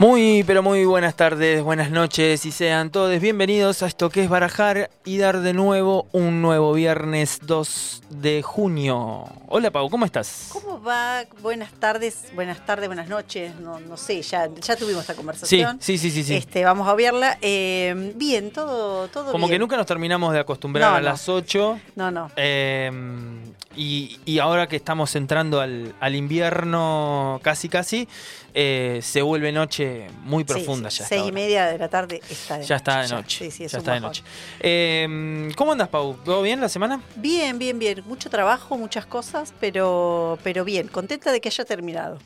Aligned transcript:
Muy, 0.00 0.44
pero 0.46 0.62
muy 0.62 0.86
buenas 0.86 1.14
tardes, 1.14 1.62
buenas 1.62 1.90
noches 1.90 2.46
y 2.46 2.52
sean 2.52 2.88
todos 2.88 3.20
bienvenidos 3.20 3.82
a 3.82 3.86
esto 3.86 4.08
que 4.08 4.24
es 4.24 4.30
Barajar 4.30 4.88
y 5.04 5.18
dar 5.18 5.40
de 5.40 5.52
nuevo 5.52 6.06
un 6.12 6.40
nuevo 6.40 6.72
viernes 6.72 7.40
2 7.42 8.04
de 8.08 8.40
junio. 8.40 9.26
Hola 9.48 9.70
Pau, 9.70 9.90
¿cómo 9.90 10.06
estás? 10.06 10.48
¿Cómo 10.54 10.82
va? 10.82 11.24
Buenas 11.42 11.70
tardes, 11.72 12.24
buenas 12.34 12.64
tardes, 12.64 12.86
buenas 12.88 13.08
noches. 13.08 13.54
No, 13.56 13.78
no 13.78 13.98
sé, 13.98 14.22
ya, 14.22 14.48
ya 14.62 14.74
tuvimos 14.74 15.02
esta 15.02 15.12
conversación. 15.14 15.76
sí, 15.82 15.98
sí, 15.98 16.10
sí. 16.10 16.24
sí. 16.24 16.34
Este, 16.34 16.64
vamos 16.64 16.88
a 16.88 16.94
verla. 16.94 17.36
Eh, 17.42 18.14
bien, 18.16 18.52
todo, 18.52 19.06
todo 19.08 19.30
Como 19.30 19.50
que 19.50 19.58
nunca 19.58 19.76
nos 19.76 19.84
terminamos 19.84 20.32
de 20.32 20.38
acostumbrar 20.38 20.92
No, 20.92 20.96
a 20.96 21.00
no. 21.00 21.04
las 21.04 21.28
8. 21.28 21.78
No, 21.96 22.10
no. 22.10 22.30
eh, 22.36 22.90
y, 23.76 24.18
y 24.24 24.38
ahora 24.38 24.66
que 24.66 24.76
estamos 24.76 25.14
entrando 25.14 25.60
al, 25.60 25.94
al 26.00 26.14
invierno 26.16 27.38
casi 27.42 27.68
casi, 27.68 28.08
eh, 28.54 29.00
se 29.02 29.22
vuelve 29.22 29.52
noche 29.52 30.06
muy 30.22 30.44
profunda 30.44 30.90
Sí, 30.90 30.96
sí, 30.98 31.02
ya. 31.02 31.08
Seis 31.08 31.24
y 31.26 31.32
media 31.32 31.66
de 31.66 31.78
la 31.78 31.88
tarde 31.88 32.20
está 32.30 32.58
de 32.58 32.64
Ya 32.64 32.76
está 32.76 33.02
de 33.02 33.08
noche. 33.08 33.38
Sí, 33.44 33.50
sí, 33.50 33.64
es 33.64 33.72
ya 33.72 33.78
está 33.78 33.94
de 33.94 34.00
noche. 34.00 34.22
Eh, 34.60 35.50
¿Cómo 35.56 35.72
andas, 35.72 35.88
Pau? 35.88 36.14
¿Todo 36.24 36.42
bien 36.42 36.60
la 36.60 36.68
semana? 36.68 37.00
Bien, 37.16 37.58
bien, 37.58 37.78
bien. 37.78 38.02
Mucho 38.06 38.30
trabajo, 38.30 38.76
muchas 38.76 39.06
cosas, 39.06 39.52
pero, 39.60 40.38
pero 40.42 40.64
bien. 40.64 40.88
Contenta 40.88 41.32
de 41.32 41.40
que 41.40 41.48
haya 41.48 41.64
terminado. 41.64 42.18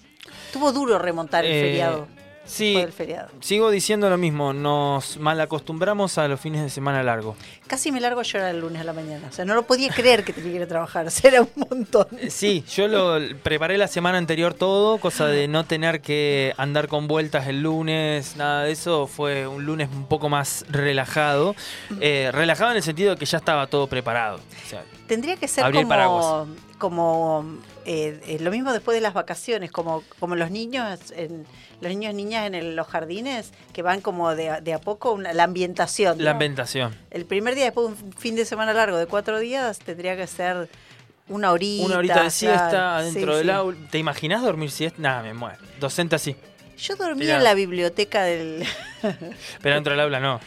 Estuvo 0.47 0.73
duro 0.73 0.99
remontar 0.99 1.45
el 1.45 1.53
Eh, 1.53 1.61
feriado. 1.61 2.09
Sí, 2.47 2.77
feriado. 2.97 3.29
sigo 3.41 3.71
diciendo 3.71 4.11
lo 4.11 4.19
mismo. 4.19 4.53
Nos 4.53 5.17
malacostumbramos 5.19 6.19
a 6.19 6.29
los 6.29 6.41
fines 6.41 6.63
de 6.63 6.71
semana 6.71 7.03
largo. 7.03 7.37
Casi 7.67 7.91
me 7.91 8.01
largo 8.01 8.21
a 8.21 8.23
llorar 8.23 8.55
el 8.55 8.61
lunes 8.61 8.83
a 8.83 8.85
la 8.85 8.93
mañana. 8.93 9.29
O 9.29 9.33
sea, 9.33 9.45
no 9.45 9.55
lo 9.55 9.63
podía 9.63 9.91
creer 9.93 10.25
que 10.25 10.33
tenía 10.33 10.51
que 10.51 10.57
ir 10.57 10.63
a 10.63 10.69
trabajar. 10.69 11.07
O 11.15 11.17
sea, 11.17 11.31
era 11.31 11.43
un 11.43 11.51
montón. 11.71 12.07
Sí, 12.29 12.65
yo 12.69 12.89
lo 12.89 13.19
preparé 13.43 13.79
la 13.79 13.89
semana 13.89 14.19
anterior 14.19 14.55
todo, 14.55 14.99
cosa 14.99 15.27
de 15.27 15.49
no 15.49 15.65
tener 15.65 16.01
que 16.01 16.55
andar 16.57 16.89
con 16.89 17.07
vueltas 17.07 17.47
el 17.47 17.63
lunes, 17.63 18.37
nada 18.37 18.65
de 18.65 18.73
eso. 18.73 19.07
Fue 19.07 19.47
un 19.47 19.65
lunes 19.65 19.89
un 19.93 20.07
poco 20.07 20.29
más 20.29 20.65
relajado. 20.69 21.55
Eh, 22.01 22.31
relajado 22.33 22.71
en 22.73 22.79
el 22.79 22.83
sentido 22.83 23.13
de 23.13 23.17
que 23.17 23.27
ya 23.27 23.39
estaba 23.39 23.67
todo 23.67 23.87
preparado. 23.87 24.37
O 24.37 24.69
sea, 24.69 24.83
Tendría 25.07 25.37
que 25.37 25.47
ser 25.49 25.65
como 26.79 27.45
eh, 27.85 28.21
eh, 28.27 28.39
lo 28.41 28.51
mismo 28.51 28.73
después 28.73 28.95
de 28.95 29.01
las 29.01 29.15
vacaciones, 29.15 29.71
como, 29.71 30.03
como 30.19 30.37
los 30.37 30.51
niños, 30.51 30.99
en, 31.17 31.47
los 31.81 31.91
niños 31.91 32.13
y 32.13 32.17
niñas 32.17 32.47
en 32.47 32.55
el- 32.55 32.77
los 32.77 32.87
jardines, 32.87 33.53
que 33.73 33.83
van 33.83 34.01
como 34.01 34.35
de, 34.35 34.51
a- 34.51 34.61
de 34.61 34.73
a 34.75 34.81
poco, 34.81 35.13
una- 35.13 35.33
la 35.33 35.45
ambientación. 35.45 36.23
la 36.23 36.33
ambientación. 36.33 36.95
El 37.11 37.25
primer 37.27 37.55
día, 37.55 37.65
después 37.65 37.89
de 37.89 38.05
un 38.05 38.13
fin 38.15 38.37
de 38.37 38.45
semana 38.45 38.73
largo 38.73 38.97
de 38.97 39.07
cuatro 39.07 39.39
días, 39.39 39.79
tendría 39.81 40.17
que 40.17 40.27
ser 40.27 40.69
una 41.29 41.53
horita. 41.53 41.87
Una 41.87 41.99
horita 41.99 42.23
de 42.25 42.31
siesta 42.31 42.69
claro. 42.71 42.89
adentro 42.97 43.33
Sí, 43.33 43.39
del 43.39 43.47
sí. 43.47 43.51
aula. 43.53 43.79
¿Te 43.91 43.99
imaginas 43.99 44.43
dormir 44.43 44.71
siesta? 44.71 45.01
Nada, 45.01 45.23
me 45.23 45.35
muero. 45.35 45.59
Docente 45.81 46.17
así. 46.17 46.37
Yo 46.77 46.97
dormía 46.97 47.37
en 47.37 47.45
la 47.45 47.55
biblioteca 47.55 48.25
del... 48.25 48.65
Pero 49.63 49.75
dentro 49.77 49.93
del 49.93 50.01
aula 50.01 50.21
no. 50.21 50.41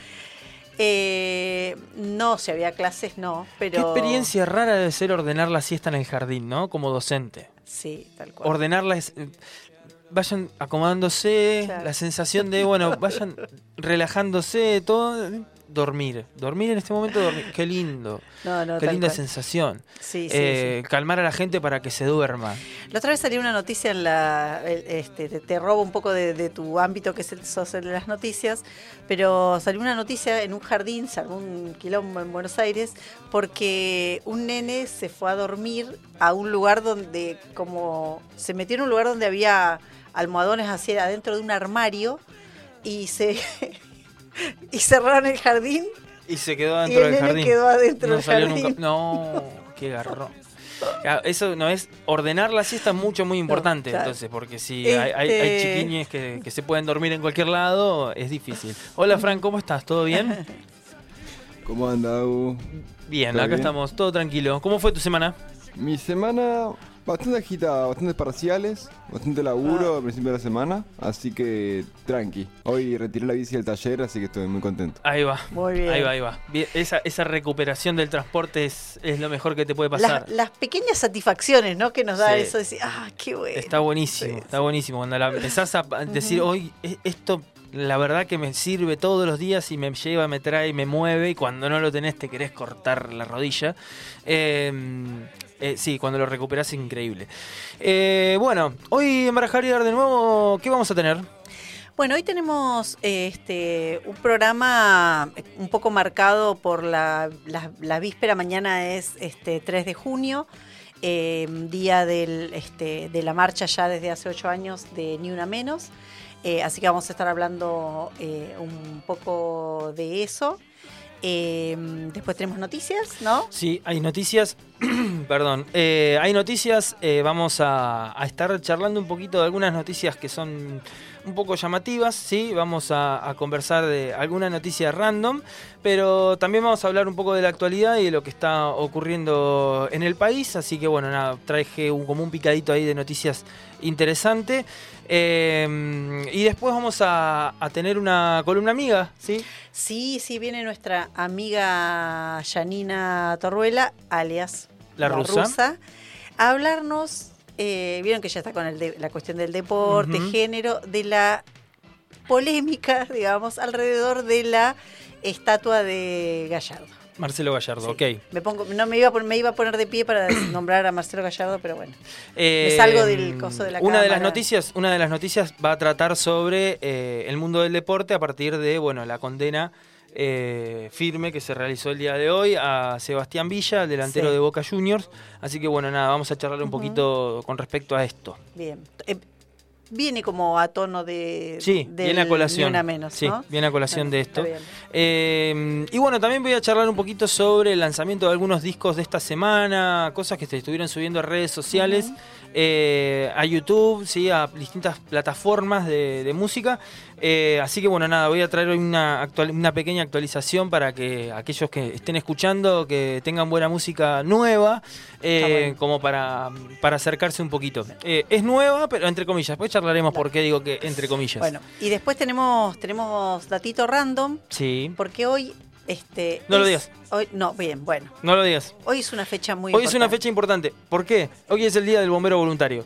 Eh, 0.78 1.76
no, 1.96 2.38
si 2.38 2.52
había 2.52 2.72
clases, 2.74 3.18
no, 3.18 3.48
pero... 3.60 3.72
Qué 3.94 4.00
experiencia 4.00 4.46
rara 4.46 4.76
debe 4.76 4.92
ser 4.92 5.12
ordenar 5.12 5.50
la 5.50 5.62
siesta 5.62 5.90
en 5.90 5.96
el 5.96 6.06
jardín, 6.06 6.50
¿no? 6.50 6.70
Como 6.70 6.90
docente. 6.92 7.50
Sí, 7.66 8.08
tal 8.18 8.34
cual. 8.34 8.50
Ordenarla 8.50 8.98
es... 8.98 9.14
eh, 9.18 9.30
Vayan 10.10 10.50
acomodándose, 10.58 11.64
Claro. 11.66 11.84
la 11.84 11.94
sensación 11.94 12.50
de, 12.50 12.64
bueno, 12.64 12.96
vayan 12.98 13.36
relajándose, 13.76 14.82
todo. 14.86 15.30
Dormir. 15.70 16.26
Dormir 16.36 16.72
en 16.72 16.78
este 16.78 16.94
momento, 16.94 17.20
dormir. 17.22 17.52
Qué 17.54 17.66
lindo. 17.66 18.22
no, 18.44 18.66
no, 18.66 18.78
Qué 18.80 18.88
linda 18.88 19.08
cual. 19.08 19.16
sensación. 19.16 19.82
Sí, 20.00 20.30
sí, 20.30 20.36
Eh, 20.38 20.84
Calmar 20.90 21.20
a 21.20 21.24
la 21.24 21.32
gente 21.32 21.60
para 21.60 21.82
que 21.82 21.92
se 21.92 22.06
duerma. 22.06 22.56
sí. 22.56 22.88
La 22.92 23.00
otra 23.00 23.10
vez 23.12 23.20
salió 23.20 23.40
una 23.40 23.52
noticia 23.52 23.92
en 23.92 24.04
la... 24.04 24.62
Este, 24.66 25.28
te, 25.28 25.40
te 25.42 25.60
robo 25.60 25.82
un 25.82 25.92
poco 25.92 26.12
de, 26.14 26.34
de 26.34 26.50
tu 26.50 26.80
ámbito, 26.80 27.14
que 27.14 27.22
es 27.22 27.32
el, 27.34 27.46
sos 27.46 27.74
de 27.74 27.82
las 27.82 28.08
noticias, 28.08 28.64
pero 29.08 29.60
salió 29.60 29.82
una 29.82 29.94
noticia 29.96 30.42
en 30.42 30.54
un 30.54 30.62
jardín, 30.62 31.08
un 31.30 31.76
quilombo 31.78 32.22
en 32.22 32.32
Buenos 32.32 32.58
Aires, 32.60 32.94
porque 33.32 34.22
un 34.26 34.46
nene 34.48 34.88
se 34.88 35.10
fue 35.10 35.30
a 35.32 35.36
dormir 35.36 36.00
a 36.20 36.34
un 36.34 36.52
lugar 36.52 36.82
donde, 36.82 37.38
como... 37.54 38.22
Se 38.38 38.54
metió 38.54 38.76
en 38.78 38.84
un 38.84 38.90
lugar 38.90 39.06
donde 39.08 39.26
había 39.26 39.80
almohadones 40.14 40.68
hacia 40.70 41.04
adentro 41.04 41.36
de 41.36 41.42
un 41.42 41.52
armario 41.52 42.20
y 42.84 43.08
se... 43.08 43.38
y 44.72 44.80
cerraron 44.80 45.26
el 45.26 45.38
jardín 45.38 45.86
Y 46.28 46.38
se 46.38 46.56
quedó 46.58 46.78
y 46.88 46.90
dentro 46.92 47.06
el 47.06 47.12
del 47.12 47.14
nene 47.22 47.28
jardín. 47.28 47.46
quedó 47.46 47.68
adentro 47.68 48.08
no 48.10 48.16
del 48.16 48.24
salió 48.24 48.48
jardín. 48.48 48.64
nunca. 48.66 48.82
No, 48.82 49.44
qué 49.76 49.90
garrón. 49.90 50.30
Claro, 51.02 51.22
Eso 51.24 51.56
no 51.56 51.70
es 51.70 51.90
ordenar 52.06 52.54
la 52.54 52.64
siesta 52.64 52.92
es 52.92 52.96
mucho 52.96 53.26
muy 53.26 53.40
importante 53.40 53.90
claro. 53.90 54.06
entonces 54.06 54.30
porque 54.30 54.60
si 54.60 54.86
hay, 54.88 55.12
hay, 55.12 55.30
hay 55.32 55.40
Este- 55.40 55.74
chiquiñes 55.80 56.08
que, 56.08 56.40
que 56.44 56.52
se 56.52 56.62
pueden 56.62 56.86
dormir 56.86 57.12
en 57.14 57.22
cualquier 57.22 57.48
lado 57.48 58.14
es 58.14 58.30
difícil. 58.30 58.76
Hola 58.96 59.18
Fran, 59.18 59.40
¿cómo 59.40 59.58
estás? 59.58 59.86
¿Todo 59.86 60.04
bien? 60.04 60.46
¿Cómo 61.66 61.90
anda? 61.90 62.22
Bien, 63.10 63.32
¿Todo 63.34 63.42
acá 63.42 63.48
bien? 63.48 63.60
estamos, 63.60 63.96
todo 63.96 64.12
tranquilo. 64.12 64.62
¿Cómo 64.62 64.80
fue 64.80 64.92
tu 64.92 65.00
semana? 65.00 65.34
Mi 65.76 65.98
semana 65.98 66.70
bastante 67.08 67.40
agitada, 67.40 67.88
bastantes 67.88 68.14
parciales, 68.16 68.90
bastante 69.10 69.42
laburo 69.42 69.98
al 69.98 70.04
principio 70.04 70.32
de 70.32 70.38
la 70.38 70.44
semana, 70.44 70.86
así 71.00 71.32
que 71.32 71.86
tranqui. 72.06 72.48
Hoy 72.64 72.98
retiré 72.98 73.26
la 73.26 73.34
bici 73.34 73.56
del 73.56 73.66
taller, 73.66 74.02
así 74.04 74.20
que 74.20 74.26
estoy 74.26 74.46
muy 74.48 74.62
contento. 74.62 75.00
Ahí 75.04 75.24
va. 75.24 75.40
Muy 75.52 75.74
bien. 75.74 75.90
Ahí 75.90 76.02
va, 76.04 76.10
ahí 76.12 76.20
va. 76.20 76.38
Bien, 76.50 76.68
Esa, 76.74 77.02
esa 77.04 77.24
recuperación 77.24 77.96
del 77.96 78.10
transporte 78.10 78.66
es, 78.66 79.00
es 79.02 79.20
lo 79.20 79.30
mejor 79.30 79.56
que 79.56 79.66
te 79.66 79.74
puede 79.74 79.90
pasar. 79.90 80.22
Las, 80.28 80.30
las 80.32 80.50
pequeñas 80.52 80.98
satisfacciones, 80.98 81.78
¿no? 81.78 81.92
Que 81.94 82.04
nos 82.04 82.20
da 82.20 82.34
Sí. 82.36 82.42
eso 82.42 82.58
de 82.58 82.64
decir, 82.64 82.80
ah, 82.84 83.08
qué 83.18 83.36
bueno. 83.36 83.58
Está 83.60 83.80
buenísimo, 83.80 84.34
Sí, 84.34 84.38
está 84.40 84.60
buenísimo. 84.60 85.00
Cuando 85.00 85.18
la 85.18 85.30
empezás 85.30 85.74
a 85.76 85.84
decir, 86.06 86.42
hoy 86.42 86.72
e- 86.84 86.98
esto 87.04 87.42
la 87.74 87.98
verdad 87.98 88.26
que 88.26 88.38
me 88.38 88.54
sirve 88.54 88.96
todos 88.96 89.28
los 89.28 89.38
días 89.40 89.72
y 89.72 89.78
me 89.78 89.92
lleva, 89.94 90.28
me 90.30 90.40
trae, 90.40 90.72
me 90.74 90.86
mueve 90.86 91.30
y 91.32 91.36
cuando 91.36 91.70
no 91.70 91.80
lo 91.82 91.92
tenés 91.92 92.18
te 92.18 92.30
querés 92.30 92.52
cortar 92.52 93.14
la 93.14 93.26
rodilla. 93.26 93.76
Eh, 94.26 94.72
eh, 95.60 95.76
sí, 95.78 95.98
cuando 96.00 96.20
lo 96.20 96.26
recuperás 96.26 96.68
es 96.68 96.74
increíble. 96.74 97.28
Eh, 97.80 98.38
bueno, 98.40 98.74
hoy 98.90 99.28
en 99.28 99.36
Barajar 99.36 99.64
de 99.64 99.92
nuevo, 99.92 100.60
¿qué 100.62 100.70
vamos 100.70 100.90
a 100.92 100.96
tener? 100.96 101.18
Bueno, 101.96 102.14
hoy 102.14 102.22
tenemos 102.24 102.98
este 103.02 104.02
un 104.06 104.16
programa 104.18 105.32
un 105.58 105.68
poco 105.70 105.90
marcado 105.90 106.56
por 106.56 106.84
la, 106.84 107.30
la- 107.82 108.00
víspera, 108.00 108.36
mañana 108.36 108.88
es 108.90 109.14
este 109.20 109.60
3 109.60 109.84
de 109.86 109.96
junio, 109.96 110.46
eh, 111.02 111.48
día 111.50 112.06
del, 112.06 112.54
este, 112.54 113.10
de 113.10 113.24
la 113.24 113.34
marcha 113.34 113.66
ya 113.66 113.88
desde 113.88 114.12
hace 114.12 114.30
ocho 114.30 114.48
años 114.48 114.86
de 114.96 115.18
Ni 115.20 115.32
Una 115.32 115.46
Menos. 115.48 115.90
Así 116.64 116.80
que 116.80 116.88
vamos 116.88 117.10
a 117.10 117.14
estar 117.14 117.28
hablando 117.28 118.10
un 118.60 119.04
poco 119.06 119.92
de 119.98 120.24
eso. 120.24 120.60
Eh, 121.22 121.76
después 122.14 122.38
tenemos 122.38 122.60
noticias, 122.60 123.22
¿no? 123.22 123.48
Sí, 123.50 123.82
hay 123.86 124.00
noticias. 124.00 124.56
Perdón. 125.28 125.66
eh, 125.74 126.18
hay 126.22 126.34
noticias. 126.34 126.96
eh, 127.02 127.22
vamos 127.24 127.60
a, 127.60 128.20
a 128.20 128.26
estar 128.26 128.60
charlando 128.62 129.00
un 129.00 129.08
poquito 129.08 129.40
de 129.40 129.46
algunas 129.46 129.74
noticias 129.74 130.16
que 130.16 130.30
son 130.30 130.82
un 131.28 131.36
poco 131.36 131.56
llamativas. 131.56 132.16
Sí, 132.16 132.54
vamos 132.54 132.90
a, 132.92 133.30
a 133.30 133.34
conversar 133.36 133.86
de 133.86 134.14
alguna 134.14 134.50
noticia 134.50 134.92
random. 134.92 135.42
Pero 135.84 136.38
también 136.38 136.64
vamos 136.64 136.84
a 136.84 136.88
hablar 136.88 137.08
un 137.08 137.16
poco 137.16 137.34
de 137.34 137.42
la 137.42 137.50
actualidad 137.50 137.98
y 137.98 138.06
de 138.06 138.12
lo 138.12 138.24
que 138.24 138.30
está 138.30 138.68
ocurriendo 138.68 139.88
en 139.92 140.04
el 140.04 140.16
país. 140.16 140.56
Así 140.56 140.78
que 140.80 140.88
bueno, 140.88 141.12
nada, 141.12 141.38
traje 141.46 141.92
un, 141.92 142.06
como 142.06 142.24
un 142.24 142.32
picadito 142.32 142.74
ahí 142.74 142.86
de 142.86 142.96
noticias 142.96 143.46
interesante. 143.82 144.66
Eh, 145.10 146.26
y 146.34 146.44
después 146.44 146.74
vamos 146.74 147.02
a, 147.02 147.54
a 147.60 147.70
tener 147.70 147.98
una 147.98 148.42
columna 148.44 148.72
amiga, 148.72 149.12
¿sí? 149.20 149.44
Sí, 149.72 150.20
sí, 150.20 150.38
viene 150.40 150.64
nuestra 150.64 151.10
amiga 151.16 152.42
Janina 152.46 153.38
Torruela, 153.40 153.94
alias 154.10 154.68
La 154.98 155.08
rusa. 155.08 155.78
a 156.38 156.50
hablarnos, 156.50 157.32
eh, 157.58 158.02
vieron 158.04 158.22
que 158.22 158.30
ya 158.30 158.40
está 158.40 158.54
con 158.54 158.66
el 158.68 158.78
de- 158.80 158.96
la 159.00 159.10
cuestión 159.10 159.38
del 159.38 159.52
deporte, 159.52 160.20
género, 160.32 160.80
de 160.82 161.04
la 161.04 161.44
polémica, 162.28 163.06
digamos, 163.14 163.60
alrededor 163.60 164.24
de 164.24 164.44
la 164.44 164.76
estatua 165.22 165.84
de 165.84 166.48
Gallardo. 166.50 166.88
Marcelo 167.18 167.52
Gallardo, 167.52 167.82
Sí. 167.82 167.90
ok. 168.16 168.22
Me 168.32 168.42
pongo, 168.42 168.66
no 168.66 168.86
me 168.86 168.98
iba, 169.00 169.08
a 169.08 169.12
pon- 169.12 169.26
me 169.26 169.36
iba 169.38 169.50
a 169.50 169.54
poner 169.54 169.76
de 169.76 169.88
pie 169.88 170.06
para 170.06 170.28
nombrar 170.52 170.86
a 170.86 170.92
Marcelo 170.92 171.24
Gallardo, 171.24 171.58
pero 171.60 171.76
bueno. 171.76 171.94
Eh, 172.36 172.76
salgo 172.78 173.06
del 173.08 173.38
coso 173.40 173.64
de 173.64 173.72
la 173.72 173.80
una 173.82 174.02
de 174.04 174.10
las 174.10 174.22
noticias, 174.22 174.72
una 174.76 174.92
de 174.92 175.00
las 175.00 175.10
noticias 175.10 175.54
va 175.64 175.72
a 175.72 175.78
tratar 175.80 176.16
sobre 176.16 176.78
eh, 176.82 177.26
el 177.28 177.38
mundo 177.38 177.64
del 177.64 177.74
deporte 177.74 178.14
a 178.14 178.20
partir 178.20 178.58
de 178.58 178.78
bueno 178.78 179.04
la 179.06 179.18
condena 179.18 179.72
eh, 180.20 180.90
firme 180.92 181.32
que 181.32 181.40
se 181.40 181.54
realizó 181.54 181.92
el 181.92 182.00
día 182.00 182.16
de 182.16 182.32
hoy 182.32 182.56
a 182.60 182.98
Sebastián 183.00 183.48
Villa, 183.50 183.84
el 183.84 183.90
delantero 183.90 184.30
Sí. 184.30 184.34
de 184.34 184.40
Boca 184.40 184.64
Juniors. 184.68 185.12
Así 185.42 185.60
que 185.60 185.68
bueno, 185.68 185.92
nada, 185.92 186.10
vamos 186.10 186.32
a 186.32 186.36
charlar 186.36 186.62
un 186.64 186.72
poquito 186.72 187.42
con 187.46 187.56
respecto 187.58 187.96
a 187.96 188.04
esto. 188.04 188.36
Bien. 188.56 188.80
Eh, 189.06 189.16
viene 189.92 190.24
como 190.24 190.58
a 190.60 190.68
tono 190.70 191.04
de. 191.04 191.60
Sí, 191.62 191.88
del 191.90 192.08
viene 192.08 192.22
a 192.22 192.24
Ni 192.24 192.30
colación. 192.30 192.70
una 192.70 192.82
menos, 192.82 193.14
sí, 193.14 193.28
¿no? 193.28 193.46
viene 193.48 193.68
a 193.68 193.72
colación 193.72 194.10
de 194.10 194.20
esto. 194.22 194.44
Eh, 194.92 195.86
y 195.92 195.98
bueno, 196.00 196.20
también 196.20 196.42
voy 196.42 196.54
a 196.54 196.62
charlar 196.62 196.90
un 196.90 196.96
poquito 196.96 197.28
sobre 197.28 197.74
el 197.74 197.80
lanzamiento 197.80 198.26
de 198.26 198.32
algunos 198.32 198.64
discos 198.64 198.96
de 198.96 199.04
esta 199.04 199.20
semana, 199.20 200.12
cosas 200.16 200.38
que 200.40 200.46
se 200.48 200.58
estuvieron 200.58 200.88
subiendo 200.88 201.20
a 201.20 201.22
redes 201.22 201.52
sociales, 201.52 202.12
eh, 202.54 203.32
a 203.36 203.46
YouTube, 203.46 204.06
sí, 204.08 204.30
a 204.30 204.48
distintas 204.48 205.00
plataformas 205.00 205.86
de, 205.86 206.24
de 206.24 206.34
música. 206.34 206.80
Eh, 207.20 207.60
así 207.64 207.82
que 207.82 207.88
bueno, 207.88 208.08
nada, 208.08 208.28
voy 208.28 208.42
a 208.42 208.48
traer 208.48 208.68
hoy 208.68 208.78
una, 208.78 209.24
actual- 209.24 209.50
una 209.50 209.72
pequeña 209.72 210.04
actualización 210.04 210.70
para 210.70 210.94
que 210.94 211.32
aquellos 211.32 211.68
que 211.72 211.96
estén 211.96 212.16
escuchando, 212.16 212.86
que 212.88 213.22
tengan 213.24 213.50
buena 213.50 213.68
música 213.70 214.22
nueva, 214.24 214.84
eh, 215.24 215.74
como 215.80 216.00
para, 216.00 216.52
para 216.80 216.98
acercarse 216.98 217.42
un 217.42 217.50
poquito. 217.50 217.86
Eh, 218.04 218.24
es 218.30 218.44
nueva, 218.44 218.88
pero 218.88 219.08
entre 219.08 219.26
comillas. 219.26 219.48
Después 219.50 219.72
charlaremos 219.72 220.14
por 220.14 220.30
qué 220.30 220.42
digo 220.42 220.62
que 220.62 220.80
entre 220.84 221.08
comillas. 221.08 221.40
Bueno, 221.40 221.60
y 221.82 221.90
después 221.90 222.18
tenemos, 222.18 222.80
tenemos 222.80 223.50
datito 223.50 223.88
random, 223.88 224.38
Sí. 224.50 224.92
porque 224.96 225.26
hoy. 225.26 225.54
Este, 225.88 226.42
No 226.50 226.60
lo 226.60 226.66
digas. 226.66 226.92
Hoy, 227.10 227.28
no, 227.32 227.54
bien, 227.54 227.86
bueno. 227.86 228.12
No 228.22 228.36
lo 228.36 228.44
digas. 228.44 228.76
Hoy 228.86 229.00
es 229.00 229.14
una 229.14 229.26
fecha 229.26 229.56
muy 229.56 229.74
Hoy 229.74 229.86
es 229.86 229.90
una 229.94 230.06
importante. 230.06 230.18
fecha 230.18 230.30
importante. 230.30 230.74
¿Por 230.90 231.06
qué? 231.06 231.30
Hoy 231.50 231.66
es 231.66 231.76
el 231.76 231.86
día 231.86 232.02
del 232.02 232.10
bombero 232.10 232.38
voluntario. 232.38 232.86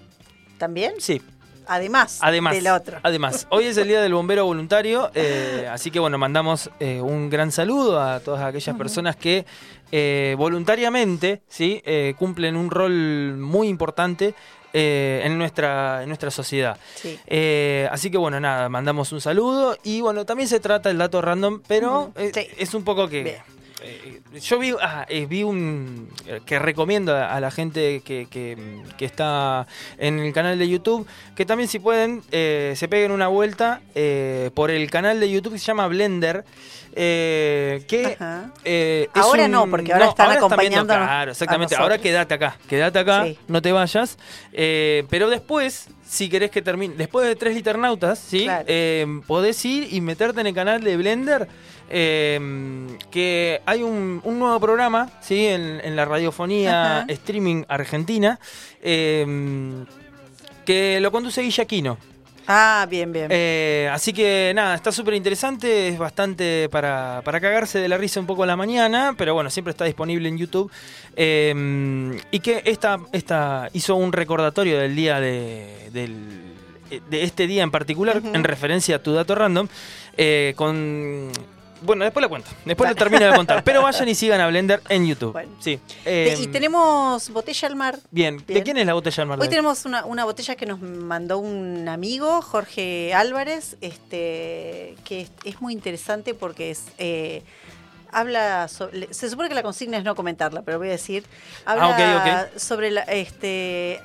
¿También? 0.57 0.94
Sí, 1.00 1.21
Además, 1.68 2.19
además. 2.21 2.53
del 2.56 2.68
otro. 2.68 3.00
Además, 3.01 3.48
hoy 3.50 3.65
es 3.65 3.77
el 3.77 3.88
día 3.88 4.01
del 4.01 4.13
bombero 4.13 4.45
voluntario. 4.45 5.09
eh, 5.15 5.68
así 5.71 5.89
que 5.89 6.00
bueno, 6.00 6.18
mandamos 6.18 6.69
eh, 6.80 7.00
un 7.01 7.30
gran 7.30 7.51
saludo 7.51 8.01
a 8.01 8.19
todas 8.19 8.42
aquellas 8.44 8.75
personas 8.75 9.15
que 9.15 9.45
eh, 9.92 10.36
voluntariamente 10.38 11.42
¿sí? 11.47 11.81
Cumplen 12.18 12.56
un 12.57 12.69
rol 12.71 13.38
muy 13.38 13.68
importante 13.68 14.36
eh, 14.73 15.21
en, 15.23 15.38
nuestra, 15.38 16.03
en 16.03 16.09
nuestra 16.09 16.31
sociedad. 16.31 16.77
Sí. 16.95 17.19
Eh, 17.27 17.88
así 17.91 18.09
que 18.09 18.18
bueno, 18.18 18.39
nada, 18.39 18.69
mandamos 18.69 19.12
un 19.12 19.21
saludo. 19.21 19.77
Y 19.83 20.01
bueno, 20.01 20.25
también 20.25 20.47
se 20.47 20.59
trata 20.59 20.89
el 20.89 20.97
dato 20.97 21.21
random, 21.21 21.62
pero 21.68 22.12
eh, 22.15 22.31
sí. 22.33 22.47
es 22.57 22.73
un 22.73 22.83
poco 22.83 23.07
que. 23.07 23.23
Bien. 23.23 23.60
Eh, 23.83 24.22
yo 24.39 24.60
vi, 24.60 24.74
ah, 24.81 25.06
eh, 25.10 25.25
vi 25.25 25.44
un 25.44 26.10
eh, 26.28 26.42
que 26.45 26.60
recomiendo 26.60 27.16
a, 27.16 27.39
la 27.39 27.51
gente 27.51 28.01
que, 28.06 28.28
que- 28.30 28.81
que 28.98 29.06
está 29.06 29.66
en 29.98 30.19
el 30.19 30.31
canal 30.33 30.57
de 30.60 30.68
YouTube 30.69 31.07
que 31.36 31.45
también 31.45 31.68
si 31.69 31.80
pueden 31.80 32.22
eh, 32.31 32.74
se 32.75 32.88
peguen 32.88 33.12
una 33.12 33.28
vuelta 33.28 33.81
por 34.54 34.72
el 34.72 34.89
canal 34.92 35.19
de 35.19 35.30
YouTube 35.31 35.54
que 35.54 35.60
se 35.60 35.66
llama 35.66 35.88
Blender 35.88 36.44
que 36.94 38.18
es 38.63 39.16
Ahora 39.16 39.45
un- 39.45 39.51
no, 39.51 39.68
porque 39.69 39.94
ahora 39.94 40.06
están 40.10 40.28
viendo- 40.30 40.45
acompañándonos 40.48 41.07
Claro, 41.07 41.31
exactamente. 41.31 41.75
Ahora 41.75 41.98
quédate 41.98 42.33
acá, 42.33 42.57
quédate 42.68 43.00
acá, 43.00 43.25
Sí. 43.25 43.38
no 43.48 43.62
te 43.62 43.72
vayas. 43.72 44.18
Pero 44.51 45.30
después, 45.30 45.88
si 46.06 46.30
querés 46.30 46.51
que 46.51 46.62
termine, 46.62 46.95
después 46.95 47.25
de 47.28 47.36
tres 47.36 47.56
liternautas, 47.56 48.19
¿sí? 48.19 48.44
Claro. 48.44 48.66
Podés 49.25 49.63
ir 49.66 49.88
y 49.94 50.01
meterte 50.01 50.42
en 50.42 50.48
el 50.48 50.54
canal 50.54 50.83
de 50.83 50.98
Blender. 50.98 51.48
Eh, 51.91 52.88
que 53.11 53.61
hay 53.65 53.83
un, 53.83 54.21
un 54.23 54.39
nuevo 54.39 54.59
programa, 54.59 55.09
¿sí? 55.21 55.45
En, 55.45 55.81
en 55.83 55.95
la 55.95 56.05
radiofonía 56.05 56.99
Ajá. 56.99 57.05
streaming 57.09 57.63
argentina. 57.67 58.39
eh, 58.81 59.83
que 60.65 60.99
lo 61.01 61.11
conduce 61.11 61.41
Guillaquino. 61.41 61.97
Ah, 62.47 62.85
bien, 62.89 63.11
bien. 63.13 63.27
Eh, 63.29 63.89
así 63.91 64.13
que 64.13 64.51
nada, 64.53 64.75
está 64.75 64.91
súper 64.91 65.13
interesante, 65.15 65.88
es 65.89 65.97
bastante 65.97 66.69
para, 66.69 67.21
para 67.23 67.39
cagarse 67.39 67.79
de 67.79 67.88
la 67.88 67.97
risa 67.97 68.19
un 68.19 68.25
poco 68.27 68.44
a 68.44 68.45
la 68.45 68.55
mañana, 68.55 69.13
pero 69.17 69.33
bueno, 69.33 69.49
siempre 69.49 69.71
está 69.71 69.85
disponible 69.85 70.27
en 70.29 70.37
YouTube. 70.37 70.71
Eh, 71.15 72.19
y 72.31 72.39
que 72.39 72.61
esta, 72.65 72.99
esta 73.11 73.69
hizo 73.73 73.95
un 73.95 74.11
recordatorio 74.11 74.79
del 74.79 74.95
día 74.95 75.19
de, 75.19 75.89
del- 75.91 76.53
de 77.09 77.23
este 77.23 77.47
día 77.47 77.63
en 77.63 77.71
particular, 77.71 78.21
en 78.33 78.44
referencia 78.44 78.97
a 78.97 78.99
tu 78.99 79.13
dato 79.13 79.33
random, 79.33 79.67
eh, 80.17 80.53
con... 80.55 81.31
Bueno, 81.81 82.04
después 82.06 82.22
lo 82.22 82.30
cuento, 82.30 82.50
después 82.66 82.89
lo 82.89 82.95
termino 82.95 83.25
de 83.25 83.36
contar, 83.36 83.63
pero 83.63 83.81
vayan 83.81 84.07
y 84.07 84.16
sigan 84.16 84.39
a 84.39 84.48
Blender 84.48 84.81
en 84.89 85.06
YouTube. 85.07 85.31
Bueno. 85.33 85.51
Sí. 85.60 85.80
Eh, 86.06 86.38
y 86.39 86.48
tenemos 86.48 87.30
botella 87.31 87.68
al 87.68 87.75
mar. 87.75 87.98
bien. 88.12 88.44
¿de 88.45 88.62
quién 88.63 88.78
es 88.78 88.86
la 88.86 88.94
botella 88.94 89.16
del 89.22 89.28
mar? 89.28 89.39
Hoy 89.42 89.50
tenemos 89.50 89.86
una, 89.86 90.06
una 90.06 90.24
botella 90.25 90.56
que 90.56 90.66
nos 90.66 90.80
mandó 90.81 91.39
un 91.39 91.88
amigo, 91.89 92.42
Jorge 92.42 93.13
Álvarez, 93.13 93.78
este, 93.81 94.95
que 95.04 95.22
es, 95.22 95.31
es 95.44 95.62
muy 95.62 95.74
interesante 95.74 96.33
porque 96.33 96.72
es 96.72 96.86
eh, 96.98 97.44
habla 98.12 98.68
sobre, 98.68 99.13
se 99.13 99.30
supone 99.30 99.50
que 99.50 99.56
la 99.56 99.63
consigna 99.63 99.98
es 99.98 100.04
no 100.04 100.16
comentarla, 100.16 100.62
pero 100.63 100.78
voy 100.78 100.89
a 100.89 100.92
decir, 100.92 101.24
habla 101.66 101.95
Ah, 101.98 102.48
ok, 102.54 102.60
sobre 102.60 102.92
la- 102.92 103.04
este 103.04 104.01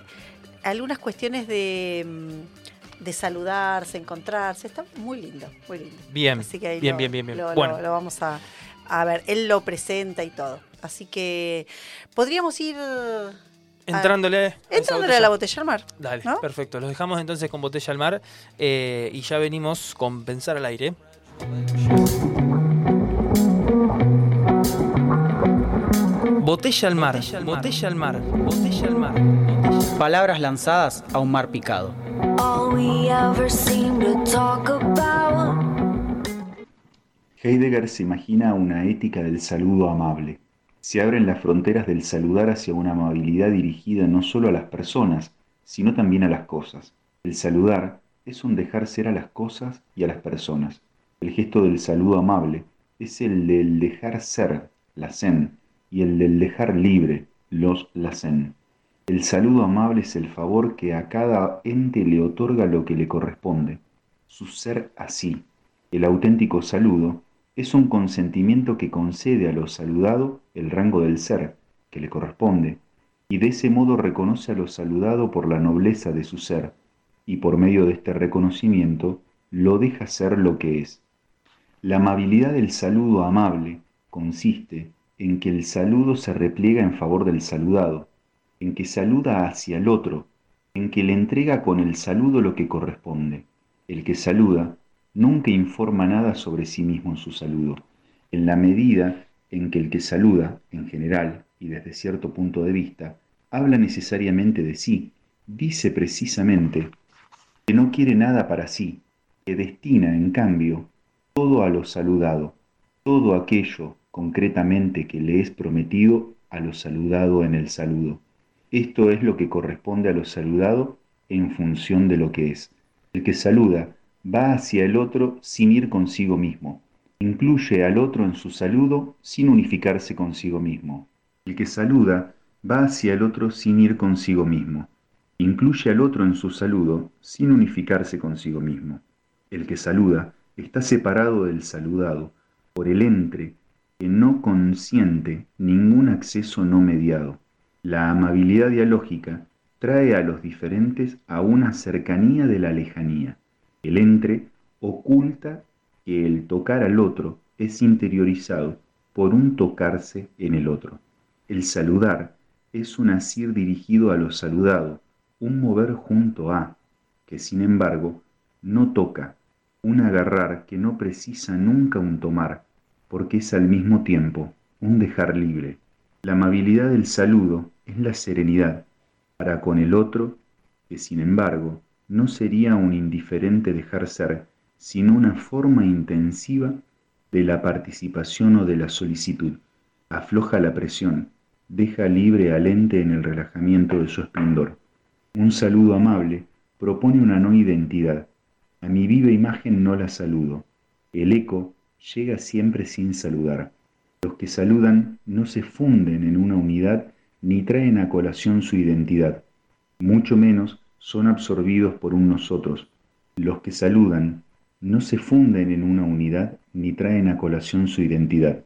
algunas 0.62 0.98
cuestiones 0.98 1.46
de, 1.46 2.04
mm, 2.06 2.65
de 3.00 3.12
saludarse, 3.12 3.98
encontrarse, 3.98 4.66
está 4.66 4.84
muy 4.96 5.20
lindo, 5.20 5.46
muy 5.68 5.78
lindo. 5.78 5.96
Bien, 6.10 6.40
Así 6.40 6.58
que 6.58 6.68
ahí 6.68 6.80
bien, 6.80 6.94
lo- 6.94 6.98
bien, 6.98 7.12
bien, 7.12 7.26
bien. 7.26 7.38
Lo, 7.38 7.48
lo- 7.48 7.54
Bueno. 7.54 7.80
lo 7.80 7.90
vamos 7.90 8.22
a, 8.22 8.40
a 8.88 9.04
ver, 9.04 9.22
él 9.26 9.48
lo 9.48 9.60
presenta 9.62 10.24
y 10.24 10.30
todo. 10.30 10.60
Así 10.82 11.06
que 11.06 11.66
podríamos 12.14 12.58
ir 12.60 12.76
Entrándole, 13.86 14.46
a 14.46 14.56
entrándole 14.70 15.00
botella. 15.02 15.16
a 15.16 15.20
la 15.20 15.28
botella 15.28 15.60
al 15.60 15.66
mar. 15.66 15.84
Dale, 15.98 16.22
¿no? 16.24 16.40
perfecto. 16.40 16.80
Los 16.80 16.88
dejamos 16.88 17.20
entonces 17.20 17.48
con 17.50 17.60
botella 17.60 17.92
al 17.92 17.98
mar 17.98 18.22
eh, 18.58 19.10
y 19.12 19.20
ya 19.20 19.38
venimos 19.38 19.94
con 19.94 20.24
pensar 20.24 20.56
al 20.56 20.64
aire. 20.66 20.94
Botella 26.40 26.88
al 26.88 26.94
mar, 26.94 27.20
botella 27.44 27.88
al 27.88 27.94
mar, 27.96 28.20
botella 28.20 28.86
al 28.86 28.94
mar. 28.96 29.14
Palabras 29.98 30.40
lanzadas 30.40 31.04
a 31.12 31.18
un 31.18 31.30
mar 31.30 31.48
picado. 31.48 31.94
Heidegger 37.42 37.88
se 37.88 38.02
imagina 38.02 38.52
una 38.52 38.84
ética 38.84 39.22
del 39.22 39.40
saludo 39.40 39.88
amable. 39.88 40.38
Se 40.80 41.00
abren 41.00 41.24
las 41.26 41.40
fronteras 41.40 41.86
del 41.86 42.02
saludar 42.02 42.50
hacia 42.50 42.74
una 42.74 42.92
amabilidad 42.92 43.50
dirigida 43.50 44.06
no 44.06 44.20
solo 44.22 44.48
a 44.48 44.52
las 44.52 44.64
personas, 44.64 45.32
sino 45.64 45.94
también 45.94 46.22
a 46.24 46.28
las 46.28 46.46
cosas. 46.46 46.92
El 47.24 47.34
saludar 47.34 48.00
es 48.26 48.44
un 48.44 48.56
dejar 48.56 48.86
ser 48.86 49.08
a 49.08 49.12
las 49.12 49.28
cosas 49.28 49.82
y 49.94 50.04
a 50.04 50.08
las 50.08 50.18
personas. 50.18 50.82
El 51.20 51.30
gesto 51.30 51.62
del 51.62 51.78
saludo 51.78 52.18
amable 52.18 52.64
es 52.98 53.22
el 53.22 53.46
del 53.46 53.80
dejar 53.80 54.20
ser, 54.20 54.68
la 54.94 55.12
zen, 55.12 55.52
y 55.90 56.02
el 56.02 56.18
del 56.18 56.38
dejar 56.38 56.76
libre, 56.76 57.24
los 57.48 57.88
la 57.94 58.12
zen. 58.12 58.54
El 59.08 59.22
saludo 59.22 59.62
amable 59.62 60.00
es 60.00 60.16
el 60.16 60.26
favor 60.26 60.74
que 60.74 60.92
a 60.92 61.08
cada 61.08 61.60
ente 61.62 62.04
le 62.04 62.20
otorga 62.20 62.66
lo 62.66 62.84
que 62.84 62.96
le 62.96 63.06
corresponde, 63.06 63.78
su 64.26 64.46
ser 64.46 64.90
así. 64.96 65.44
El 65.92 66.04
auténtico 66.04 66.60
saludo 66.60 67.22
es 67.54 67.72
un 67.72 67.86
consentimiento 67.86 68.76
que 68.76 68.90
concede 68.90 69.48
a 69.48 69.52
lo 69.52 69.68
saludado 69.68 70.40
el 70.54 70.72
rango 70.72 71.02
del 71.02 71.18
ser 71.18 71.54
que 71.90 72.00
le 72.00 72.10
corresponde, 72.10 72.78
y 73.28 73.38
de 73.38 73.46
ese 73.46 73.70
modo 73.70 73.96
reconoce 73.96 74.50
a 74.50 74.54
lo 74.56 74.66
saludado 74.66 75.30
por 75.30 75.48
la 75.48 75.60
nobleza 75.60 76.10
de 76.10 76.24
su 76.24 76.38
ser, 76.38 76.72
y 77.26 77.36
por 77.36 77.58
medio 77.58 77.86
de 77.86 77.92
este 77.92 78.12
reconocimiento 78.12 79.20
lo 79.52 79.78
deja 79.78 80.08
ser 80.08 80.36
lo 80.36 80.58
que 80.58 80.80
es. 80.80 81.00
La 81.80 81.98
amabilidad 81.98 82.54
del 82.54 82.72
saludo 82.72 83.22
amable 83.22 83.82
consiste 84.10 84.90
en 85.16 85.38
que 85.38 85.50
el 85.50 85.62
saludo 85.62 86.16
se 86.16 86.34
repliega 86.34 86.82
en 86.82 86.94
favor 86.94 87.24
del 87.24 87.40
saludado, 87.40 88.08
en 88.60 88.74
que 88.74 88.84
saluda 88.84 89.46
hacia 89.46 89.78
el 89.78 89.88
otro, 89.88 90.26
en 90.74 90.90
que 90.90 91.02
le 91.02 91.12
entrega 91.12 91.62
con 91.62 91.80
el 91.80 91.96
saludo 91.96 92.40
lo 92.40 92.54
que 92.54 92.68
corresponde. 92.68 93.44
El 93.88 94.04
que 94.04 94.14
saluda 94.14 94.76
nunca 95.14 95.50
informa 95.50 96.06
nada 96.06 96.34
sobre 96.34 96.66
sí 96.66 96.82
mismo 96.82 97.12
en 97.12 97.16
su 97.16 97.32
saludo, 97.32 97.76
en 98.32 98.46
la 98.46 98.56
medida 98.56 99.24
en 99.50 99.70
que 99.70 99.78
el 99.78 99.90
que 99.90 100.00
saluda, 100.00 100.60
en 100.70 100.88
general 100.88 101.44
y 101.58 101.68
desde 101.68 101.94
cierto 101.94 102.34
punto 102.34 102.64
de 102.64 102.72
vista, 102.72 103.16
habla 103.50 103.78
necesariamente 103.78 104.62
de 104.62 104.74
sí, 104.74 105.12
dice 105.46 105.90
precisamente 105.90 106.90
que 107.64 107.74
no 107.74 107.90
quiere 107.90 108.14
nada 108.14 108.48
para 108.48 108.68
sí, 108.68 109.00
que 109.44 109.56
destina, 109.56 110.14
en 110.14 110.30
cambio, 110.30 110.88
todo 111.32 111.62
a 111.62 111.68
lo 111.68 111.84
saludado, 111.84 112.54
todo 113.02 113.34
aquello 113.34 113.96
concretamente 114.10 115.06
que 115.06 115.20
le 115.20 115.40
es 115.40 115.50
prometido 115.50 116.34
a 116.50 116.60
lo 116.60 116.72
saludado 116.72 117.44
en 117.44 117.54
el 117.54 117.68
saludo. 117.68 118.20
Esto 118.70 119.10
es 119.10 119.22
lo 119.22 119.36
que 119.36 119.48
corresponde 119.48 120.08
a 120.08 120.12
lo 120.12 120.24
saludado 120.24 120.98
en 121.28 121.52
función 121.52 122.08
de 122.08 122.16
lo 122.16 122.32
que 122.32 122.50
es. 122.50 122.70
El 123.12 123.22
que 123.22 123.32
saluda 123.32 123.94
va 124.24 124.52
hacia 124.52 124.84
el 124.84 124.96
otro 124.96 125.38
sin 125.40 125.72
ir 125.72 125.88
consigo 125.88 126.36
mismo. 126.36 126.82
Incluye 127.20 127.84
al 127.84 127.96
otro 127.98 128.24
en 128.24 128.34
su 128.34 128.50
saludo 128.50 129.16
sin 129.22 129.48
unificarse 129.48 130.14
consigo 130.14 130.60
mismo. 130.60 131.08
El 131.44 131.54
que 131.54 131.66
saluda 131.66 132.34
va 132.68 132.84
hacia 132.84 133.14
el 133.14 133.22
otro 133.22 133.50
sin 133.50 133.80
ir 133.80 133.96
consigo 133.96 134.44
mismo. 134.44 134.88
Incluye 135.38 135.90
al 135.90 136.00
otro 136.00 136.24
en 136.24 136.34
su 136.34 136.50
saludo 136.50 137.10
sin 137.20 137.52
unificarse 137.52 138.18
consigo 138.18 138.60
mismo. 138.60 139.00
El 139.50 139.66
que 139.66 139.76
saluda 139.76 140.34
está 140.56 140.82
separado 140.82 141.44
del 141.44 141.62
saludado, 141.62 142.32
por 142.72 142.88
el 142.88 143.02
entre 143.02 143.54
que 143.98 144.08
no 144.08 144.42
consiente 144.42 145.46
ningún 145.56 146.08
acceso 146.08 146.64
no 146.64 146.80
mediado. 146.80 147.38
La 147.88 148.10
amabilidad 148.10 148.70
dialógica 148.70 149.46
trae 149.78 150.16
a 150.16 150.20
los 150.20 150.42
diferentes 150.42 151.18
a 151.28 151.40
una 151.40 151.72
cercanía 151.72 152.48
de 152.48 152.58
la 152.58 152.72
lejanía. 152.72 153.36
El 153.84 153.98
entre 153.98 154.48
oculta 154.80 155.62
que 156.04 156.26
el 156.26 156.48
tocar 156.48 156.82
al 156.82 156.98
otro 156.98 157.38
es 157.58 157.82
interiorizado 157.82 158.76
por 159.12 159.34
un 159.34 159.54
tocarse 159.54 160.26
en 160.36 160.56
el 160.56 160.66
otro. 160.66 160.98
El 161.46 161.62
saludar 161.62 162.34
es 162.72 162.98
un 162.98 163.08
asir 163.10 163.52
dirigido 163.52 164.10
a 164.10 164.16
lo 164.16 164.32
saludado, 164.32 165.00
un 165.38 165.60
mover 165.60 165.92
junto 165.92 166.50
a, 166.50 166.76
que 167.24 167.38
sin 167.38 167.62
embargo 167.62 168.20
no 168.62 168.94
toca, 168.94 169.36
un 169.82 170.00
agarrar 170.00 170.66
que 170.66 170.76
no 170.76 170.98
precisa 170.98 171.56
nunca 171.56 172.00
un 172.00 172.18
tomar, 172.18 172.64
porque 173.06 173.36
es 173.36 173.54
al 173.54 173.68
mismo 173.68 174.02
tiempo 174.02 174.52
un 174.80 174.98
dejar 174.98 175.36
libre. 175.36 175.78
La 176.22 176.32
amabilidad 176.32 176.90
del 176.90 177.06
saludo 177.06 177.70
es 177.86 177.98
la 177.98 178.14
serenidad 178.14 178.84
para 179.36 179.60
con 179.60 179.78
el 179.78 179.94
otro, 179.94 180.36
que 180.88 180.98
sin 180.98 181.20
embargo 181.20 181.80
no 182.08 182.28
sería 182.28 182.74
un 182.74 182.92
indiferente 182.92 183.72
dejar 183.72 184.08
ser, 184.08 184.46
sino 184.76 185.14
una 185.14 185.34
forma 185.34 185.84
intensiva 185.84 186.74
de 187.32 187.44
la 187.44 187.62
participación 187.62 188.56
o 188.56 188.64
de 188.64 188.76
la 188.76 188.88
solicitud. 188.88 189.52
Afloja 190.08 190.60
la 190.60 190.74
presión, 190.74 191.28
deja 191.68 192.06
libre 192.06 192.52
al 192.52 192.66
ente 192.66 193.00
en 193.00 193.10
el 193.10 193.24
relajamiento 193.24 194.00
de 194.00 194.08
su 194.08 194.22
esplendor. 194.22 194.78
Un 195.34 195.50
saludo 195.50 195.94
amable 195.94 196.44
propone 196.78 197.20
una 197.20 197.40
no 197.40 197.54
identidad. 197.54 198.26
A 198.80 198.88
mi 198.88 199.06
viva 199.06 199.30
imagen 199.30 199.82
no 199.82 199.96
la 199.96 200.08
saludo. 200.08 200.64
El 201.12 201.32
eco 201.32 201.74
llega 202.14 202.38
siempre 202.38 202.86
sin 202.86 203.14
saludar. 203.14 203.72
Los 204.22 204.34
que 204.34 204.46
saludan 204.46 205.18
no 205.26 205.46
se 205.46 205.62
funden 205.62 206.24
en 206.24 206.36
una 206.36 206.54
unidad 206.54 207.06
ni 207.42 207.62
traen 207.62 207.98
a 207.98 208.08
colación 208.08 208.62
su 208.62 208.76
identidad, 208.76 209.42
mucho 209.98 210.36
menos 210.36 210.80
son 210.98 211.26
absorbidos 211.26 211.94
por 211.94 212.14
un 212.14 212.28
nosotros. 212.28 212.88
Los 213.36 213.60
que 213.60 213.72
saludan 213.72 214.42
no 214.80 215.00
se 215.00 215.18
funden 215.18 215.70
en 215.70 215.82
una 215.82 216.02
unidad 216.02 216.58
ni 216.72 216.92
traen 216.92 217.28
a 217.28 217.38
colación 217.38 217.88
su 217.88 218.02
identidad, 218.02 218.60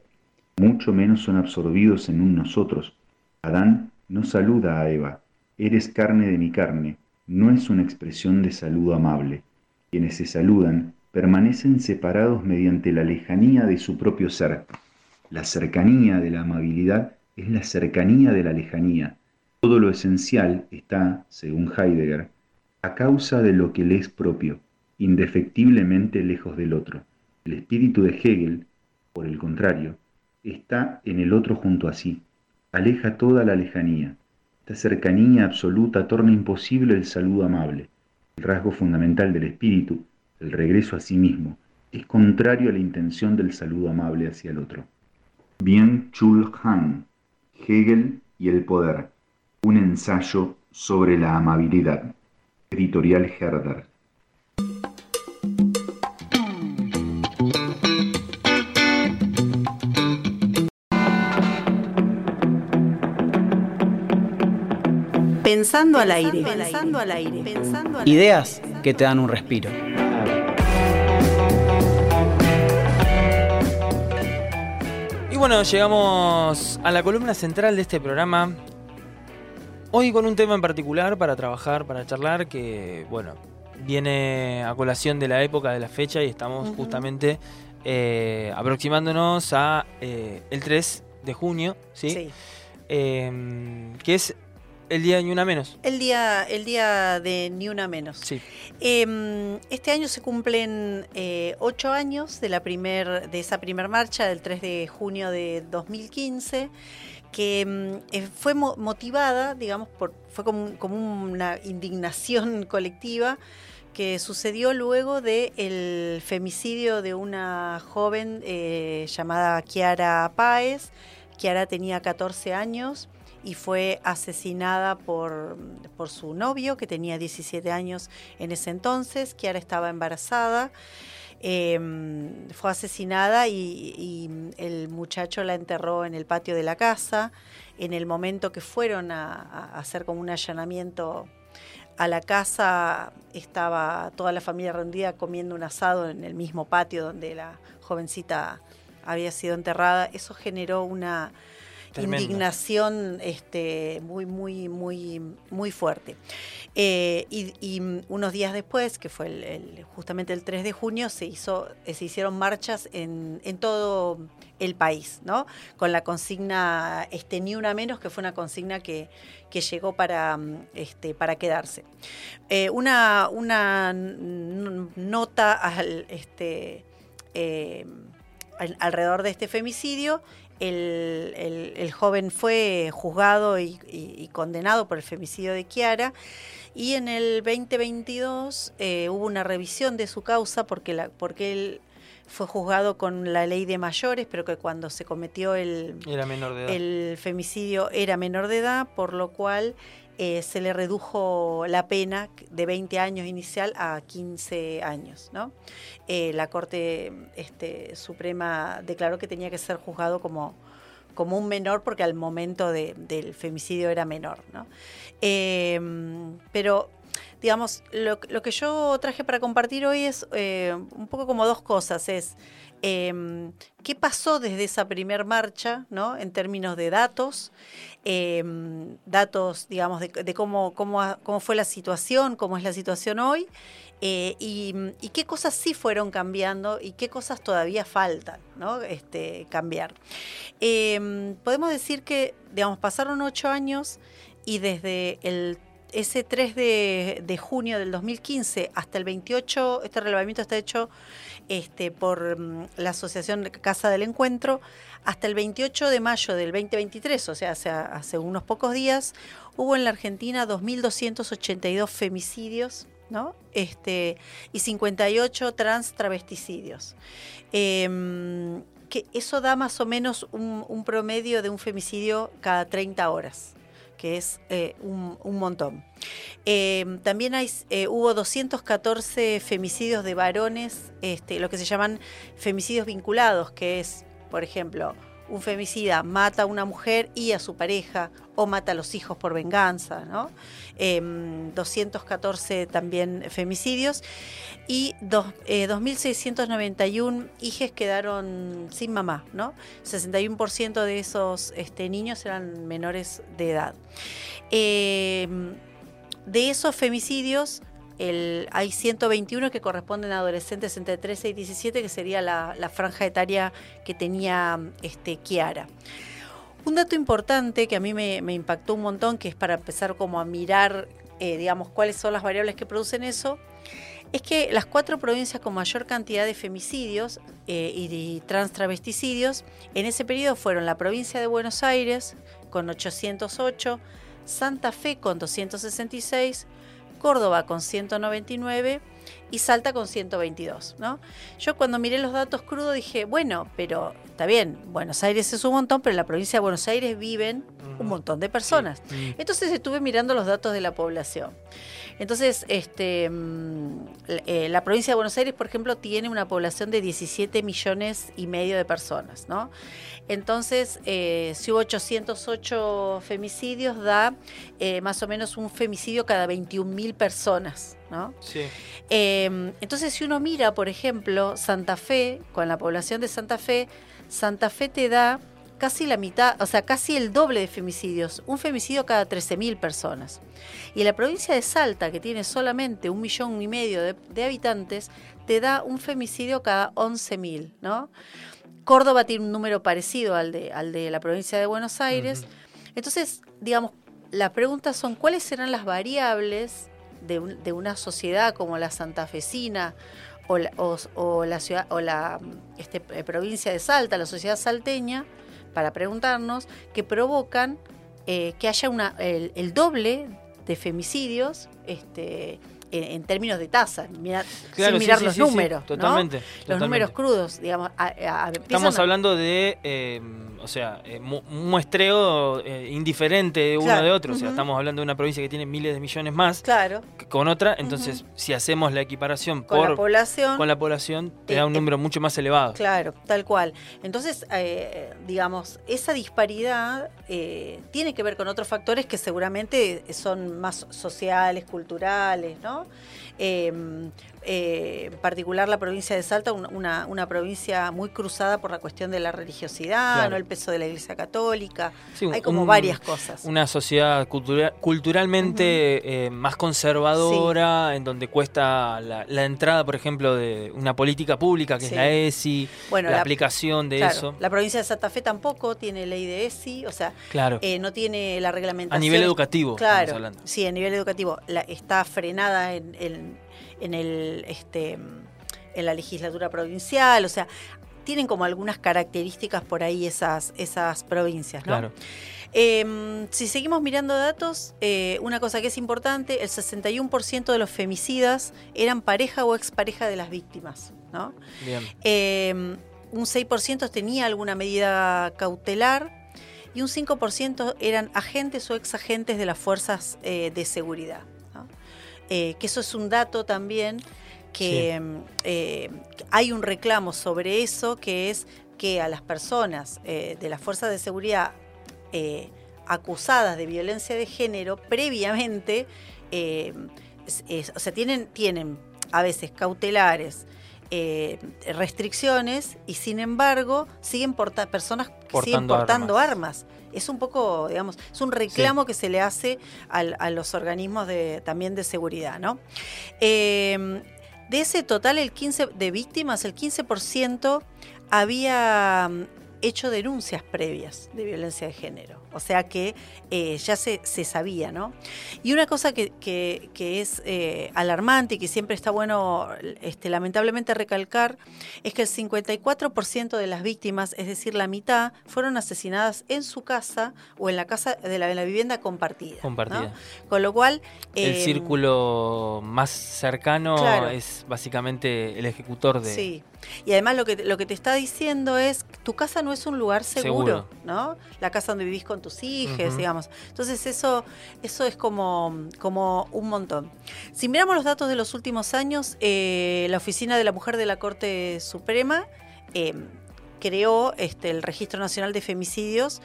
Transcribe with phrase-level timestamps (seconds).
[0.58, 2.94] mucho menos son absorbidos en un nosotros.
[3.42, 5.20] Adán no saluda a Eva,
[5.56, 6.96] eres carne de mi carne,
[7.26, 9.42] no es una expresión de saludo amable.
[9.90, 14.66] Quienes se saludan permanecen separados mediante la lejanía de su propio ser.
[15.30, 19.16] La cercanía de la amabilidad es la cercanía de la lejanía.
[19.60, 22.28] Todo lo esencial está, según Heidegger,
[22.82, 24.60] a causa de lo que le es propio,
[24.98, 27.02] indefectiblemente lejos del otro.
[27.46, 28.66] El espíritu de Hegel,
[29.14, 29.96] por el contrario,
[30.44, 32.20] está en el otro junto a sí,
[32.72, 34.16] aleja toda la lejanía.
[34.60, 37.88] Esta cercanía absoluta torna imposible el saludo amable.
[38.36, 40.04] El rasgo fundamental del espíritu,
[40.40, 41.58] el regreso a sí mismo,
[41.90, 44.84] es contrario a la intención del saludo amable hacia el otro.
[45.58, 47.04] Bien Chul Han,
[47.66, 49.10] Hegel y el poder,
[49.62, 52.14] un ensayo sobre la amabilidad.
[52.70, 53.86] Editorial Herder.
[65.42, 66.42] Pensando al aire.
[66.42, 67.42] Pensando al aire.
[67.42, 68.10] Pensando al aire.
[68.10, 69.68] Ideas que te dan un respiro.
[75.40, 78.54] Bueno, llegamos a la columna central de este programa.
[79.90, 83.36] Hoy con un tema en particular para trabajar, para charlar, que bueno,
[83.86, 87.38] viene a colación de la época, de la fecha, y estamos justamente
[87.86, 92.10] eh, aproximándonos a eh, el 3 de junio, ¿sí?
[92.10, 92.30] Sí.
[92.90, 94.36] Eh, que es
[94.90, 95.78] el día de Ni Una Menos.
[95.82, 98.18] El día, el día de Ni Una Menos.
[98.18, 98.40] Sí.
[98.80, 104.26] Eh, este año se cumplen eh, ocho años de, la primer, de esa primer marcha
[104.26, 106.68] del 3 de junio de 2015
[107.32, 113.38] que mm, eh, fue mo- motivada, digamos, por, fue como, como una indignación colectiva
[113.94, 120.90] que sucedió luego del femicidio de una joven eh, llamada Kiara Páez.
[121.36, 123.08] Kiara tenía 14 años
[123.42, 125.56] y fue asesinada por,
[125.96, 129.34] por su novio, que tenía 17 años en ese entonces.
[129.34, 130.70] Kiara estaba embarazada.
[131.42, 131.78] eh,
[132.52, 137.32] fue asesinada y, el muchacho la enterró en el patio de la casa.
[137.78, 141.26] En el momento que fueron a, a hacer como un allanamiento
[141.96, 147.04] a la casa, estaba toda la familia reunida comiendo un asado en el mismo patio
[147.04, 148.60] donde la jovencita
[149.04, 150.06] había sido enterrada.
[150.12, 151.32] Eso generó una
[152.22, 155.20] Indignación este, muy, muy, muy,
[155.50, 156.16] muy fuerte.
[156.74, 162.04] Eh, y, unos días después, que fue justamente el 3 de junio, se, hizo, se
[162.04, 164.18] hicieron marchas en, en todo
[164.60, 165.46] el país, ¿no?
[165.76, 169.08] Con la consigna este, Ni una menos, que fue una consigna que,
[169.50, 170.38] que llegó para,
[170.74, 171.84] este, para quedarse.
[172.50, 176.84] Eh, una, una nota al, este,
[177.34, 177.86] eh,
[178.58, 180.22] al- alrededor de este femicidio.
[180.60, 186.12] El, el- el joven fue juzgado y, y- y condenado por el femicidio de Kiara.
[186.74, 191.80] Y en el 2022 eh, hubo una revisión de su causa porque, la, porque él
[192.28, 196.54] fue juzgado con la ley de mayores, pero que cuando se cometió el, Era menor
[196.54, 196.70] de edad.
[196.74, 199.74] el femicidio era menor de edad, por lo cual
[200.22, 205.30] eh, se le redujo la pena de 20 años inicial a 15 años.
[205.32, 205.50] ¿no?
[206.08, 210.54] Eh, la Corte este, Suprema declaró que tenía que ser juzgado como,
[211.14, 214.40] como un menor porque al momento de- del femicidio era menor.
[214.52, 214.66] ¿no?
[215.22, 215.80] Eh,
[216.52, 216.90] pero
[217.40, 222.10] digamos, lo, que yo traje para compartir hoy es eh, un poco como dos cosas.
[222.10, 222.36] Es
[222.82, 223.50] eh,
[223.82, 226.16] qué pasó desde esa primer marcha, ¿no?
[226.16, 227.52] En términos de datos,
[228.04, 228.42] eh,
[229.06, 233.46] datos, digamos, de, de cómo, cómo, cómo fue la situación, cómo es la situación hoy,
[234.02, 238.80] eh, y, qué cosas sí fueron cambiando y qué cosas todavía faltan, ¿no?
[238.80, 239.92] Este, cambiar.
[240.60, 243.98] Eh, podemos decir que, digamos, pasaron ocho años
[244.46, 245.58] y desde el
[245.92, 250.88] ese 3 de, de junio del 2015 hasta el 28, este relevamiento está hecho
[251.50, 254.60] este, por mm, la Asociación Casa del Encuentro,
[255.04, 259.14] hasta el 28 de mayo del 2023, o sea, hace, unos pocos días,
[259.56, 263.34] hubo en la Argentina 2.282 femicidios, ¿no?
[263.52, 264.16] Este,
[264.52, 266.94] y 58 trans travesticidios.
[267.52, 273.54] Em, que eso da más o menos un promedio de un femicidio cada 30 horas
[274.00, 275.84] que es eh, un, un montón.
[276.46, 282.00] Eh, también hay, eh, hubo 214 femicidios de varones, este, lo que se llaman
[282.34, 284.94] femicidios vinculados, que es, por ejemplo,
[285.30, 289.16] un femicida mata a una mujer y a su pareja, o mata a los hijos
[289.16, 290.30] por venganza, ¿no?
[290.76, 294.02] Em, 214 también femicidios,
[294.66, 299.52] y dos- eh, 2.691 hijes quedaron sin mamá, ¿no?
[299.84, 303.74] 61% de esos este, niños eran menores de edad.
[304.50, 305.54] Em,
[306.26, 307.62] de esos femicidios,
[308.50, 313.52] hay 121 que corresponden a adolescentes entre 13 y 17, que sería la, franja etaria
[313.84, 315.66] que tenía este, Kiara.
[316.64, 319.96] Un dato importante que a mí me, me impactó un montón, que es para empezar
[319.96, 320.88] como a mirar,
[321.18, 323.38] eh, digamos, cuáles son las variables que producen eso,
[324.12, 329.44] es que las cuatro provincias con mayor cantidad de femicidios eh, y, de trans travesticidios
[329.74, 332.16] en ese periodo fueron la provincia de Buenos Aires
[332.50, 333.78] con 808,
[334.24, 336.46] Santa Fe con 266,
[337.00, 338.80] Córdoba con 199
[339.30, 340.76] y Salta con 122.
[340.78, 340.98] ¿no?
[341.38, 345.52] Yo cuando miré los datos crudos dije, bueno, pero está bien, Buenos Aires es un
[345.52, 347.44] montón, pero en la provincia de Buenos Aires viven
[347.78, 348.82] un montón de personas.
[348.90, 349.12] Mm.
[349.18, 351.30] Entonces estuve mirando los datos de la población.
[351.98, 356.70] Entonces, este, mm, la- eh, la provincia de Buenos Aires, por ejemplo, tiene una población
[356.70, 359.50] de 17 millones y medio de personas, ¿no?
[360.08, 364.14] Entonces, eh, si hubo 808 femicidios, da
[364.58, 368.14] eh, más o menos un femicidio cada 21 mil personas, ¿no?
[368.20, 368.42] Sí.
[368.88, 373.68] Eh, entonces, si uno mira, por ejemplo, Santa Fe, con la población de Santa Fe,
[374.08, 375.20] Santa Fe te da
[375.58, 380.22] casi la mitad, o sea, casi el doble de femicidios, un femicidio cada 13.000 personas.
[380.74, 384.90] Y la provincia de Salta, que tiene solamente un millón y medio de, de habitantes,
[385.26, 387.90] te da un femicidio cada 11.000, ¿no?
[388.64, 392.24] Córdoba tiene un número parecido al de, al de la provincia de Buenos Aires.
[392.74, 393.72] Entonces, digamos,
[394.10, 396.69] las preguntas son, ¿cuáles serán las variables
[397.02, 399.74] de, un- de una sociedad como la santafesina
[400.28, 402.18] o la, o- o la ciudad o la
[402.58, 405.04] este, eh, provincia de Salta, la sociedad salteña,
[405.54, 407.58] para preguntarnos, que provocan
[408.06, 410.06] eh, que haya una, el, el doble
[410.46, 412.38] de femicidios este,
[412.70, 415.60] en, en términos de tasa, mira- Claro, sin mirar sí, los sí, sí, números.
[415.62, 415.66] ¿no?
[415.66, 417.70] totalmente, Los números crudos, digamos.
[417.76, 420.00] a- Estamos hablando de, eh,
[420.42, 424.14] o sea, eh, mu- un muestreo eh, indiferente de uno de otro.
[424.14, 427.06] O sea, estamos hablando de una provincia que tiene miles de millones más Claro, que
[427.06, 427.54] con otra.
[427.58, 430.36] Entonces, si hacemos la equiparación con la por, población.
[430.36, 432.54] con la población, te Eh, da un eh, número mucho más elevado.
[432.54, 433.52] Claro, tal cual.
[433.82, 434.26] Entonces,
[435.06, 436.90] digamos, esa disparidad
[437.70, 442.66] tiene que ver con otros factores que seguramente son más sociales, culturales, ¿no?
[444.22, 448.58] Eh, en particular la provincia de Salta, un- una, una provincia muy cruzada por la
[448.58, 450.10] cuestión de la religiosidad, Claro.
[450.10, 450.16] ¿no?
[450.16, 451.72] el peso de la Iglesia Católica.
[451.94, 453.24] Sí, Hay como un- varias cosas.
[453.24, 460.14] Una sociedad cultura- culturalmente eh, más conservadora, en donde cuesta la, la entrada, por ejemplo,
[460.14, 461.70] de una política pública, que Sí.
[461.74, 464.14] es la ESI, Bueno, la, la- aplicación de Claro, eso.
[464.20, 467.38] La provincia de Santa Fe tampoco tiene ley de ESI, o sea, Claro.
[467.42, 468.76] eh, no tiene la reglamentación.
[468.76, 470.18] a nivel educativo, Claro, hablando.
[470.24, 471.18] sí, a nivel educativo.
[471.26, 473.29] La- está frenada en, en-
[473.60, 474.78] en el, este,
[475.54, 477.26] en la legislatura provincial, o sea,
[477.84, 481.52] tienen como algunas características por ahí esas, esas provincias, ¿no?
[481.52, 481.72] Claro.
[482.32, 487.50] Eh, si seguimos mirando datos, eh, una cosa que es importante, el 61% de los
[487.50, 491.12] femicidas eran pareja o expareja de las víctimas, ¿no?
[491.44, 491.66] Bien.
[491.82, 492.56] Eh,
[492.92, 496.10] un 6% tenía alguna medida cautelar
[496.54, 501.02] y un 5% eran agentes o exagentes de las fuerzas eh, de seguridad.
[502.10, 503.78] Eh, que eso es un dato también
[504.32, 504.80] que
[505.24, 505.70] eh,
[506.10, 508.26] hay un reclamo sobre eso, que es
[508.58, 511.32] que a las personas eh, de las fuerzas de seguridad
[511.92, 512.28] eh,
[512.66, 515.66] acusadas de violencia de género previamente
[516.10, 518.58] es- es- o sea, tienen, tienen
[518.92, 520.26] a veces cautelares,
[520.72, 521.18] eh,
[521.54, 526.44] restricciones y sin embargo siguen porta personas que siguen Portando portando armas.
[526.44, 526.59] armas.
[526.72, 530.86] Es un poco, digamos, es un reclamo que se le hace al- a los organismos
[530.86, 532.38] de, también de seguridad, ¿no?
[533.00, 533.82] Eh,
[534.28, 537.42] de ese total, el 15 de víctimas, el 15%
[537.90, 538.88] había
[539.42, 542.00] hecho denuncias previas de violencia de género.
[542.12, 542.74] O sea que
[543.10, 544.72] eh, ya se, se sabía, ¿no?
[545.22, 549.28] Y una cosa que, que- que es eh, alarmante y que siempre está bueno,
[549.62, 551.16] este, lamentablemente, recalcar,
[551.62, 556.42] es que el 54% de las víctimas, es decir, la mitad, fueron asesinadas en su
[556.42, 559.16] casa o en la casa de la, vivienda compartida.
[559.16, 559.22] ¿no?
[559.22, 559.72] Compartida.
[560.08, 560.60] Con lo cual...
[560.94, 563.88] El eh, círculo más cercano Claro.
[563.90, 565.94] es básicamente el ejecutor de...
[565.94, 566.24] Sí.
[566.64, 569.58] Y además lo que, lo que te está diciendo es, tu casa no es un
[569.58, 570.48] lugar seguro, Seguro.
[570.64, 570.96] ¿no?
[571.20, 573.10] La casa donde vivís con tus hijos, digamos.
[573.28, 574.04] Entonces eso,
[574.42, 576.70] eso es como, como un montón.
[577.12, 580.66] Si miramos los datos de los últimos años, eh, la Oficina de la Mujer de
[580.66, 582.06] la Corte Suprema
[582.54, 582.74] eh,
[583.38, 586.00] creó este, el Registro Nacional de Femicidios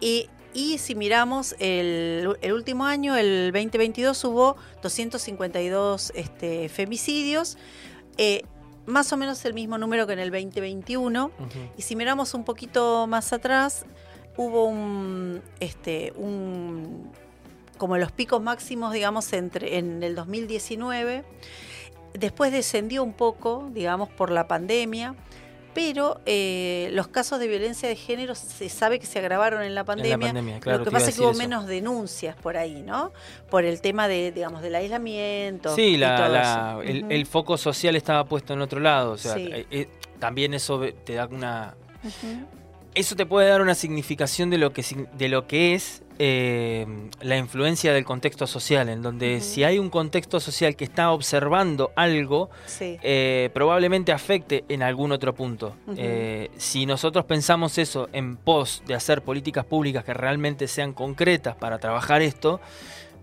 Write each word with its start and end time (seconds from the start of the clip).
y, 0.00 0.28
y 0.52 0.78
si 0.78 0.94
miramos 0.94 1.54
el, 1.58 2.36
el 2.40 2.52
último 2.52 2.84
año, 2.86 3.16
el 3.16 3.50
2022, 3.52 4.24
hubo 4.24 4.56
252 4.82 6.12
este, 6.14 6.68
femicidios. 6.68 7.56
eh, 8.16 8.42
más 8.86 9.12
o 9.12 9.16
menos 9.16 9.44
el 9.44 9.54
mismo 9.54 9.78
número 9.78 10.06
que 10.06 10.12
en 10.12 10.18
el 10.18 10.30
2021. 10.30 11.26
Ujú. 11.26 11.32
Y 11.76 11.82
si 11.82 11.96
miramos 11.96 12.34
un 12.34 12.44
poquito 12.44 13.06
más 13.06 13.32
atrás, 13.32 13.86
hubo 14.36 14.64
un, 14.66 15.42
este, 15.60 16.12
un 16.16 17.10
como 17.78 17.96
los 17.98 18.12
picos 18.12 18.40
máximos, 18.42 18.92
digamos, 18.92 19.32
entre, 19.32 19.78
en 19.78 20.02
el 20.02 20.14
2019. 20.14 21.24
Después 22.14 22.52
descendió 22.52 23.02
un 23.02 23.12
poco, 23.12 23.68
digamos, 23.72 24.08
por 24.08 24.30
la 24.30 24.46
pandemia. 24.46 25.14
Pero 25.74 26.20
eh, 26.24 26.88
los 26.92 27.08
casos 27.08 27.40
de 27.40 27.48
violencia 27.48 27.88
de 27.88 27.96
género 27.96 28.34
se 28.34 28.68
sabe 28.68 28.98
que 29.00 29.06
se 29.06 29.18
agravaron 29.18 29.62
en 29.62 29.74
la 29.74 29.84
pandemia. 29.84 30.18
pandemia, 30.18 30.60
claro, 30.60 30.78
Lo 30.78 30.84
que 30.84 30.90
pasa 30.92 31.08
es 31.10 31.16
que 31.16 31.22
hubo 31.22 31.30
eso. 31.32 31.38
menos 31.38 31.66
denuncias 31.66 32.36
por 32.36 32.56
ahí, 32.56 32.80
¿no? 32.82 33.12
Por 33.50 33.64
el 33.64 33.80
tema 33.80 34.06
de, 34.08 34.30
digamos, 34.32 34.62
del 34.62 34.74
aislamiento. 34.76 35.74
Sí, 35.74 35.82
y 35.82 35.96
la- 35.96 36.16
todo 36.16 36.28
la- 36.28 36.78
eso. 36.84 37.08
el, 37.10 37.26
foco 37.26 37.56
social 37.58 37.96
estaba 37.96 38.24
puesto 38.24 38.52
en 38.52 38.60
otro 38.60 38.78
lado. 38.80 39.12
O 39.12 39.18
sea, 39.18 39.34
Sí. 39.34 39.48
eh, 39.52 39.66
eh, 39.70 39.88
también 40.20 40.54
eso 40.54 40.80
te 41.04 41.14
da 41.14 41.26
una. 41.26 41.74
Eso 42.94 43.16
te 43.16 43.26
puede 43.26 43.48
dar 43.48 43.60
una 43.60 43.74
significación 43.74 44.50
de 44.50 44.58
lo 44.58 44.72
que, 44.72 44.84
de 45.18 45.28
lo 45.28 45.48
que 45.48 45.74
es 45.74 46.02
eh, 46.20 46.86
la 47.22 47.36
influencia 47.36 47.92
del 47.92 48.04
contexto 48.04 48.46
social, 48.46 48.88
en 48.88 49.02
donde 49.02 49.40
si 49.40 49.64
hay 49.64 49.80
un 49.80 49.90
contexto 49.90 50.38
social 50.38 50.76
que 50.76 50.84
está 50.84 51.10
observando 51.10 51.90
algo, 51.96 52.50
Sí. 52.66 52.98
eh, 53.02 53.50
probablemente 53.52 54.12
afecte 54.12 54.64
en 54.68 54.84
algún 54.84 55.10
otro 55.10 55.34
punto. 55.34 55.74
Eh, 55.96 56.50
si 56.56 56.86
nosotros 56.86 57.24
pensamos 57.24 57.78
eso 57.78 58.08
en 58.12 58.36
pos 58.36 58.82
de 58.86 58.94
hacer 58.94 59.22
políticas 59.22 59.64
públicas 59.64 60.04
que 60.04 60.14
realmente 60.14 60.68
sean 60.68 60.92
concretas 60.92 61.56
para 61.56 61.78
trabajar 61.80 62.22
esto, 62.22 62.60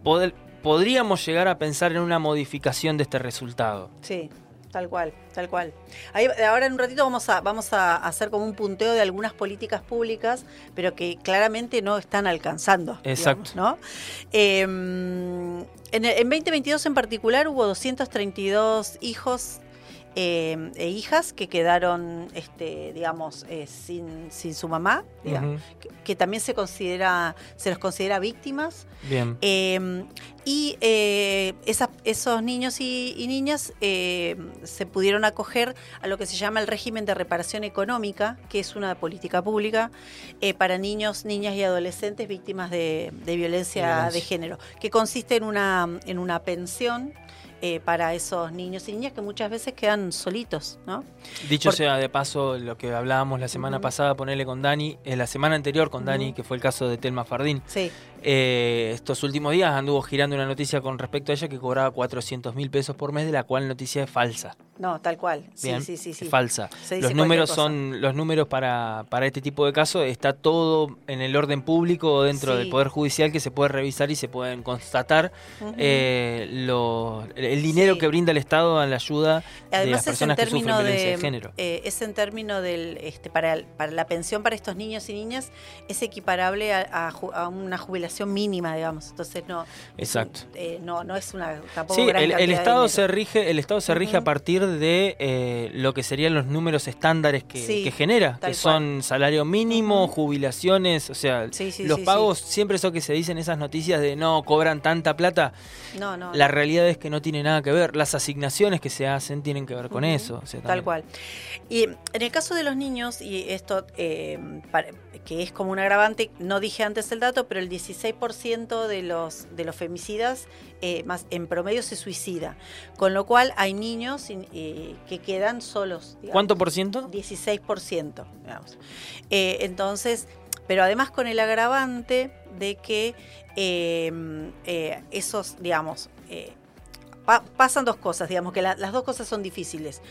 pod- 0.04 0.34
podríamos 0.62 1.26
llegar 1.26 1.48
a 1.48 1.58
pensar 1.58 1.94
en 1.94 2.00
una 2.00 2.20
modificación 2.20 2.98
de 2.98 3.04
este 3.04 3.20
resultado. 3.20 3.90
Sí, 4.02 4.30
tal 4.72 4.90
cual, 4.90 5.14
tal 5.34 5.50
cual. 5.50 5.74
Ahí, 6.14 6.28
ahora 6.48 6.66
en 6.66 6.74
un 6.74 6.80
ratito 6.80 7.04
vamos 7.04 7.30
a, 7.30 7.42
vamos 7.42 7.74
a 7.74 7.96
hacer 7.96 8.30
como 8.30 8.46
un 8.46 8.54
punteo 8.54 8.94
de 8.94 9.02
algunas 9.02 9.34
políticas 9.34 9.82
públicas, 9.82 10.46
pero 10.76 10.96
que 10.96 11.18
claramente 11.22 11.82
no 11.82 11.98
están 11.98 12.28
alcanzando. 12.28 13.00
Exacto. 13.04 13.52
digamos, 13.52 13.56
¿no? 13.56 13.78
Eh, 14.32 14.62
en, 14.62 15.68
en 15.92 16.30
2022 16.30 16.86
en 16.86 16.94
particular 16.94 17.48
hubo 17.48 17.66
232 17.66 18.98
hijos 19.02 19.60
eh, 20.16 20.72
e 20.76 20.90
hijas 20.90 21.32
que 21.34 21.48
quedaron, 21.48 22.28
este, 22.34 22.92
digamos, 22.94 23.46
eh, 23.50 23.66
sin, 23.68 24.32
sin 24.32 24.54
su 24.54 24.68
mamá, 24.68 25.04
digamos, 25.24 25.62
que, 25.80 25.90
que 26.04 26.16
también 26.16 26.42
se 26.42 26.54
considera, 26.54 27.36
se 27.56 27.70
los 27.70 27.80
considera 27.80 28.20
víctimas. 28.20 28.88
Bien. 29.10 29.38
Eh, 29.42 30.04
y 30.44 30.76
eh, 30.82 31.54
esas- 31.66 31.90
esos 32.04 32.42
niños 32.44 32.82
y, 32.82 33.14
y 33.18 33.28
niñas 33.28 33.74
se 33.80 34.86
pudieron 34.92 35.24
acoger 35.24 35.76
a 36.02 36.08
lo 36.08 36.18
que 36.18 36.26
se 36.26 36.36
llama 36.36 36.60
el 36.60 36.68
régimen 36.68 37.06
de 37.06 37.14
reparación 37.14 37.64
económica, 37.64 38.38
que 38.50 38.60
es 38.60 38.76
una 38.76 38.96
política 38.96 39.42
pública 39.44 39.92
para 40.58 40.78
niños, 40.78 41.26
niñas 41.26 41.56
y 41.56 41.64
adolescentes 41.64 42.28
víctimas 42.28 42.72
de, 42.72 43.12
de 43.26 43.36
violencia, 43.36 43.86
Violencia. 43.86 44.20
de 44.20 44.26
género, 44.26 44.58
que 44.80 44.90
consiste 44.90 45.36
en 45.36 45.44
una, 45.44 45.88
en 46.06 46.18
una 46.20 46.40
pensión. 46.44 47.14
Eh, 47.62 47.80
para 47.80 48.14
esos 48.14 48.52
niños 48.52 48.88
y 48.90 48.94
niñas 48.94 49.14
que 49.14 49.22
muchas 49.22 49.50
veces 49.50 49.74
quedan 49.74 50.12
solitos, 50.12 50.80
¿no? 50.88 51.04
Dicho 51.48 51.72
sea 51.72 51.98
de 51.98 52.10
paso, 52.10 52.58
lo 52.58 52.78
que 52.78 52.94
hablábamos 52.94 53.40
la 53.40 53.48
semana 53.48 53.80
pasada, 53.80 54.16
ponerle 54.16 54.46
con 54.46 54.62
Dani, 54.62 54.98
en 55.04 55.18
la 55.18 55.28
semana 55.28 55.56
anterior 55.56 55.90
con 55.90 56.04
Dani, 56.06 56.34
que 56.34 56.44
fue 56.44 56.58
el 56.58 56.64
caso 56.64 56.88
de 56.90 56.98
Telma 56.98 57.24
Fardín, 57.24 57.62
Sí, 57.68 57.92
eh, 58.24 58.92
estos 58.94 59.24
últimos 59.24 59.54
días 59.54 59.72
anduvo 59.74 60.02
girando 60.02 60.36
una 60.36 60.46
noticia 60.46 60.82
con 60.82 60.98
respecto 61.00 61.32
a 61.32 61.36
ella 61.36 61.48
que 61.48 61.58
cobraba 61.60 61.92
400 61.92 62.56
mil 62.56 62.70
pesos 62.70 62.96
por 62.96 63.12
mes, 63.12 63.26
de 63.26 63.32
la 63.32 63.44
cual 63.44 63.68
noticia 63.68 64.04
es 64.04 64.10
falsa. 64.10 64.56
no, 64.80 65.00
tal 65.00 65.16
cual. 65.18 65.44
Sí, 65.54 65.68
Bien, 65.68 65.84
sí, 65.84 65.96
sí, 65.96 66.12
sí. 66.14 66.26
es 66.26 66.32
falsa. 66.32 66.68
Los 67.00 67.14
números 67.14 67.52
son 67.52 68.02
los 68.02 68.16
números 68.16 68.48
para, 68.48 69.06
para 69.10 69.28
este 69.28 69.40
tipo 69.40 69.66
de 69.68 69.74
casos 69.74 70.06
está 70.06 70.34
todo 70.34 70.98
en 71.08 71.22
el 71.22 71.36
orden 71.36 71.62
público 71.62 72.12
o 72.14 72.24
dentro 72.24 72.54
Sí. 72.54 72.60
del 72.60 72.70
poder 72.70 72.88
judicial 72.88 73.32
que 73.32 73.40
se 73.40 73.52
puede 73.52 73.68
revisar 73.70 74.10
y 74.10 74.16
se 74.16 74.28
pueden 74.28 74.64
constatar 74.64 75.32
eh, 75.78 76.48
lo- 76.52 77.24
el 77.36 77.62
dinero 77.62 77.94
Sí. 77.94 78.00
que 78.00 78.08
brinda 78.08 78.32
el 78.32 78.38
Estado 78.38 78.80
a 78.80 78.88
la 78.88 78.96
ayuda 78.96 79.44
de 79.70 79.78
Además 79.78 79.92
las 79.92 80.02
es 80.02 80.08
en 80.08 80.12
personas 80.30 80.38
que 80.38 80.44
sufren 80.46 80.62
término 80.66 80.78
violencia 80.80 81.10
de, 81.10 81.16
de, 81.16 81.22
género. 81.22 81.52
eh, 81.58 81.82
es 81.86 82.02
en 82.02 82.14
término 82.16 82.62
del 82.62 82.98
este 83.02 83.30
para, 83.30 83.58
para 83.78 83.92
la 83.92 84.08
pensión 84.08 84.42
para 84.44 84.56
estos 84.56 84.76
niños 84.76 85.08
y 85.10 85.14
niñas 85.14 85.52
es 85.90 86.02
equiparable 86.02 86.74
a, 86.74 87.08
a 87.08 87.12
ju- 87.12 87.32
a 87.34 87.48
una 87.48 87.78
jubilación 87.78 88.11
mínima 88.26 88.76
digamos. 88.76 89.10
Entonces 89.10 89.44
no 89.48 89.66
Exacto. 89.98 90.42
eh, 90.56 90.80
no 90.82 91.04
no 91.04 91.16
es 91.16 91.34
una 91.34 91.60
tampoco 91.74 92.00
Sí, 92.00 92.06
gran 92.08 92.24
el, 92.24 92.52
Estado 92.52 92.88
se 92.88 93.08
rige, 93.08 93.50
el 93.50 93.60
Estado 93.60 93.82
se 93.82 93.94
rige 93.96 94.18
a 94.18 94.22
partir 94.22 94.66
de 94.66 95.16
eh, 95.20 95.70
lo 95.74 95.94
que 95.94 96.04
serían 96.04 96.34
los 96.34 96.46
números 96.46 96.88
estándares 96.88 97.44
que, 97.44 97.66
Sí, 97.66 97.84
que 97.84 97.92
genera, 97.92 98.40
que 98.44 98.54
son 98.54 99.02
salario 99.04 99.46
mínimo, 99.46 100.08
jubilaciones, 100.08 101.10
o 101.10 101.16
sea, 101.16 101.48
Sí, 101.52 101.72
sí, 101.72 101.84
los 101.86 102.00
pagos 102.02 102.40
siempre 102.40 102.76
eso 102.78 102.92
que 102.92 103.02
se 103.02 103.14
dicen 103.14 103.38
esas 103.38 103.58
noticias 103.58 104.02
de 104.02 104.16
no 104.16 104.44
cobran 104.44 104.82
tanta 104.82 105.16
plata, 105.16 105.54
no 106.00 106.18
no 106.18 106.34
la 106.34 106.48
realidad 106.48 106.88
es 106.88 106.98
que 106.98 107.10
no 107.10 107.22
tiene 107.22 107.44
nada 107.44 107.62
que 107.62 107.72
ver, 107.72 107.96
las 107.96 108.16
asignaciones 108.16 108.82
que 108.82 108.90
se 108.90 109.08
hacen 109.08 109.42
tienen 109.44 109.66
que 109.66 109.76
ver 109.76 109.90
con 109.90 110.04
eso. 110.04 110.40
o 110.44 110.46
sea, 110.46 110.62
Tal 110.62 110.84
cual. 110.84 111.04
Y 111.70 111.84
en 111.84 112.22
el 112.22 112.32
caso 112.32 112.56
de 112.56 112.64
los 112.64 112.76
niños, 112.76 113.22
y 113.22 113.50
esto 113.50 113.86
eh, 113.98 114.40
para- 114.72 114.90
que 115.26 115.44
es 115.44 115.52
como 115.52 115.72
un 115.72 115.80
agravante, 115.80 116.32
no 116.40 116.60
dije 116.60 116.84
antes 116.84 117.12
el 117.12 117.20
dato, 117.20 117.48
pero 117.48 117.60
el 117.60 117.70
16% 117.70 118.88
de 118.88 119.04
los, 119.04 119.48
de 119.56 119.66
los 119.66 119.76
femicidas 119.76 120.48
eh, 120.82 121.04
más 121.04 121.26
en 121.30 121.48
promedio 121.48 121.84
se 121.84 121.96
suicida. 121.96 122.58
Con 122.98 123.14
lo 123.14 123.26
cual 123.26 123.54
hay 123.58 123.74
niños 123.74 124.28
eh, 124.30 124.96
que 125.08 125.20
quedan 125.20 125.62
solos. 125.62 126.18
digamos. 126.22 126.34
¿Cuánto 126.34 126.58
por 126.58 126.72
ciento? 126.72 127.10
16%. 127.10 128.26
digamos. 128.42 128.78
Eh, 129.30 129.58
entonces, 129.62 130.28
pero 130.68 130.84
además 130.84 131.12
con 131.12 131.28
el 131.28 131.40
agravante 131.40 132.32
de 132.58 132.76
que 132.76 133.16
esos, 135.12 135.58
digamos, 135.62 136.10
pa- 137.26 137.44
pasan 137.58 137.86
dos 137.86 137.98
cosas, 137.98 138.30
digamos, 138.30 138.54
que 138.54 138.62
la- 138.62 138.76
las 138.76 138.92
dos 138.92 139.04
cosas 139.04 139.28
son 139.28 139.44
difíciles. 139.44 140.02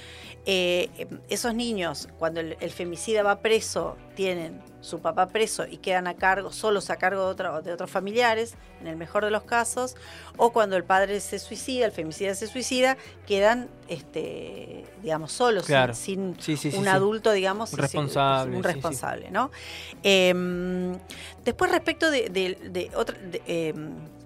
Eh, 0.46 1.06
esos 1.28 1.54
niños, 1.54 2.08
cuando 2.18 2.40
el, 2.40 2.56
el 2.60 2.70
femicida 2.70 3.22
va 3.22 3.40
preso, 3.40 3.96
tienen 4.14 4.62
su 4.80 5.00
papá 5.00 5.26
preso 5.28 5.66
y 5.66 5.76
quedan 5.76 6.06
a 6.06 6.14
cargo, 6.14 6.50
solos 6.52 6.88
a 6.88 6.96
cargo 6.96 7.24
de, 7.26 7.30
otro- 7.32 7.60
de 7.62 7.72
otros 7.72 7.90
familiares, 7.90 8.54
en 8.80 8.86
el 8.86 8.96
mejor 8.96 9.24
de 9.24 9.30
los 9.30 9.42
casos, 9.42 9.96
o 10.38 10.52
cuando 10.52 10.76
el 10.76 10.84
padre 10.84 11.20
se 11.20 11.38
suicida, 11.38 11.84
el 11.84 11.92
femicida 11.92 12.34
se 12.34 12.46
suicida, 12.46 12.96
quedan, 13.26 13.68
este, 13.88 14.84
digamos, 15.02 15.32
solos, 15.32 15.64
sin- 15.66 15.74
Claro. 15.74 15.94
sin, 15.94 16.36
Sí, 16.40 16.56
sí, 16.56 16.70
sí, 16.70 16.76
un 16.78 16.84
sí. 16.84 16.88
adulto, 16.90 17.32
digamos, 17.32 17.72
responsable, 17.74 18.56
un 18.56 18.62
responsable, 18.62 19.30
¿no? 19.30 19.50
Eh, 20.02 20.96
después 21.44 21.70
respecto 21.70 22.10
de, 22.10 22.30
de- 22.30 22.54
de 22.70 22.90
otra, 22.96 23.18
eh, 23.46 23.74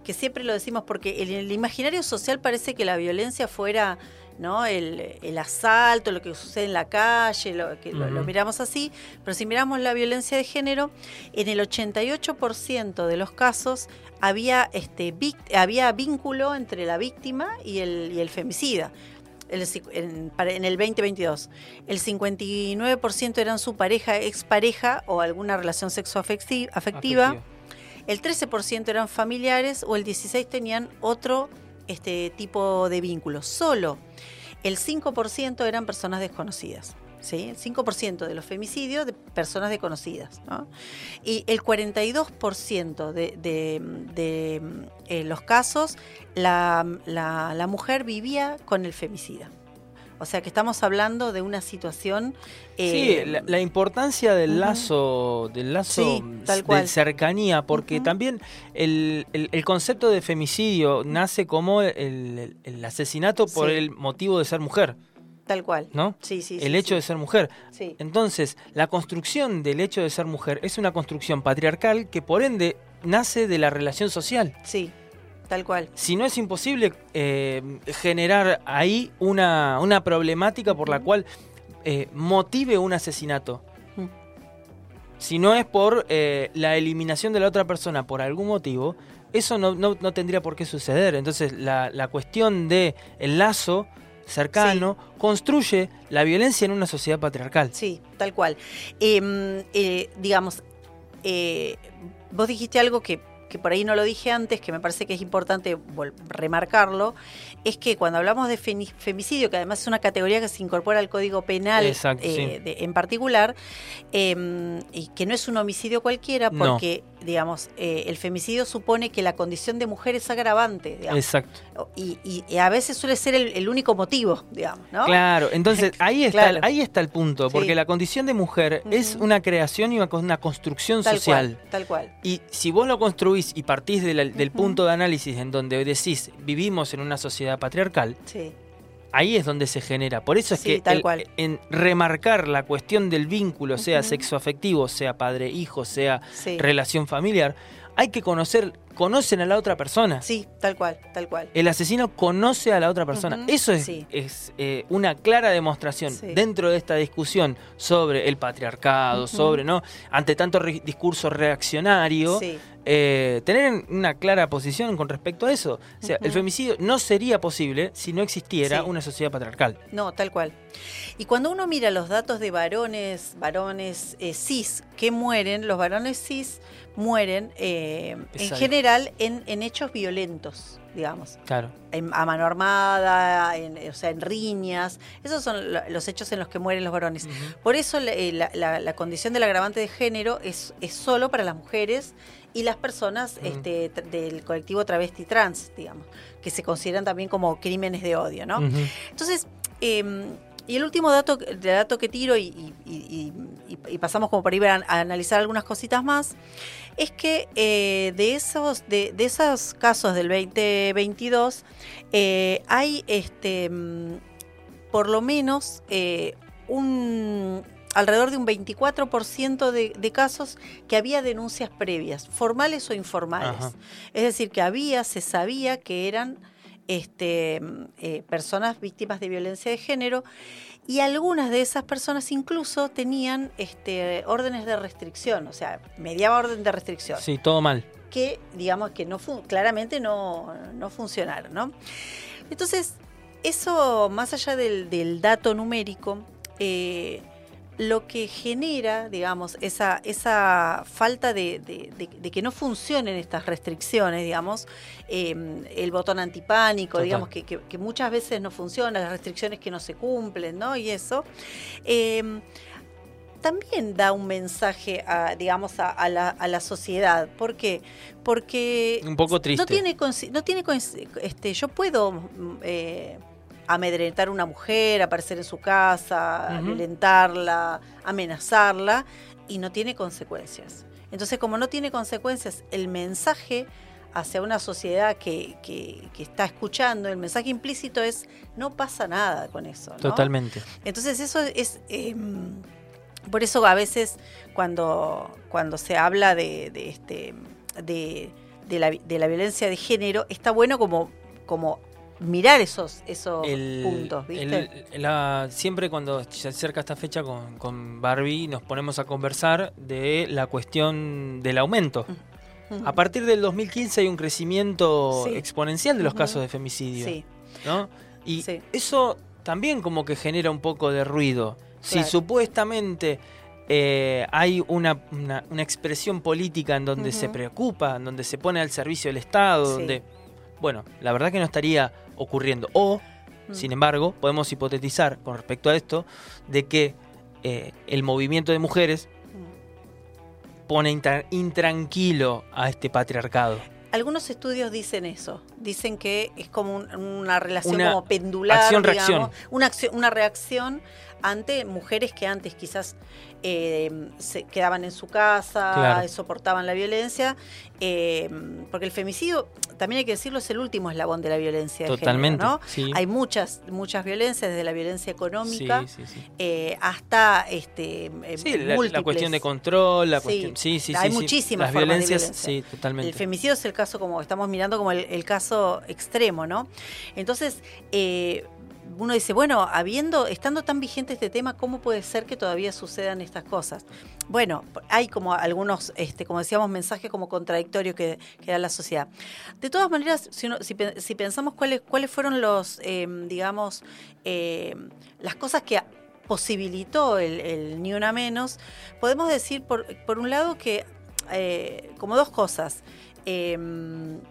que 0.05 0.12
siempre 0.12 0.45
lo 0.45 0.53
decimos 0.53 0.85
porque 0.87 1.23
en 1.23 1.33
el 1.33 1.51
imaginario 1.51 2.03
social 2.03 2.38
parece 2.40 2.75
que 2.75 2.85
la 2.85 2.97
violencia 2.97 3.49
fuera 3.49 3.99
¿no? 4.37 4.67
El, 4.67 5.17
el 5.23 5.38
asalto, 5.38 6.11
lo 6.11 6.21
que 6.21 6.35
sucede 6.35 6.64
en 6.64 6.73
la 6.73 6.88
calle, 6.88 7.55
lo, 7.55 7.79
que 7.81 7.93
lo- 7.93 8.25
miramos 8.25 8.61
así, 8.61 8.90
pero 9.25 9.33
si 9.33 9.47
miramos 9.47 9.79
la 9.79 9.95
violencia 9.95 10.37
de 10.37 10.43
género, 10.43 10.90
en 11.35 11.47
el 11.49 11.61
88% 11.61 13.07
de 13.07 13.17
los 13.17 13.31
casos 13.31 13.88
había, 14.21 14.69
este, 14.73 15.14
había 15.55 15.93
vínculo 15.93 16.57
entre 16.57 16.85
la 16.85 16.99
víctima 16.99 17.49
y 17.64 17.79
el, 17.79 18.11
y 18.12 18.19
el 18.21 18.29
femicida. 18.29 18.90
El 19.49 19.62
en, 19.93 20.33
en 20.37 20.64
el 20.64 20.77
2022. 20.79 21.49
El 21.87 22.01
59% 22.01 23.38
eran 23.38 23.59
su 23.61 23.77
pareja, 23.77 24.17
expareja 24.19 25.05
o 25.07 25.21
alguna 25.21 25.57
relación 25.57 25.90
sexoafectiva. 25.90 26.71
afectiva. 26.75 27.37
El 28.07 28.21
13% 28.23 28.88
eran 28.88 29.09
familiares 29.09 29.85
o 29.87 29.97
el 29.97 30.05
16% 30.05 30.47
tenían 30.49 30.88
otro 31.01 31.49
este, 31.87 32.31
tipo 32.37 32.88
de 32.88 33.01
vínculo. 33.01 33.43
Solo 33.43 33.99
el 34.62 34.77
5% 34.79 35.64
eran 35.67 35.87
personas 35.87 36.21
desconocidas. 36.21 36.97
¿sí? 37.21 37.49
El 37.51 37.57
5% 37.57 38.27
de 38.27 38.35
los 38.35 38.45
femicidios 38.45 39.07
de 39.07 39.12
personas 39.14 39.71
desconocidas. 39.71 40.43
¿no? 40.47 40.67
Y 41.25 41.45
el 41.47 41.62
42% 41.62 43.12
de, 43.12 43.35
de- 43.38 44.88
eh, 45.07 45.25
los 45.25 45.40
casos, 45.40 45.97
la- 46.35 46.87
la 47.07 47.67
mujer 47.67 48.05
vivía 48.05 48.57
con 48.64 48.85
el 48.85 48.93
femicida. 48.93 49.51
O 50.25 50.27
sea 50.27 50.41
que 50.41 50.49
estamos 50.49 50.83
hablando 50.83 51.35
de 51.35 51.43
una 51.43 51.61
situación... 51.61 52.35
Sí, 52.79 52.83
eh, 53.13 53.25
la, 53.27 53.43
la 53.47 53.61
importancia 53.61 54.35
del 54.35 54.59
lazo, 54.59 55.51
del 55.53 55.75
lazo 55.75 56.03
Sí, 56.03 56.23
de 56.47 56.87
cercanía, 56.87 57.61
porque 57.61 58.01
también 58.01 58.41
el, 58.73 59.27
el- 59.35 59.51
el 59.53 59.65
concepto 59.67 60.09
de 60.09 60.23
femicidio 60.23 61.03
nace 61.05 61.47
como 61.47 61.83
el, 61.83 61.95
el- 62.39 62.57
el 62.65 62.85
asesinato 62.87 63.47
por 63.47 63.69
Sí. 63.69 63.75
el 63.77 63.91
motivo 63.91 64.39
de 64.39 64.47
ser 64.47 64.61
mujer, 64.61 64.97
Tal 65.47 65.63
cual. 65.63 65.89
¿no? 65.93 66.15
Sí, 66.23 66.41
sí, 66.41 66.55
el 66.63 66.73
sí, 66.73 66.77
hecho 66.79 66.89
sí. 66.89 66.95
de 66.95 67.03
ser 67.03 67.17
mujer. 67.19 67.51
Sí. 67.71 67.95
Entonces, 67.99 68.57
la 68.73 68.87
construcción 68.87 69.63
del 69.63 69.79
hecho 69.81 70.01
de 70.01 70.09
ser 70.09 70.25
mujer 70.25 70.59
es 70.63 70.79
una 70.79 70.91
construcción 70.95 71.43
patriarcal 71.43 72.09
que 72.09 72.23
por 72.23 72.43
ende 72.43 72.79
nace 73.03 73.47
de 73.47 73.59
la 73.59 73.69
relación 73.69 74.09
social. 74.09 74.55
Sí, 74.65 74.91
tal 75.48 75.64
cual. 75.64 75.88
Si 75.94 76.16
no 76.16 76.24
es 76.24 76.37
imposible 76.38 76.92
eh, 77.12 77.62
generar 77.87 78.61
ahí 78.64 79.11
una, 79.18 79.78
una 79.80 80.02
problemática 80.02 80.74
por 80.74 80.88
la 80.88 81.00
cual 81.00 81.24
eh, 81.85 82.09
motive 82.14 82.78
un 82.78 82.92
asesinato. 82.92 83.62
Mm. 83.96 84.07
Si 85.18 85.38
no 85.38 85.54
es 85.54 85.64
por 85.64 86.07
eh, 86.09 86.50
la 86.54 86.76
eliminación 86.76 87.33
de 87.33 87.40
la 87.40 87.48
otra 87.48 87.64
persona 87.66 88.07
por 88.07 88.22
algún 88.22 88.46
motivo, 88.46 88.96
eso 89.33 89.59
no, 89.59 89.74
no- 89.74 89.96
no 90.00 90.12
tendría 90.12 90.40
por 90.42 90.57
qué 90.57 90.64
suceder. 90.64 91.14
Entonces, 91.14 91.52
la, 91.52 91.90
la 91.90 92.09
cuestión 92.09 92.68
de 92.68 92.94
el 93.18 93.38
lazo 93.38 93.87
cercano 94.26 94.96
construye 95.18 95.90
la 96.09 96.24
violencia 96.24 96.64
en 96.64 96.70
una 96.70 96.87
sociedad 96.87 97.18
patriarcal. 97.18 97.68
Sí, 97.72 98.00
tal 98.16 98.33
cual. 98.33 98.57
Em, 98.98 99.62
digamos, 100.18 100.62
vos 102.33 102.48
dijiste 102.48 102.78
algo 102.80 103.00
que, 103.02 103.20
que 103.55 103.59
por 103.61 103.71
ahí 103.71 103.85
no 103.85 103.95
lo 103.95 104.03
dije 104.03 104.33
antes, 104.33 104.61
que 104.61 104.73
me 104.73 104.81
parece 104.81 105.07
que 105.07 105.14
es 105.14 105.21
importante 105.23 105.79
remarcarlo, 106.29 107.14
es 107.62 107.77
que 107.79 107.97
cuando 107.97 108.19
hablamos 108.19 108.49
de 108.49 108.57
femicidio, 108.57 109.49
que 109.49 109.59
además 109.59 109.81
es 109.81 109.87
una 109.87 110.01
categoría 110.01 110.40
que 110.40 110.49
se 110.49 110.61
incorpora 110.61 110.99
al 110.99 111.09
Código 111.09 111.43
Penal 111.43 111.87
Exacto, 111.87 112.27
eh, 112.27 112.35
sí. 112.35 112.64
de- 112.64 112.77
en 112.81 112.93
particular, 112.93 113.55
em, 114.11 114.81
y 114.93 115.07
que 115.14 115.25
no 115.25 115.35
es 115.35 115.47
un 115.47 115.57
homicidio 115.57 116.01
cualquiera, 116.03 116.51
No. 116.51 116.79
Digamos, 117.25 117.71
eh, 117.77 118.05
el 118.07 118.17
femicidio 118.17 118.65
supone 118.65 119.11
que 119.11 119.23
la 119.23 119.35
condición 119.37 119.79
de 119.79 119.87
mujer 119.87 120.15
es 120.15 120.29
agravante, 120.31 120.97
digamos, 120.99 121.19
Exacto. 121.19 121.61
y, 121.97 122.19
y- 122.25 122.45
y 122.49 122.57
a 122.59 122.69
veces 122.69 122.97
suele 122.97 123.17
ser 123.17 123.35
el, 123.35 123.49
el 123.49 123.69
único 123.69 123.95
motivo, 123.95 124.45
digamos, 124.51 124.87
¿no? 124.93 125.05
Claro, 125.07 125.49
entonces 125.53 125.93
ahí 125.99 126.25
está, 126.25 126.51
Claro. 126.51 126.59
ahí 126.63 126.81
está 126.81 127.01
el 127.01 127.09
punto, 127.09 127.51
porque 127.51 127.69
Sí. 127.69 127.75
la 127.75 127.85
condición 127.87 128.27
de 128.27 128.35
mujer 128.35 128.83
es 128.91 129.17
una 129.21 129.41
creación 129.43 129.93
y 129.93 129.97
una, 129.97 130.09
co- 130.09 130.19
una 130.19 130.37
construcción 130.39 131.03
tal 131.03 131.17
social. 131.19 131.57
cual, 131.57 131.71
tal 131.71 131.87
cual. 131.87 132.13
Y 132.23 132.41
si 132.51 132.71
vos 132.71 132.87
lo 132.87 132.99
construís 132.99 133.53
y 133.55 133.63
partís 133.63 134.03
de 134.03 134.15
la- 134.15 134.25
del 134.25 134.51
punto 134.51 134.85
de 134.85 134.93
análisis 134.93 135.37
en 135.39 135.51
donde 135.51 135.85
decís 135.85 136.31
vivimos 136.41 136.93
en 136.95 137.01
una 137.01 137.17
sociedad 137.17 137.59
patriarcal, 137.59 138.17
Sí. 138.25 138.53
Ahí 139.14 139.37
es 139.37 139.44
donde 139.44 139.66
se 139.66 139.81
genera. 139.81 140.24
Por 140.24 140.37
eso 140.38 140.55
es 140.55 140.61
Sí, 140.61 140.68
que 140.77 140.81
tal 140.81 140.96
el- 140.96 141.03
cual. 141.03 141.24
en 141.37 141.61
remarcar 141.70 142.48
la 142.48 142.64
cuestión 142.64 143.11
del 143.11 143.27
vínculo, 143.27 143.79
sea 143.79 144.00
Ujú. 144.00 144.09
sexoafectivo, 144.11 144.88
sea 144.88 145.16
padre-hijo, 145.16 145.85
sea 145.85 146.20
Sí. 146.33 146.59
relación 146.59 147.07
familiar, 147.07 147.55
hay 147.96 148.09
que 148.09 148.22
conocer, 148.22 148.72
conocen 148.94 149.40
a 149.40 149.46
la 149.46 149.57
otra 149.59 149.76
persona. 149.76 150.22
Sí, 150.22 150.46
tal 150.61 150.76
cual, 150.76 150.98
tal 151.12 151.28
cual. 151.28 151.48
El 151.54 151.68
asesino 151.68 152.09
conoce 152.14 152.72
a 152.72 152.80
la 152.80 152.88
otra 152.88 153.04
persona. 153.04 153.44
Eso 153.48 153.72
es, 153.72 153.85
sí. 153.85 154.07
es, 154.11 154.52
eh, 154.59 154.85
una 154.88 155.14
clara 155.14 155.50
demostración 155.50 156.12
Sí. 156.12 156.28
dentro 156.35 156.70
de 156.70 156.76
esta 156.76 156.94
discusión 156.96 157.57
sobre 157.76 158.28
el 158.28 158.37
patriarcado, 158.37 159.26
sobre, 159.26 159.64
¿no? 159.64 159.83
Ante 160.11 160.35
tanto 160.37 160.59
re- 160.59 160.83
discurso 160.85 161.28
reaccionario, 161.30 162.38
Sí, 162.38 162.59
eh, 162.87 163.40
tener 163.44 163.64
en- 163.66 163.87
una 163.88 164.14
clara 164.14 164.48
posición 164.50 164.96
con 164.96 165.09
respecto 165.09 165.46
a 165.46 165.52
eso. 165.52 165.80
O 166.02 166.07
sea, 166.07 166.18
el 166.22 166.30
femicidio 166.33 166.76
no 166.78 166.98
sería 166.98 167.40
posible 167.40 167.90
si 167.94 168.12
no 168.12 168.22
existiera 168.22 168.78
Sí. 168.80 168.85
una 168.87 169.00
sociedad 169.00 169.30
patriarcal. 169.33 169.78
no, 169.92 170.12
tal 170.12 170.30
cual. 170.30 170.52
Y 171.18 171.24
cuando 171.26 171.50
uno 171.52 171.66
mira 171.68 171.90
los 171.92 172.09
datos 172.09 172.40
de 172.40 172.50
varones, 172.50 173.37
varones 173.38 174.16
eh, 174.18 174.35
cis 174.35 174.83
que 174.96 175.11
mueren, 175.12 175.66
los 175.68 175.78
varones 175.78 176.18
cis 176.20 176.61
mueren 176.96 177.52
eh, 177.57 178.11
en 178.11 178.22
Exacto. 178.35 178.57
General 178.85 179.12
en, 179.18 179.42
en 179.47 179.62
hechos 179.62 179.92
violentos, 179.92 180.79
digamos. 180.94 181.38
Claro. 181.47 181.70
En- 181.90 182.11
a 182.12 182.27
mano 182.27 182.44
armada, 182.44 183.57
en, 183.57 183.79
o 183.88 183.92
sea, 183.94 184.11
en 184.11 184.20
riñas. 184.20 185.01
Esos 185.23 185.42
son 185.42 185.73
lo- 185.73 185.88
los 185.88 186.07
hechos 186.09 186.31
en 186.33 186.38
los 186.38 186.49
que 186.49 186.59
mueren 186.59 186.85
los 186.85 186.92
varones. 186.92 187.27
Por 187.62 187.77
eso 187.77 187.99
la, 188.01 188.12
eh, 188.12 188.33
la- 188.33 188.94
condición 188.94 189.33
del 189.33 189.42
agravante 189.44 189.81
de 189.81 189.88
género 189.88 190.38
es, 190.42 190.75
es 190.81 190.92
solo 190.92 191.31
para 191.31 191.44
las 191.44 191.57
mujeres 191.57 192.14
y 192.53 192.62
las 192.62 192.77
personas 192.77 193.38
este, 193.42 193.88
del 194.11 194.44
colectivo 194.44 194.85
travesti 194.85 195.25
trans, 195.25 195.73
digamos, 195.77 196.07
que 196.42 196.51
se 196.51 196.62
consideran 196.62 197.05
también 197.05 197.29
como 197.29 197.59
crímenes 197.61 198.03
de 198.03 198.16
odio, 198.16 198.47
¿no? 198.47 198.59
Entonces, 199.11 199.47
eh, 199.81 200.05
y 200.66 200.77
el 200.77 200.85
último 200.85 201.11
dato, 201.11 201.38
el 201.46 201.61
dato 201.61 201.98
que 201.98 202.09
tiro 202.09 202.37
y, 202.37 202.44
y- 202.44 202.74
y- 202.87 203.33
y- 203.68 203.79
y 203.94 203.98
pasamos 203.98 204.31
como 204.31 204.42
para 204.42 204.57
ir 204.57 204.66
a, 204.66 204.74
a 204.87 205.00
analizar 205.00 205.40
algunas 205.40 205.64
cositas 205.64 206.03
más, 206.05 206.37
es 206.96 207.11
que 207.11 207.48
eh, 207.55 208.12
de, 208.16 208.35
esos, 208.35 208.85
de, 208.88 209.12
de 209.14 209.24
esos 209.24 209.74
casos 209.74 210.14
del 210.14 210.29
2022 210.29 211.64
eh, 212.12 212.62
hay 212.68 213.05
este 213.07 213.68
mm, 213.70 214.14
por 214.90 215.09
lo 215.09 215.20
menos 215.20 215.83
eh, 215.88 216.35
un 216.68 217.62
alrededor 217.94 218.31
de 218.31 218.37
un 218.37 218.46
24% 218.46 219.70
de, 219.70 219.92
de 219.96 220.12
casos 220.12 220.59
que 220.88 220.96
había 220.96 221.22
denuncias 221.22 221.70
previas, 221.70 222.27
formales 222.29 222.88
o 222.90 222.94
informales. 222.94 223.57
Ajá. 223.61 223.72
Es 224.14 224.22
decir, 224.24 224.50
que 224.50 224.62
había, 224.62 225.05
se 225.05 225.20
sabía 225.20 225.79
que 225.81 226.09
eran 226.09 226.38
este, 226.88 227.61
mm, 227.61 227.85
eh, 227.99 228.23
personas 228.29 228.81
víctimas 228.81 229.20
de 229.20 229.29
violencia 229.29 229.70
de 229.70 229.79
género 229.79 230.25
y 230.87 231.01
algunas 231.01 231.51
de 231.51 231.62
esas 231.62 231.85
personas 231.85 232.31
incluso 232.31 232.88
tenían 232.90 233.51
este, 233.57 234.23
órdenes 234.27 234.66
de 234.66 234.77
restricción, 234.77 235.47
o 235.47 235.53
sea, 235.53 235.81
mediaba 235.97 236.38
orden 236.38 236.62
de 236.62 236.73
restricción 236.73 237.18
Sí, 237.20 237.38
todo 237.38 237.61
mal. 237.62 237.85
que 238.11 238.38
digamos 238.55 238.90
que 238.90 239.07
no 239.07 239.18
claramente 239.47 239.99
no, 240.01 240.53
no 240.75 240.90
funcionaron, 240.90 241.55
¿no? 241.55 241.73
Entonces, 242.51 242.94
eso, 243.42 244.09
más 244.11 244.33
allá 244.35 244.57
del, 244.57 244.90
del 244.90 245.20
dato 245.23 245.55
numérico, 245.55 246.18
eh, 246.59 247.23
lo 247.77 248.07
que 248.07 248.29
genera, 248.29 249.09
digamos, 249.09 249.57
esa, 249.61 250.01
esa 250.05 250.85
falta 250.87 251.35
de, 251.35 251.59
de- 251.59 251.91
de- 251.97 252.07
de 252.21 252.31
que 252.31 252.41
no 252.41 252.53
funcionen 252.53 253.17
estas 253.17 253.47
restricciones, 253.47 254.23
digamos, 254.23 254.69
eh, 255.09 255.35
el 255.75 255.91
botón 255.91 256.19
antipánico, 256.21 256.93
Total. 256.93 257.05
digamos, 257.05 257.29
que, 257.29 257.43
que- 257.43 257.61
que 257.69 257.79
muchas 257.79 258.11
veces 258.13 258.41
no 258.41 258.51
funciona, 258.53 259.01
las 259.01 259.11
restricciones 259.11 259.59
que 259.59 259.71
no 259.73 259.81
se 259.81 259.95
cumplen, 259.95 260.59
¿no? 260.59 260.77
Y 260.77 260.91
eso. 260.91 261.25
eh, 261.85 262.41
también 263.41 263.95
da 263.95 264.13
un 264.13 264.27
mensaje, 264.27 265.05
a, 265.07 265.37
digamos, 265.37 265.79
a, 265.79 265.91
a 265.91 266.09
la, 266.09 266.31
a 266.31 266.49
la 266.49 266.61
sociedad. 266.61 267.29
¿Por 267.37 267.57
qué? 267.57 267.83
Porque 268.23 269.03
Un 269.05 269.17
poco 269.17 269.39
triste. 269.39 269.61
no 269.63 269.67
tiene, 269.67 269.95
no 270.31 270.43
tiene 270.43 270.65
este, 271.23 271.53
yo 271.53 271.69
puedo 271.69 272.13
mm, 272.13 272.57
eh, 272.63 273.19
amedrentar 273.66 274.29
a 274.29 274.31
una 274.31 274.46
mujer, 274.46 275.03
aparecer 275.03 275.38
en 275.38 275.44
su 275.44 275.59
casa, 275.59 276.55
Ujú. 276.57 276.66
violentarla, 276.66 277.81
amenazarla, 278.05 279.05
y 279.48 279.59
no 279.59 279.70
tiene 279.72 279.94
consecuencias. 279.94 280.87
Entonces, 281.12 281.38
como 281.38 281.59
no 281.59 281.68
tiene 281.68 281.90
consecuencias, 281.90 282.64
el 282.70 282.88
mensaje 282.88 283.66
hacia 284.14 284.42
una 284.42 284.59
sociedad 284.59 285.16
que, 285.16 285.57
que- 285.62 286.09
que 286.14 286.22
está 286.22 286.44
escuchando, 286.44 287.09
el 287.09 287.16
mensaje 287.16 287.48
implícito 287.50 288.00
es 288.03 288.29
no 288.57 288.74
pasa 288.74 289.09
nada 289.09 289.48
con 289.48 289.66
eso. 289.66 289.90
¿no? 289.92 289.96
Totalmente. 289.98 290.62
Entonces 290.85 291.18
eso 291.20 291.40
es... 291.40 291.81
eh, 291.88 292.14
por 293.31 293.42
eso 293.42 293.64
a 293.64 293.74
veces 293.74 294.16
cuando, 294.53 295.31
cuando 295.48 295.79
se 295.79 295.96
habla 295.96 296.35
de, 296.35 296.70
de 296.70 296.90
este, 296.90 297.35
de, 297.83 298.31
de 298.68 298.79
la, 298.79 298.90
de 298.90 299.18
la 299.18 299.27
violencia 299.27 299.68
de 299.70 299.77
género, 299.77 300.27
está 300.29 300.50
bueno 300.50 300.79
como, 300.79 301.11
como 301.46 301.81
mirar 302.27 302.61
esos, 302.61 303.03
esos 303.07 303.47
El- 303.47 303.81
puntos, 303.83 304.27
¿viste? 304.27 304.87
el- 304.93 305.03
la- 305.03 305.49
siempre 305.51 305.89
cuando 305.91 306.23
se 306.31 306.49
acerca 306.49 306.81
esta 306.81 306.97
fecha 306.97 307.23
con, 307.23 307.59
con 307.59 308.01
Barbie 308.01 308.49
nos 308.49 308.63
ponemos 308.63 308.99
a 308.99 309.05
conversar 309.05 309.73
de 309.77 310.27
la 310.29 310.47
cuestión 310.47 311.41
del 311.43 311.59
aumento. 311.59 312.07
Ujú. 312.71 312.83
A 312.87 312.93
partir 312.93 313.27
del 313.27 313.41
2015 313.43 314.01
hay 314.03 314.09
un 314.09 314.17
crecimiento 314.17 315.25
Sí. 315.27 315.35
exponencial 315.37 315.97
de 315.99 316.05
los 316.05 316.15
casos 316.15 316.41
de 316.43 316.49
femicidio. 316.49 317.05
Sí, 317.07 317.25
¿no? 317.67 317.89
Y 318.25 318.43
Sí. 318.43 318.61
eso 318.73 319.17
también 319.43 319.83
como 319.83 320.05
que 320.05 320.17
genera 320.17 320.51
un 320.51 320.61
poco 320.61 320.91
de 320.91 321.05
ruido. 321.05 321.57
Si 321.81 321.95
Claro. 321.97 322.09
supuestamente 322.09 323.19
eh, 323.67 324.27
hay 324.31 324.63
una, 324.69 325.01
una- 325.11 325.43
una 325.51 325.63
expresión 325.63 326.21
política 326.21 326.77
en 326.77 326.85
donde 326.85 327.13
se 327.13 327.31
preocupa, 327.31 327.97
en 327.97 328.05
donde 328.05 328.23
se 328.23 328.37
pone 328.37 328.61
al 328.61 328.71
servicio 328.71 329.09
del 329.09 329.17
Estado, 329.17 329.65
donde... 329.79 330.03
Bueno, 330.61 330.85
la 331.01 331.12
verdad 331.12 331.31
que 331.33 331.38
no 331.38 331.45
estaría 331.45 331.93
ocurriendo. 332.17 332.69
O, 332.73 333.01
Mm. 333.49 333.55
sin 333.55 333.73
embargo, 333.73 334.14
podemos 334.21 334.51
hipotetizar 334.53 335.19
con 335.19 335.37
respecto 335.37 335.69
a 335.71 335.77
esto, 335.77 336.05
de 336.49 336.67
que 336.67 336.95
eh, 337.43 337.73
el 337.87 338.03
movimiento 338.03 338.53
de 338.53 338.59
mujeres 338.59 339.09
pone 340.67 340.90
intra- 340.90 341.27
intranquilo 341.31 342.45
a 342.55 342.69
este 342.71 342.88
patriarcado. 342.88 343.59
Algunos 343.93 344.29
estudios 344.31 344.73
dicen 344.73 345.05
eso, 345.05 345.43
dicen 345.59 345.99
que 345.99 346.33
es 346.37 346.49
como 346.49 346.75
un- 346.75 346.95
una 346.97 347.38
relación 347.38 347.75
Una 347.77 347.90
como 347.93 348.05
pendular, 348.07 348.71
digamos, 348.83 349.31
una, 349.51 349.67
acción- 349.67 349.95
una 349.95 350.11
reacción 350.11 350.81
ante 351.22 351.64
mujeres 351.64 352.12
que 352.12 352.27
antes 352.27 352.55
quizás 352.55 352.96
eh, 353.42 354.09
se 354.18 354.44
quedaban 354.44 354.85
en 354.85 354.90
su 354.92 355.07
casa, 355.07 355.72
Claro. 355.74 356.09
soportaban 356.09 356.66
la 356.66 356.72
violencia, 356.74 357.37
eh, 357.81 358.31
porque 358.70 358.87
el 358.87 358.92
femicidio, 358.92 359.48
también 359.77 359.98
hay 359.98 360.05
que 360.05 360.12
decirlo, 360.12 360.38
es 360.38 360.48
el 360.50 360.59
último 360.59 360.90
eslabón 360.90 361.20
de 361.20 361.29
la 361.29 361.37
violencia 361.37 361.87
de 361.87 361.96
Totalmente. 361.96 362.42
género, 362.42 362.61
¿no? 362.62 362.66
sí. 362.68 362.90
Hay 362.94 363.07
muchas, 363.07 363.61
muchas 363.70 364.05
violencias, 364.05 364.50
desde 364.50 364.64
la 364.64 364.72
violencia 364.72 365.11
económica 365.11 365.85
Sí, 365.87 366.05
sí, 366.07 366.20
eh, 366.38 366.79
hasta 366.81 367.46
este, 367.50 368.11
Sí, 368.37 368.57
la- 368.59 368.77
la, 368.77 369.03
cuestión 369.03 369.33
de 369.33 369.40
control, 369.40 370.11
la 370.11 370.20
Sí, 370.20 370.24
cuestión. 370.24 370.57
Sí, 370.57 370.81
sí, 370.81 370.94
hay 370.94 371.11
sí, 371.11 371.16
sí. 371.16 371.22
muchísimas 371.22 371.66
Las 371.66 371.72
formas 371.74 371.88
de 372.00 372.07
violencias, 372.07 372.20
violencia. 372.22 372.46
sí, 372.70 372.77
totalmente. 372.77 373.09
El 373.11 373.14
femicidio 373.14 373.53
es 373.55 373.64
el 373.64 373.72
caso 373.72 373.98
como 373.98 374.20
estamos 374.22 374.48
mirando 374.48 374.79
como 374.79 374.90
el, 374.92 375.00
el 375.11 375.24
caso 375.24 375.83
extremo, 375.88 376.46
¿no? 376.46 376.66
Entonces, 377.16 377.59
eh, 377.92 378.46
uno 378.99 379.14
dice, 379.14 379.33
bueno, 379.33 379.62
habiendo, 379.62 380.27
estando 380.27 380.62
tan 380.62 380.81
vigente 380.81 381.12
este 381.14 381.31
tema, 381.31 381.57
¿cómo 381.57 381.81
puede 381.81 382.03
ser 382.03 382.27
que 382.27 382.37
todavía 382.37 382.73
sucedan 382.73 383.20
estas 383.20 383.44
cosas? 383.44 383.87
Bueno, 384.29 384.64
hay 384.88 385.09
como 385.09 385.35
algunos, 385.35 385.92
este, 385.97 386.25
como 386.25 386.38
decíamos, 386.38 386.68
mensajes 386.68 387.11
como 387.11 387.29
contradictorios 387.29 387.94
que, 387.94 388.18
da 388.47 388.59
la 388.59 388.68
sociedad. 388.68 389.09
De 389.61 389.70
todas 389.70 389.90
maneras, 389.90 390.29
si, 390.31 391.14
pensamos 391.14 391.55
cuáles, 391.55 391.81
cuáles 391.81 392.11
fueron 392.11 392.40
los, 392.40 392.81
eh, 392.83 393.07
digamos, 393.27 393.83
eh, 394.25 394.75
las 395.20 395.35
cosas 395.35 395.62
que 395.62 395.83
posibilitó 396.27 397.18
el, 397.18 397.40
el 397.40 397.83
Ni 397.83 397.94
Una 397.94 398.12
Menos, 398.12 398.59
podemos 399.01 399.29
decir, 399.29 399.62
por, 399.62 399.85
por 400.07 400.18
un 400.18 400.31
lado, 400.31 400.57
que 400.57 400.87
eh, 401.31 401.92
como 401.99 402.16
dos 402.16 402.31
cosas. 402.31 402.83
Eh, 403.27 403.57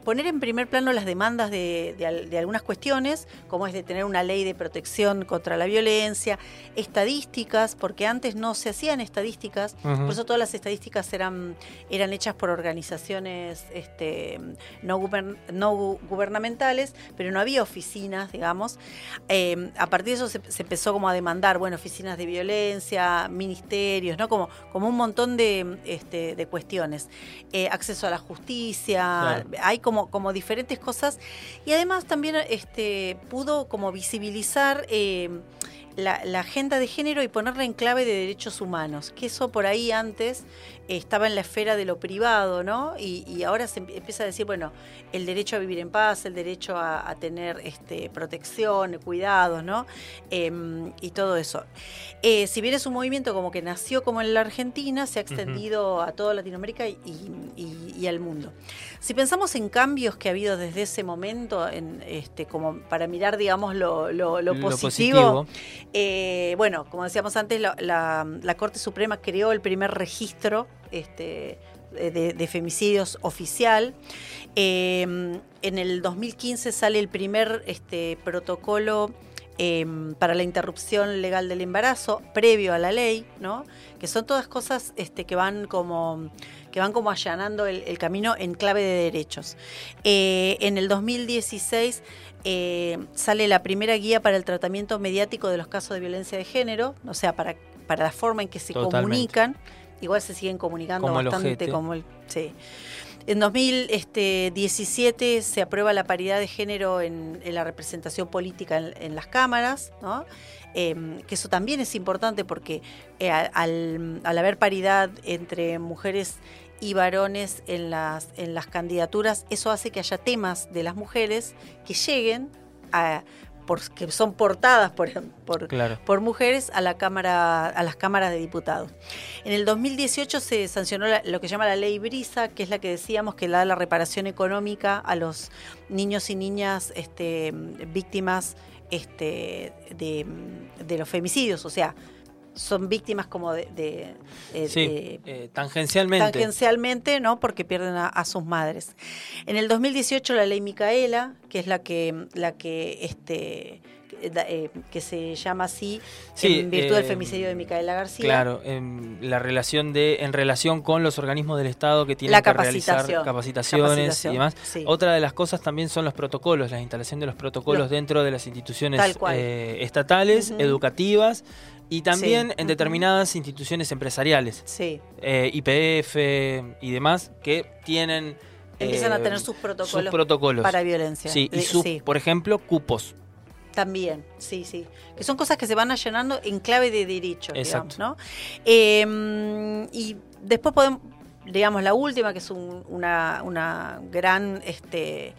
poner 0.03 0.27
en 0.27 0.39
primer 0.39 0.67
plano 0.69 0.93
las 0.93 1.05
demandas 1.05 1.49
de, 1.49 1.95
de 1.97 2.05
al- 2.05 2.29
de 2.29 2.37
algunas 2.37 2.61
cuestiones, 2.61 3.27
como 3.47 3.65
es 3.67 3.73
de 3.73 3.81
tener 3.83 4.05
una 4.05 4.21
ley 4.23 4.43
de 4.43 4.53
protección 4.53 5.25
contra 5.25 5.57
la 5.57 5.65
violencia, 5.65 6.37
estadísticas, 6.75 7.75
porque 7.75 8.05
antes 8.05 8.35
no 8.35 8.53
se 8.53 8.69
hacían 8.69 9.01
estadísticas, 9.01 9.75
por 9.81 10.11
eso 10.11 10.25
todas 10.25 10.39
las 10.39 10.53
estadísticas 10.53 11.11
eran, 11.13 11.55
eran 11.89 12.13
hechas 12.13 12.35
por 12.35 12.49
organizaciones 12.49 13.65
este, 13.73 14.39
no, 14.83 14.99
guber- 14.99 15.37
no 15.51 15.73
gu- 15.73 15.99
gubernamentales, 16.07 16.93
pero 17.17 17.31
no 17.31 17.39
había 17.39 17.63
oficinas, 17.63 18.31
digamos. 18.31 18.77
Eh, 19.27 19.71
a 19.77 19.87
partir 19.87 20.09
de 20.09 20.13
eso 20.25 20.29
se, 20.29 20.39
se 20.51 20.61
empezó 20.63 20.93
como 20.93 21.09
a 21.09 21.13
demandar, 21.13 21.57
bueno, 21.57 21.75
oficinas 21.77 22.17
de 22.17 22.25
violencia, 22.25 23.27
ministerios, 23.29 24.17
¿no? 24.17 24.29
Como, 24.29 24.49
como 24.71 24.87
un 24.87 24.95
montón 24.95 25.35
de, 25.37 25.77
este, 25.85 26.35
de 26.35 26.45
cuestiones. 26.47 27.09
Eh, 27.51 27.67
acceso 27.71 28.05
a 28.07 28.09
la 28.09 28.17
justicia, 28.17 28.82
Claro. 28.85 29.49
hay 29.61 29.79
como, 29.79 30.09
como 30.09 30.33
diferentes 30.33 30.79
cosas. 30.79 31.19
Y 31.65 31.71
además 31.71 32.05
también 32.05 32.35
este, 32.49 33.17
pudo 33.29 33.67
como 33.67 33.91
visibilizar 33.91 34.85
eh, 34.89 35.29
la, 35.95 36.23
la 36.25 36.41
agenda 36.41 36.79
de 36.79 36.87
género 36.87 37.23
y 37.23 37.27
ponerla 37.27 37.63
en 37.63 37.73
clave 37.73 38.05
de 38.05 38.13
derechos 38.13 38.61
humanos, 38.61 39.13
que 39.15 39.27
eso 39.27 39.51
por 39.51 39.65
ahí 39.65 39.91
antes 39.91 40.43
estaba 40.87 41.27
en 41.27 41.35
la 41.35 41.41
esfera 41.41 41.75
de 41.75 41.85
lo 41.85 41.97
privado, 41.99 42.63
¿no? 42.63 42.93
Y, 42.99 43.23
y 43.27 43.43
ahora 43.43 43.67
se 43.67 43.81
empie- 43.81 43.95
empieza 43.97 44.23
a 44.23 44.25
decir, 44.25 44.45
bueno, 44.45 44.71
el 45.13 45.25
derecho 45.25 45.55
a 45.55 45.59
vivir 45.59 45.79
en 45.79 45.89
paz, 45.89 46.25
el 46.25 46.33
derecho 46.35 46.75
a, 46.77 47.09
a 47.09 47.15
tener 47.15 47.61
este, 47.63 48.09
protección, 48.09 48.99
cuidados, 49.03 49.63
¿no? 49.63 49.85
Em, 50.29 50.91
y 51.01 51.11
todo 51.11 51.37
eso. 51.37 51.63
Eh, 52.21 52.47
si 52.47 52.59
bien 52.61 52.73
es 52.73 52.85
un 52.85 52.93
movimiento 52.93 53.33
como 53.33 53.49
que 53.51 53.61
nació 53.61 54.03
como 54.03 54.21
en 54.21 54.33
la 54.33 54.41
Argentina, 54.41 55.07
se 55.07 55.19
ha 55.19 55.21
extendido 55.21 56.01
a 56.01 56.11
toda 56.11 56.33
Latinoamérica 56.33 56.87
y, 56.87 56.97
y- 57.55 57.93
y 57.97 58.07
al 58.07 58.19
mundo. 58.19 58.51
Si 58.99 59.13
pensamos 59.13 59.55
en 59.55 59.69
cambios 59.69 60.15
que 60.17 60.27
ha 60.29 60.31
habido 60.31 60.57
desde 60.57 60.81
ese 60.81 61.03
momento, 61.03 61.67
en, 61.69 62.03
este, 62.07 62.45
como 62.45 62.79
para 62.89 63.07
mirar, 63.07 63.37
digamos, 63.37 63.75
lo, 63.75 64.11
lo- 64.11 64.41
lo 64.41 64.53
positivo, 64.61 65.45
eh, 65.93 66.55
bueno, 66.57 66.85
como 66.89 67.03
decíamos 67.03 67.35
antes, 67.37 67.59
la, 67.61 67.75
la- 67.79 68.25
la 68.41 68.55
Corte 68.57 68.79
Suprema 68.79 69.17
creó 69.17 69.51
el 69.51 69.61
primer 69.61 69.91
registro 69.91 70.67
este, 70.93 71.59
de, 71.91 72.33
de 72.33 72.47
femicidios 72.47 73.17
oficial. 73.21 73.93
Eh, 74.55 75.01
en 75.61 75.77
el 75.77 76.01
2015 76.01 76.71
sale 76.71 76.99
el 76.99 77.09
primer 77.09 77.63
este, 77.67 78.17
protocolo 78.23 79.11
eh, 79.59 79.85
para 80.17 80.33
la 80.33 80.41
interrupción 80.41 81.21
legal 81.21 81.47
del 81.47 81.61
embarazo 81.61 82.23
previo 82.33 82.73
a 82.73 82.79
la 82.79 82.91
ley, 82.91 83.23
¿no? 83.39 83.65
Que 83.99 84.07
son 84.07 84.25
todas 84.25 84.47
cosas 84.47 84.93
este, 84.95 85.25
que 85.25 85.35
van 85.35 85.67
como 85.67 86.31
que 86.71 86.79
van 86.79 86.91
como 86.91 87.11
allanando 87.11 87.67
el, 87.67 87.83
el 87.85 87.99
camino 87.99 88.35
en 88.35 88.55
clave 88.55 88.81
de 88.81 89.03
derechos. 89.03 89.55
Eh, 90.03 90.57
en 90.59 90.79
el 90.79 90.87
2016 90.87 92.01
eh, 92.45 92.97
sale 93.13 93.47
la 93.47 93.61
primera 93.61 93.95
guía 93.95 94.21
para 94.23 94.37
el 94.37 94.43
tratamiento 94.43 94.97
mediático 94.97 95.49
de 95.49 95.57
los 95.57 95.67
casos 95.67 95.91
de 95.91 95.99
violencia 95.99 96.35
de 96.35 96.45
género, 96.45 96.95
o 97.07 97.13
sea, 97.13 97.35
para, 97.35 97.55
para 97.85 98.05
la 98.05 98.11
forma 98.11 98.41
en 98.41 98.47
que 98.47 98.59
se 98.59 98.73
Totalmente. 98.73 99.01
comunican. 99.03 99.55
Igual 100.03 100.21
se 100.21 100.33
siguen 100.33 100.57
comunicando 100.57 101.07
Como 101.07 101.19
el 101.19 101.25
bastante 101.27 101.49
ojete. 101.49 101.71
como 101.71 101.93
el. 101.93 102.03
Sí. 102.27 102.51
En 103.25 103.39
2017 103.39 105.41
se 105.41 105.61
aprueba 105.61 105.93
la 105.93 106.03
paridad 106.03 106.39
de 106.39 106.47
género 106.47 107.01
en, 107.01 107.39
en 107.43 107.55
la 107.55 107.63
representación 107.63 108.27
política 108.27 108.77
en, 108.77 108.93
en 108.99 109.15
las 109.15 109.27
cámaras, 109.27 109.93
¿no? 110.01 110.25
Em, 110.73 111.21
que 111.21 111.35
eso 111.35 111.49
también 111.49 111.79
es 111.79 111.95
importante 111.95 112.43
porque 112.45 112.81
eh, 113.19 113.29
al, 113.31 114.21
al 114.23 114.37
haber 114.37 114.57
paridad 114.57 115.09
entre 115.23 115.77
mujeres 115.79 116.35
y 116.81 116.95
varones 116.95 117.63
en 117.67 117.89
las, 117.91 118.29
en 118.35 118.53
las 118.55 118.67
candidaturas, 118.67 119.45
eso 119.49 119.71
hace 119.71 119.91
que 119.91 119.99
haya 119.99 120.17
temas 120.17 120.73
de 120.73 120.83
las 120.83 120.95
mujeres 120.95 121.53
que 121.85 121.93
lleguen 121.93 122.49
a 122.91 123.23
por, 123.65 123.81
que 123.91 124.11
son 124.11 124.33
portadas 124.33 124.91
por, 124.91 125.09
por, 125.45 125.67
Claro. 125.67 125.99
por 126.05 126.21
mujeres 126.21 126.71
a 126.73 126.81
la 126.81 126.97
cámara 126.97 127.67
a 127.67 127.83
las 127.83 127.95
cámaras 127.95 128.31
de 128.31 128.37
diputados. 128.37 128.91
En 129.45 129.53
el 129.53 129.65
2018 129.65 130.39
se 130.39 130.67
sancionó 130.67 131.07
la- 131.07 131.21
lo 131.25 131.39
que 131.41 131.47
se 131.47 131.51
llama 131.51 131.65
la 131.67 131.75
ley 131.75 131.99
Brisa, 131.99 132.47
que 132.49 132.63
es 132.63 132.69
la 132.69 132.79
que 132.79 132.89
decíamos 132.89 133.35
que 133.35 133.47
da 133.47 133.65
la 133.65 133.75
reparación 133.75 134.27
económica 134.27 134.97
a 134.99 135.15
los 135.15 135.51
niños 135.89 136.29
y 136.29 136.35
niñas 136.35 136.91
este, 136.95 137.51
víctimas 137.53 138.55
este, 138.91 139.73
de, 139.95 140.25
de 140.85 140.97
los 140.97 141.09
femicidios, 141.09 141.65
o 141.65 141.69
sea, 141.69 141.95
son 142.55 142.89
víctimas 142.89 143.27
como 143.27 143.51
de, 143.53 143.67
de- 143.75 144.13
eh, 144.53 144.67
Sí, 144.69 144.87
de- 144.87 145.19
eh, 145.25 145.49
tangencialmente. 145.51 146.31
tangencialmente, 146.31 147.19
¿no? 147.19 147.39
Porque 147.39 147.65
pierden 147.65 147.95
a, 147.95 148.07
a 148.07 148.25
sus 148.25 148.43
madres. 148.45 148.95
En 149.45 149.55
el 149.57 149.67
2018 149.67 150.33
la 150.35 150.45
ley 150.45 150.61
Micaela, 150.61 151.33
que 151.49 151.59
es 151.59 151.67
la 151.67 151.79
que 151.79 152.27
la 152.33 152.53
que 152.53 152.99
este 153.01 153.81
eh, 154.25 154.69
que 154.89 155.01
se 155.01 155.35
llama 155.35 155.65
así 155.65 155.99
Sí, 156.33 156.61
en 156.61 156.69
virtud 156.71 156.95
del 156.95 157.03
eh, 157.03 157.07
femicidio 157.07 157.47
de 157.47 157.55
Micaela 157.55 157.93
García. 157.93 158.23
Claro, 158.23 158.61
en 158.63 159.17
la 159.21 159.37
relación 159.37 159.91
de 159.91 160.17
en 160.21 160.31
relación 160.31 160.81
con 160.81 161.03
los 161.03 161.19
organismos 161.19 161.57
del 161.57 161.67
Estado 161.67 162.05
que 162.05 162.15
tienen 162.15 162.31
La 162.31 162.41
que 162.41 162.53
realizar 162.53 162.99
capacitaciones 163.25 163.25
Capacitación, 163.25 164.31
y 164.33 164.37
demás. 164.37 164.55
sí. 164.63 164.83
Otra 164.87 165.13
de 165.13 165.19
las 165.19 165.33
cosas 165.33 165.59
también 165.61 165.89
son 165.89 166.05
los 166.05 166.13
protocolos, 166.13 166.71
la 166.71 166.79
instalación 166.79 167.19
de 167.19 167.25
los 167.25 167.35
protocolos 167.35 167.79
Los- 167.81 167.89
dentro 167.89 168.23
de 168.23 168.31
las 168.31 168.47
instituciones 168.47 169.01
eh, 169.33 169.79
estatales, 169.81 170.51
educativas 170.57 171.43
y 171.89 172.01
también 172.01 172.47
Sí, 172.49 172.53
en 172.57 172.67
determinadas 172.67 173.35
instituciones 173.35 173.91
empresariales, 173.91 174.63
Sí, 174.65 174.99
eh, 175.21 175.49
IPF 175.53 176.15
y 176.81 176.91
demás, 176.91 177.31
que 177.43 177.65
tienen 177.85 178.35
empiezan 178.79 179.11
a 179.13 179.17
eh, 179.17 179.19
tener 179.19 179.39
sus 179.39 179.55
protocolos, 179.55 179.89
sus 180.05 180.11
protocolos. 180.11 180.63
para 180.63 180.81
violencia. 180.83 181.29
Sí, 181.31 181.49
y 181.51 181.57
De- 181.57 181.61
sus, 181.61 181.83
sí, 181.83 182.01
por 182.03 182.17
ejemplo, 182.17 182.57
cupos. 182.59 183.15
también, 183.73 184.23
sí, 184.37 184.65
sí. 184.65 184.85
Que 185.17 185.23
son 185.23 185.35
cosas 185.37 185.57
que 185.57 185.65
se 185.67 185.73
van 185.75 185.89
allanando 185.91 186.39
en 186.43 186.59
clave 186.59 186.91
de 186.91 187.05
derecho, 187.05 187.53
digamos, 187.53 187.67
Exacto. 187.67 187.95
¿no? 187.97 188.17
Eh, 188.65 189.87
y 189.91 190.17
después 190.41 190.73
podemos 190.73 190.99
digamos, 191.45 191.83
la 191.83 191.93
última, 191.93 192.31
que 192.31 192.39
es 192.39 192.49
un- 192.51 192.85
una, 192.87 193.41
una 193.43 193.99
gran 194.09 194.61
este, 194.65 195.33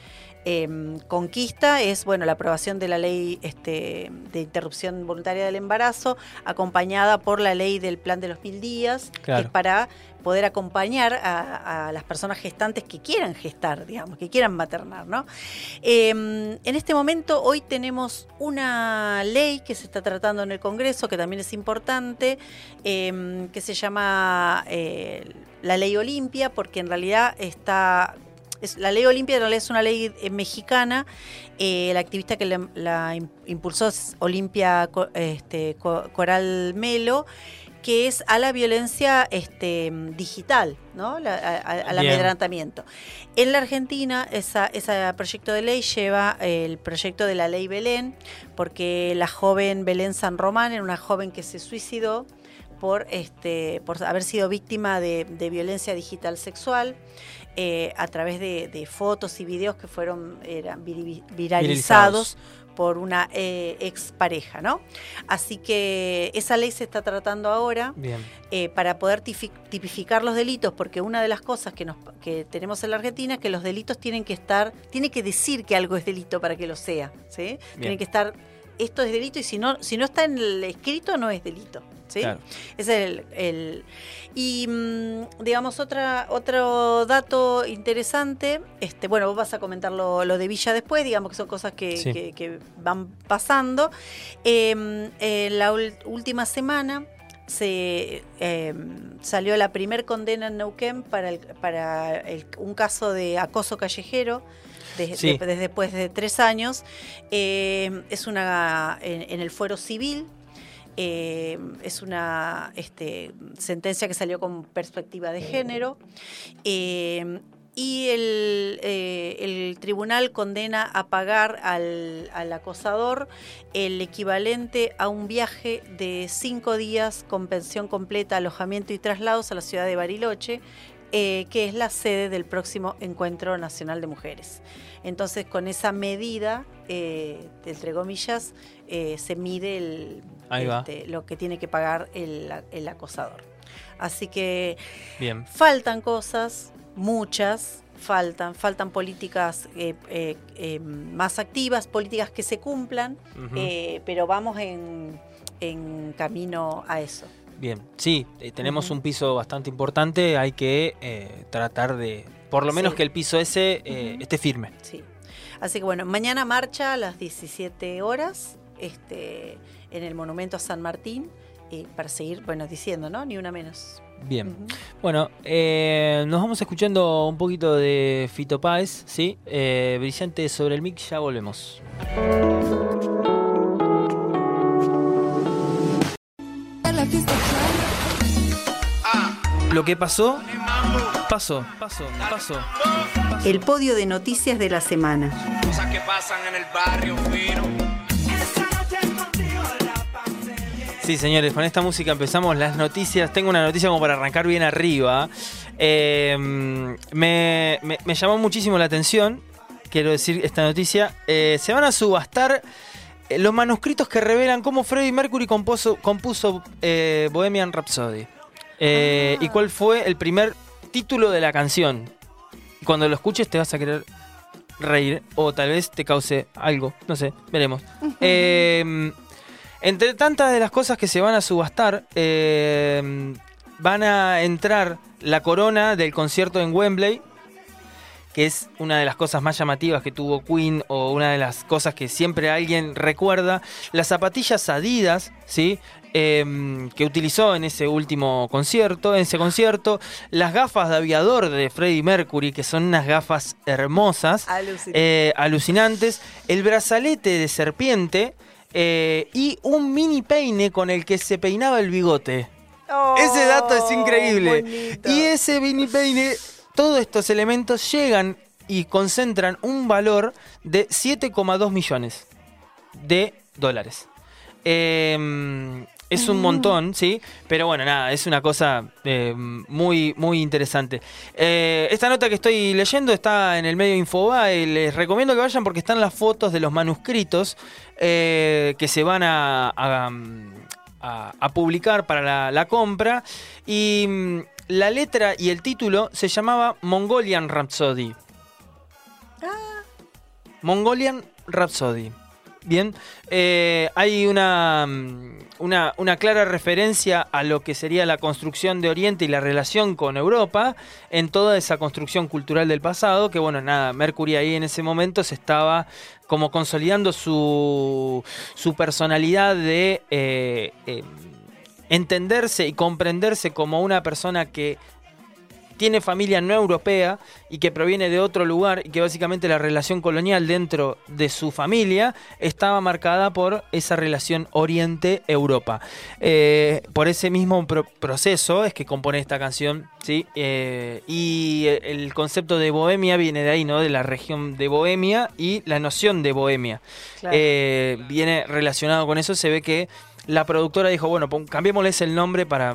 em, 0.44 0.98
conquista, 1.00 1.82
es 1.82 2.04
bueno 2.04 2.24
la 2.24 2.32
aprobación 2.32 2.78
de 2.78 2.88
la 2.88 2.98
ley 2.98 3.38
este, 3.42 4.10
de 4.32 4.40
interrupción 4.40 5.06
voluntaria 5.06 5.44
del 5.44 5.56
embarazo, 5.56 6.16
acompañada 6.44 7.18
por 7.18 7.40
la 7.40 7.54
ley 7.54 7.78
del 7.78 7.98
plan 7.98 8.20
de 8.20 8.28
los 8.28 8.42
mil 8.42 8.60
días, 8.60 9.10
que 9.22 9.38
es 9.40 9.48
para 9.48 9.88
poder 10.22 10.44
acompañar 10.46 11.12
a, 11.14 11.88
a 11.88 11.92
las 11.92 12.02
personas 12.02 12.38
gestantes 12.38 12.82
que 12.82 13.00
quieran 13.00 13.34
gestar, 13.34 13.84
digamos, 13.86 14.18
que 14.18 14.30
quieran 14.30 14.54
maternar, 14.56 15.06
¿no? 15.06 15.26
Eh, 15.82 16.08
en 16.10 16.74
este 16.76 16.94
momento, 16.94 17.42
hoy 17.42 17.60
tenemos 17.60 18.26
una 18.38 19.22
ley 19.24 19.60
que 19.60 19.74
se 19.74 19.84
está 19.84 20.02
tratando 20.02 20.42
en 20.42 20.50
el 20.50 20.60
Congreso, 20.60 21.08
que 21.08 21.16
también 21.16 21.40
es 21.40 21.52
importante, 21.52 22.38
eh, 22.82 23.48
que 23.52 23.60
se 23.60 23.74
llama 23.74 24.64
eh, 24.68 25.30
la 25.62 25.76
Ley 25.76 25.96
Olimpia, 25.96 26.52
porque 26.52 26.80
en 26.80 26.88
realidad 26.88 27.34
está. 27.38 28.16
Es- 28.64 28.76
la 28.78 28.90
ley 28.92 29.06
Olimpia 29.06 29.36
en 29.36 29.40
realidad 29.42 29.62
es 29.64 29.70
una 29.70 29.82
ley 29.82 30.12
eh, 30.20 30.30
mexicana. 30.30 31.06
eh, 31.58 31.90
la 31.94 32.00
activista 32.00 32.36
que 32.36 32.46
la, 32.46 32.68
la 32.74 33.14
im- 33.16 33.28
impulsó 33.46 33.86
es 33.88 34.16
Olimpia 34.18 34.90
este, 35.14 35.76
Co- 35.78 36.10
Coral 36.12 36.72
Melo 36.74 37.26
que 37.82 38.06
es 38.06 38.24
a 38.28 38.38
la 38.38 38.50
violencia 38.52 39.28
este, 39.30 39.92
digital, 40.16 40.78
¿no? 40.94 41.18
La- 41.18 41.34
a- 41.34 41.56
a- 41.58 41.80
al 41.90 42.00
Bien. 42.00 42.14
amedrentamiento. 42.14 42.82
En 43.36 43.52
la 43.52 43.58
Argentina, 43.58 44.26
esa, 44.32 44.64
ese 44.66 45.12
proyecto 45.18 45.52
de 45.52 45.60
ley 45.60 45.82
lleva 45.82 46.38
el 46.40 46.78
proyecto 46.78 47.26
de 47.26 47.34
la 47.34 47.46
ley 47.48 47.68
Belén, 47.68 48.16
porque 48.56 49.12
la 49.16 49.26
joven 49.28 49.84
Belén 49.84 50.14
San 50.14 50.38
Román 50.38 50.72
era 50.72 50.82
una 50.82 50.96
joven 50.96 51.30
que 51.30 51.42
se 51.42 51.58
suicidó 51.58 52.24
por, 52.80 53.06
este, 53.10 53.82
por 53.84 54.02
haber 54.02 54.22
sido 54.22 54.48
víctima 54.48 54.98
de, 54.98 55.26
de 55.26 55.50
violencia 55.50 55.94
digital 55.94 56.38
sexual. 56.38 56.96
Eh, 57.56 57.92
a 57.96 58.06
través 58.08 58.40
de, 58.40 58.68
de 58.68 58.86
fotos 58.86 59.40
y 59.40 59.44
videos 59.44 59.76
que 59.76 59.86
fueron 59.88 60.38
eran 60.44 60.84
viralizados 60.84 62.36
por 62.74 62.98
una 62.98 63.28
eh, 63.32 63.76
expareja, 63.80 64.60
¿no? 64.60 64.80
Así 65.26 65.56
que 65.56 66.30
esa 66.34 66.56
ley 66.56 66.70
se 66.70 66.84
está 66.84 67.02
tratando 67.02 67.48
ahora 67.48 67.94
eh, 68.50 68.68
para 68.68 68.98
poder 68.98 69.20
tipificar 69.20 70.24
los 70.24 70.34
delitos, 70.34 70.72
porque 70.72 71.00
una 71.00 71.22
de 71.22 71.28
las 71.28 71.40
cosas 71.40 71.72
que, 71.72 71.84
nos, 71.84 71.96
que 72.20 72.44
tenemos 72.44 72.82
en 72.84 72.90
la 72.90 72.96
Argentina 72.96 73.34
es 73.34 73.40
que 73.40 73.50
los 73.50 73.62
delitos 73.62 73.98
tienen 73.98 74.24
que 74.24 74.32
estar, 74.32 74.72
tiene 74.90 75.10
que 75.10 75.22
decir 75.22 75.64
que 75.64 75.76
algo 75.76 75.96
es 75.96 76.04
delito 76.04 76.40
para 76.40 76.56
que 76.56 76.66
lo 76.66 76.76
sea, 76.76 77.12
¿sí? 77.28 77.58
Tiene 77.78 77.96
que 77.96 78.04
estar, 78.04 78.34
esto 78.78 79.02
es 79.02 79.12
delito 79.12 79.38
y 79.38 79.42
si 79.42 79.58
no, 79.58 79.82
si 79.82 79.96
no 79.96 80.04
está 80.04 80.24
en 80.24 80.38
el 80.38 80.64
escrito 80.64 81.16
no 81.16 81.30
es 81.30 81.42
delito, 81.42 81.82
¿sí? 82.14 82.20
Claro. 82.20 82.40
Es 82.78 82.88
el, 82.88 83.24
el- 83.34 83.84
y 84.34 84.66
mm, 84.68 85.42
digamos 85.44 85.78
otra 85.80 86.26
otro 86.30 87.04
dato 87.06 87.66
interesante, 87.66 88.60
este, 88.80 89.06
bueno, 89.08 89.26
vos 89.26 89.36
vas 89.36 89.52
a 89.54 89.58
comentar 89.58 89.92
lo, 89.92 90.24
lo 90.24 90.38
de 90.38 90.48
Villa 90.48 90.72
después, 90.72 91.04
digamos 91.04 91.30
que 91.30 91.36
son 91.36 91.46
cosas 91.48 91.72
que, 91.72 91.96
Sí. 91.96 92.12
que- 92.12 92.32
que 92.32 92.58
van 92.78 93.08
pasando. 93.28 93.90
Eh, 94.44 95.10
en 95.20 95.58
la 95.58 95.72
última 96.06 96.46
semana 96.46 97.04
se 97.46 98.22
eh, 98.40 98.74
salió 99.20 99.54
la 99.58 99.70
primer 99.70 100.04
condena 100.06 100.46
en 100.46 100.56
Neuquén 100.56 101.02
para, 101.02 101.28
el- 101.28 101.38
para 101.60 102.18
el- 102.20 102.46
un 102.56 102.74
caso 102.74 103.12
de 103.12 103.38
acoso 103.38 103.76
callejero. 103.76 104.42
de- 104.98 105.16
Sí. 105.16 105.36
de- 105.36 105.46
desde 105.46 105.60
después 105.62 105.92
de 105.92 106.08
tres 106.08 106.38
años. 106.38 106.84
Eh, 107.32 108.04
es 108.10 108.26
una 108.28 108.96
en, 109.02 109.22
en 109.28 109.40
el 109.40 109.50
fuero 109.50 109.76
civil. 109.76 110.26
Eh, 110.96 111.58
es 111.82 112.02
una 112.02 112.72
este, 112.76 113.32
sentencia 113.58 114.06
que 114.08 114.14
salió 114.14 114.38
con 114.38 114.64
perspectiva 114.64 115.32
de 115.32 115.42
género. 115.42 115.98
eh, 116.64 117.40
y 117.76 118.06
el, 118.10 118.78
eh, 118.84 119.36
el 119.40 119.78
tribunal 119.80 120.30
condena 120.30 120.84
a 120.84 121.08
pagar 121.08 121.58
al, 121.64 122.30
acosador 122.52 123.26
el 123.72 124.00
equivalente 124.00 124.94
a 124.96 125.08
un 125.08 125.26
viaje 125.26 125.82
de 125.98 126.26
cinco 126.28 126.76
días 126.76 127.24
con 127.28 127.48
pensión 127.48 127.88
completa, 127.88 128.36
alojamiento 128.36 128.92
y 128.92 129.00
traslados 129.00 129.50
a 129.50 129.56
la 129.56 129.60
ciudad 129.60 129.86
de 129.86 129.96
Bariloche, 129.96 130.60
que 131.10 131.46
es 131.52 131.74
la 131.74 131.90
sede 131.90 132.28
del 132.28 132.44
próximo 132.44 132.94
Encuentro 133.00 133.58
Nacional 133.58 134.00
de 134.00 134.06
Mujeres. 134.06 134.62
Entonces, 135.02 135.44
con 135.44 135.66
esa 135.66 135.90
medida, 135.90 136.66
entre 136.86 137.92
comillas, 137.92 138.54
eh, 138.88 139.16
se 139.18 139.36
mide 139.36 139.78
el, 139.78 140.22
este, 140.50 141.06
lo 141.06 141.24
que 141.26 141.36
tiene 141.36 141.58
que 141.58 141.68
pagar 141.68 142.08
el, 142.14 142.52
el 142.70 142.88
acosador. 142.88 143.42
Así 143.98 144.28
que 144.28 144.76
Bien. 145.18 145.46
faltan 145.46 146.00
cosas, 146.00 146.72
muchas, 146.96 147.82
faltan, 147.96 148.54
faltan 148.54 148.90
políticas 148.90 149.68
eh, 149.76 149.94
eh, 150.08 150.36
eh, 150.56 150.78
más 150.80 151.38
activas, 151.38 151.86
políticas 151.86 152.30
que 152.30 152.42
se 152.42 152.58
cumplan, 152.58 153.16
pero 154.04 154.26
vamos 154.26 154.58
en, 154.58 155.18
en 155.60 156.12
camino 156.16 156.84
a 156.88 157.00
eso. 157.00 157.26
Bien, 157.58 157.80
sí, 157.96 158.26
tenemos 158.54 158.90
un 158.90 159.00
piso 159.00 159.34
bastante 159.36 159.70
importante, 159.70 160.36
hay 160.36 160.52
que 160.52 161.46
tratar 161.50 161.96
de, 161.96 162.24
por 162.50 162.66
lo 162.66 162.72
menos 162.72 162.92
Sí. 162.92 162.96
que 162.98 163.02
el 163.04 163.10
piso 163.12 163.38
ese 163.38 163.80
esté 164.20 164.38
firme. 164.38 164.72
Sí. 164.82 165.02
Así 165.60 165.78
que 165.78 165.84
bueno, 165.84 166.04
mañana 166.04 166.44
marcha 166.44 166.92
a 166.92 166.96
las 166.96 167.18
17 167.18 168.02
horas 168.02 168.58
este, 168.78 169.58
en 169.90 170.02
el 170.02 170.14
Monumento 170.14 170.56
a 170.56 170.60
San 170.60 170.82
Martín 170.82 171.30
eh, 171.70 171.86
para 171.96 172.08
seguir, 172.08 172.42
bueno, 172.44 172.66
diciendo, 172.66 173.10
¿no? 173.10 173.24
Ni 173.24 173.36
una 173.38 173.50
menos. 173.50 174.02
Bien, 174.28 174.56
bueno, 175.02 175.30
eh, 175.44 176.24
nos 176.28 176.40
vamos 176.40 176.60
escuchando 176.60 177.26
un 177.26 177.36
poquito 177.36 177.74
de 177.74 178.30
Fito 178.32 178.60
Páez, 178.60 179.04
¿sí? 179.06 179.38
Eh, 179.44 179.96
brillante 179.98 180.48
sobre 180.48 180.76
el 180.76 180.82
mic, 180.82 180.96
ya 180.96 181.18
volvemos. 181.18 181.82
Lo 189.72 189.84
que 189.84 189.96
pasó, 189.96 190.38
pasó, 191.28 191.66
pasó, 191.80 192.04
pasó. 192.30 192.54
El 193.44 193.58
podio 193.58 193.96
de 193.96 194.06
noticias 194.06 194.56
de 194.56 194.70
la 194.70 194.80
semana. 194.80 195.60
Cosas 195.66 195.90
que 195.90 195.98
pasan 196.00 196.38
en 196.46 196.54
el 196.54 196.64
barrio 196.72 197.16
Sí, 201.04 201.18
señores, 201.18 201.52
con 201.52 201.64
esta 201.64 201.82
música 201.82 202.12
empezamos 202.12 202.56
las 202.56 202.76
noticias. 202.76 203.30
Tengo 203.32 203.50
una 203.50 203.62
noticia 203.62 203.88
como 203.90 204.00
para 204.00 204.14
arrancar 204.14 204.46
bien 204.46 204.62
arriba. 204.62 205.28
Eh, 205.78 206.34
me, 206.38 207.78
me- 207.82 207.98
me 208.04 208.14
llamó 208.14 208.38
muchísimo 208.38 208.78
la 208.78 208.86
atención, 208.86 209.42
quiero 209.90 210.10
decir, 210.10 210.40
esta 210.44 210.62
noticia. 210.62 211.14
Eh, 211.26 211.58
se 211.60 211.74
van 211.74 211.84
a 211.84 211.92
subastar 211.92 212.62
eh, 213.28 213.38
los 213.38 213.52
manuscritos 213.52 214.08
que 214.08 214.22
revelan 214.22 214.62
cómo 214.62 214.82
Freddie 214.82 215.12
Mercury 215.12 215.46
compuso, 215.46 215.96
compuso 215.96 216.62
eh, 216.80 217.28
Bohemian 217.32 217.72
Rhapsody. 217.72 218.26
Eh, 218.80 219.36
Ah. 219.38 219.44
Y 219.44 219.48
cuál 219.50 219.68
fue 219.68 220.06
el 220.06 220.16
primer 220.16 220.54
título 220.90 221.30
de 221.30 221.40
la 221.42 221.52
canción. 221.52 222.08
Cuando 222.84 223.08
lo 223.08 223.14
escuches 223.14 223.48
te 223.48 223.58
vas 223.58 223.72
a 223.74 223.78
querer 223.78 224.04
reír 224.80 225.22
o 225.36 225.52
tal 225.52 225.68
vez 225.68 225.90
te 225.90 226.04
cause 226.04 226.46
algo, 226.54 226.92
no 227.06 227.14
sé, 227.14 227.32
veremos. 227.52 227.82
Eh, 228.20 229.12
entre 229.84 230.14
tantas 230.14 230.50
de 230.50 230.60
las 230.60 230.70
cosas 230.70 230.96
que 230.96 231.06
se 231.06 231.20
van 231.20 231.34
a 231.34 231.42
subastar, 231.42 232.04
eh, 232.14 233.34
van 233.78 234.02
a 234.02 234.40
entrar 234.40 234.96
la 235.20 235.42
corona 235.42 235.94
del 235.94 236.10
concierto 236.10 236.58
en 236.58 236.74
Wembley, 236.74 237.20
que 238.32 238.46
es 238.46 238.70
una 238.78 238.98
de 238.98 239.04
las 239.04 239.14
cosas 239.14 239.42
más 239.42 239.58
llamativas 239.58 240.02
que 240.02 240.10
tuvo 240.10 240.42
Queen 240.42 240.82
o 240.88 241.12
una 241.12 241.32
de 241.32 241.38
las 241.38 241.64
cosas 241.64 241.94
que 241.94 242.08
siempre 242.08 242.48
alguien 242.48 242.94
recuerda. 242.94 243.60
Las 243.92 244.08
zapatillas 244.08 244.70
Adidas, 244.70 245.32
¿sí? 245.44 245.78
Em, 246.14 246.88
que 246.90 247.04
utilizó 247.04 247.54
en 247.54 247.64
ese 247.64 247.86
último 247.86 248.48
concierto, 248.50 249.14
en 249.14 249.20
ese 249.22 249.36
concierto, 249.36 250.00
las 250.30 250.54
gafas 250.54 250.88
de 250.88 250.96
aviador 250.96 251.50
de 251.50 251.68
Freddie 251.68 252.02
Mercury, 252.02 252.52
que 252.52 252.62
son 252.62 252.84
unas 252.84 253.06
gafas 253.06 253.56
hermosas, 253.66 254.48
Alucinante. 254.48 254.92
eh, 254.94 255.32
alucinantes, 255.36 256.22
el 256.48 256.62
brazalete 256.62 257.30
de 257.30 257.48
serpiente 257.48 258.34
eh, 258.74 259.30
y 259.32 259.58
un 259.62 259.94
mini 259.94 260.22
peine 260.22 260.70
con 260.72 260.90
el 260.90 261.04
que 261.04 261.16
se 261.16 261.38
peinaba 261.38 261.78
el 261.80 261.90
bigote. 261.90 262.48
Ese 263.18 263.46
dato 263.46 263.74
es 263.74 263.90
increíble. 263.90 264.62
bonito. 264.62 265.10
Y 265.10 265.22
ese 265.22 265.60
mini 265.60 265.86
peine, 265.86 266.34
todos 266.74 267.00
estos 267.00 267.30
elementos 267.30 267.90
llegan 267.90 268.36
y 268.66 268.84
concentran 268.84 269.58
un 269.62 269.88
valor 269.88 270.34
de 270.64 270.88
7,2 270.88 271.70
millones 271.70 272.26
de 273.06 273.34
dólares. 273.56 274.08
Eh, 274.64 275.86
es 276.14 276.28
un 276.28 276.40
montón, 276.40 276.94
¿sí? 276.94 277.20
Pero 277.48 277.66
bueno, 277.66 277.84
nada, 277.84 278.10
es 278.12 278.26
una 278.26 278.40
cosa 278.40 278.84
eh, 279.04 279.34
muy, 279.36 280.14
muy 280.16 280.40
interesante. 280.40 281.00
Eh, 281.34 281.88
esta 281.90 282.08
nota 282.08 282.28
que 282.28 282.36
estoy 282.36 282.72
leyendo 282.74 283.12
está 283.12 283.58
en 283.58 283.66
el 283.66 283.76
medio 283.76 283.94
Infobae. 283.96 284.66
Les 284.66 284.94
recomiendo 284.94 285.34
que 285.34 285.40
vayan 285.40 285.62
porque 285.64 285.80
están 285.80 286.00
las 286.00 286.14
fotos 286.14 286.52
de 286.52 286.60
los 286.60 286.72
manuscritos 286.72 287.56
eh, 287.98 288.74
que 288.78 288.88
se 288.88 289.02
van 289.02 289.22
a, 289.22 289.68
a- 289.76 290.10
a- 291.00 291.32
a 291.38 291.48
publicar 291.50 292.06
para 292.06 292.22
la, 292.22 292.50
la 292.50 292.66
compra. 292.66 293.22
Y 293.66 294.06
mm, 294.08 294.38
la 294.68 294.90
letra 294.90 295.34
y 295.38 295.50
el 295.50 295.60
título 295.60 296.08
se 296.12 296.28
llamaba 296.28 296.76
Mongolian 296.80 297.48
Rhapsody. 297.48 298.14
Mongolian 300.62 301.24
Rhapsody. 301.46 302.10
Bien, 302.66 302.94
eh, 303.28 303.90
hay 303.94 304.26
una, 304.26 304.86
mm, 304.88 305.38
una, 305.58 305.94
una 305.96 306.16
clara 306.16 306.44
referencia 306.44 307.20
a 307.20 307.42
lo 307.42 307.60
que 307.60 307.74
sería 307.74 308.06
la 308.06 308.18
construcción 308.18 308.80
de 308.80 308.88
Oriente 308.88 309.24
y 309.24 309.28
la 309.28 309.40
relación 309.40 309.94
con 309.94 310.16
Europa 310.16 310.76
en 311.10 311.28
toda 311.28 311.56
esa 311.56 311.76
construcción 311.78 312.28
cultural 312.28 312.68
del 312.68 312.80
pasado, 312.80 313.30
que 313.30 313.38
bueno, 313.38 313.60
nada, 313.60 313.92
Mercury 313.92 314.36
ahí 314.36 314.54
en 314.54 314.64
ese 314.64 314.82
momento 314.82 315.22
se 315.22 315.34
estaba 315.34 315.86
como 316.26 316.50
consolidando 316.50 317.12
su, 317.12 318.24
su 318.54 318.74
personalidad 318.74 319.54
de 319.54 320.02
eh, 320.10 320.72
eh, 320.86 321.02
entenderse 321.88 322.66
y 322.66 322.72
comprenderse 322.72 323.52
como 323.52 323.82
una 323.82 324.02
persona 324.02 324.46
que 324.46 324.78
tiene 325.76 326.00
familia 326.00 326.40
no 326.40 326.54
europea 326.54 327.18
y 327.50 327.58
que 327.58 327.70
proviene 327.70 328.08
de 328.10 328.20
otro 328.20 328.44
lugar 328.44 328.82
y 328.84 328.90
que 328.90 329.00
básicamente 329.00 329.48
la 329.48 329.58
relación 329.58 330.00
colonial 330.00 330.46
dentro 330.46 330.98
de 331.08 331.28
su 331.28 331.50
familia 331.50 332.14
estaba 332.38 332.80
marcada 332.80 333.32
por 333.32 333.64
esa 333.72 333.96
relación 333.96 334.48
Oriente-Europa. 334.52 335.80
Eh, 336.20 336.82
por 336.92 337.08
ese 337.08 337.30
mismo 337.30 337.66
pro- 337.66 337.86
proceso 338.00 338.64
es 338.64 338.74
que 338.74 338.84
compone 338.84 339.18
esta 339.18 339.38
canción, 339.38 339.88
¿sí? 340.02 340.26
Eh, 340.34 341.02
y 341.06 341.66
el 341.82 342.12
concepto 342.14 342.58
de 342.58 342.70
Bohemia 342.70 343.16
viene 343.16 343.42
de 343.42 343.50
ahí, 343.50 343.64
¿no? 343.64 343.80
De 343.80 343.90
la 343.90 344.02
región 344.02 344.56
de 344.56 344.68
Bohemia 344.68 345.30
y 345.36 345.62
la 345.66 345.78
noción 345.78 346.22
de 346.22 346.32
Bohemia. 346.32 346.80
Claro. 347.20 347.36
Eh, 347.38 347.98
viene 348.08 348.44
relacionado 348.46 349.06
con 349.06 349.18
eso, 349.18 349.34
se 349.34 349.50
ve 349.50 349.62
que 349.62 349.88
la 350.26 350.44
productora 350.44 350.88
dijo, 350.88 351.08
bueno, 351.08 351.28
cambiémosles 351.28 352.00
el 352.00 352.14
nombre 352.14 352.46
para... 352.46 352.74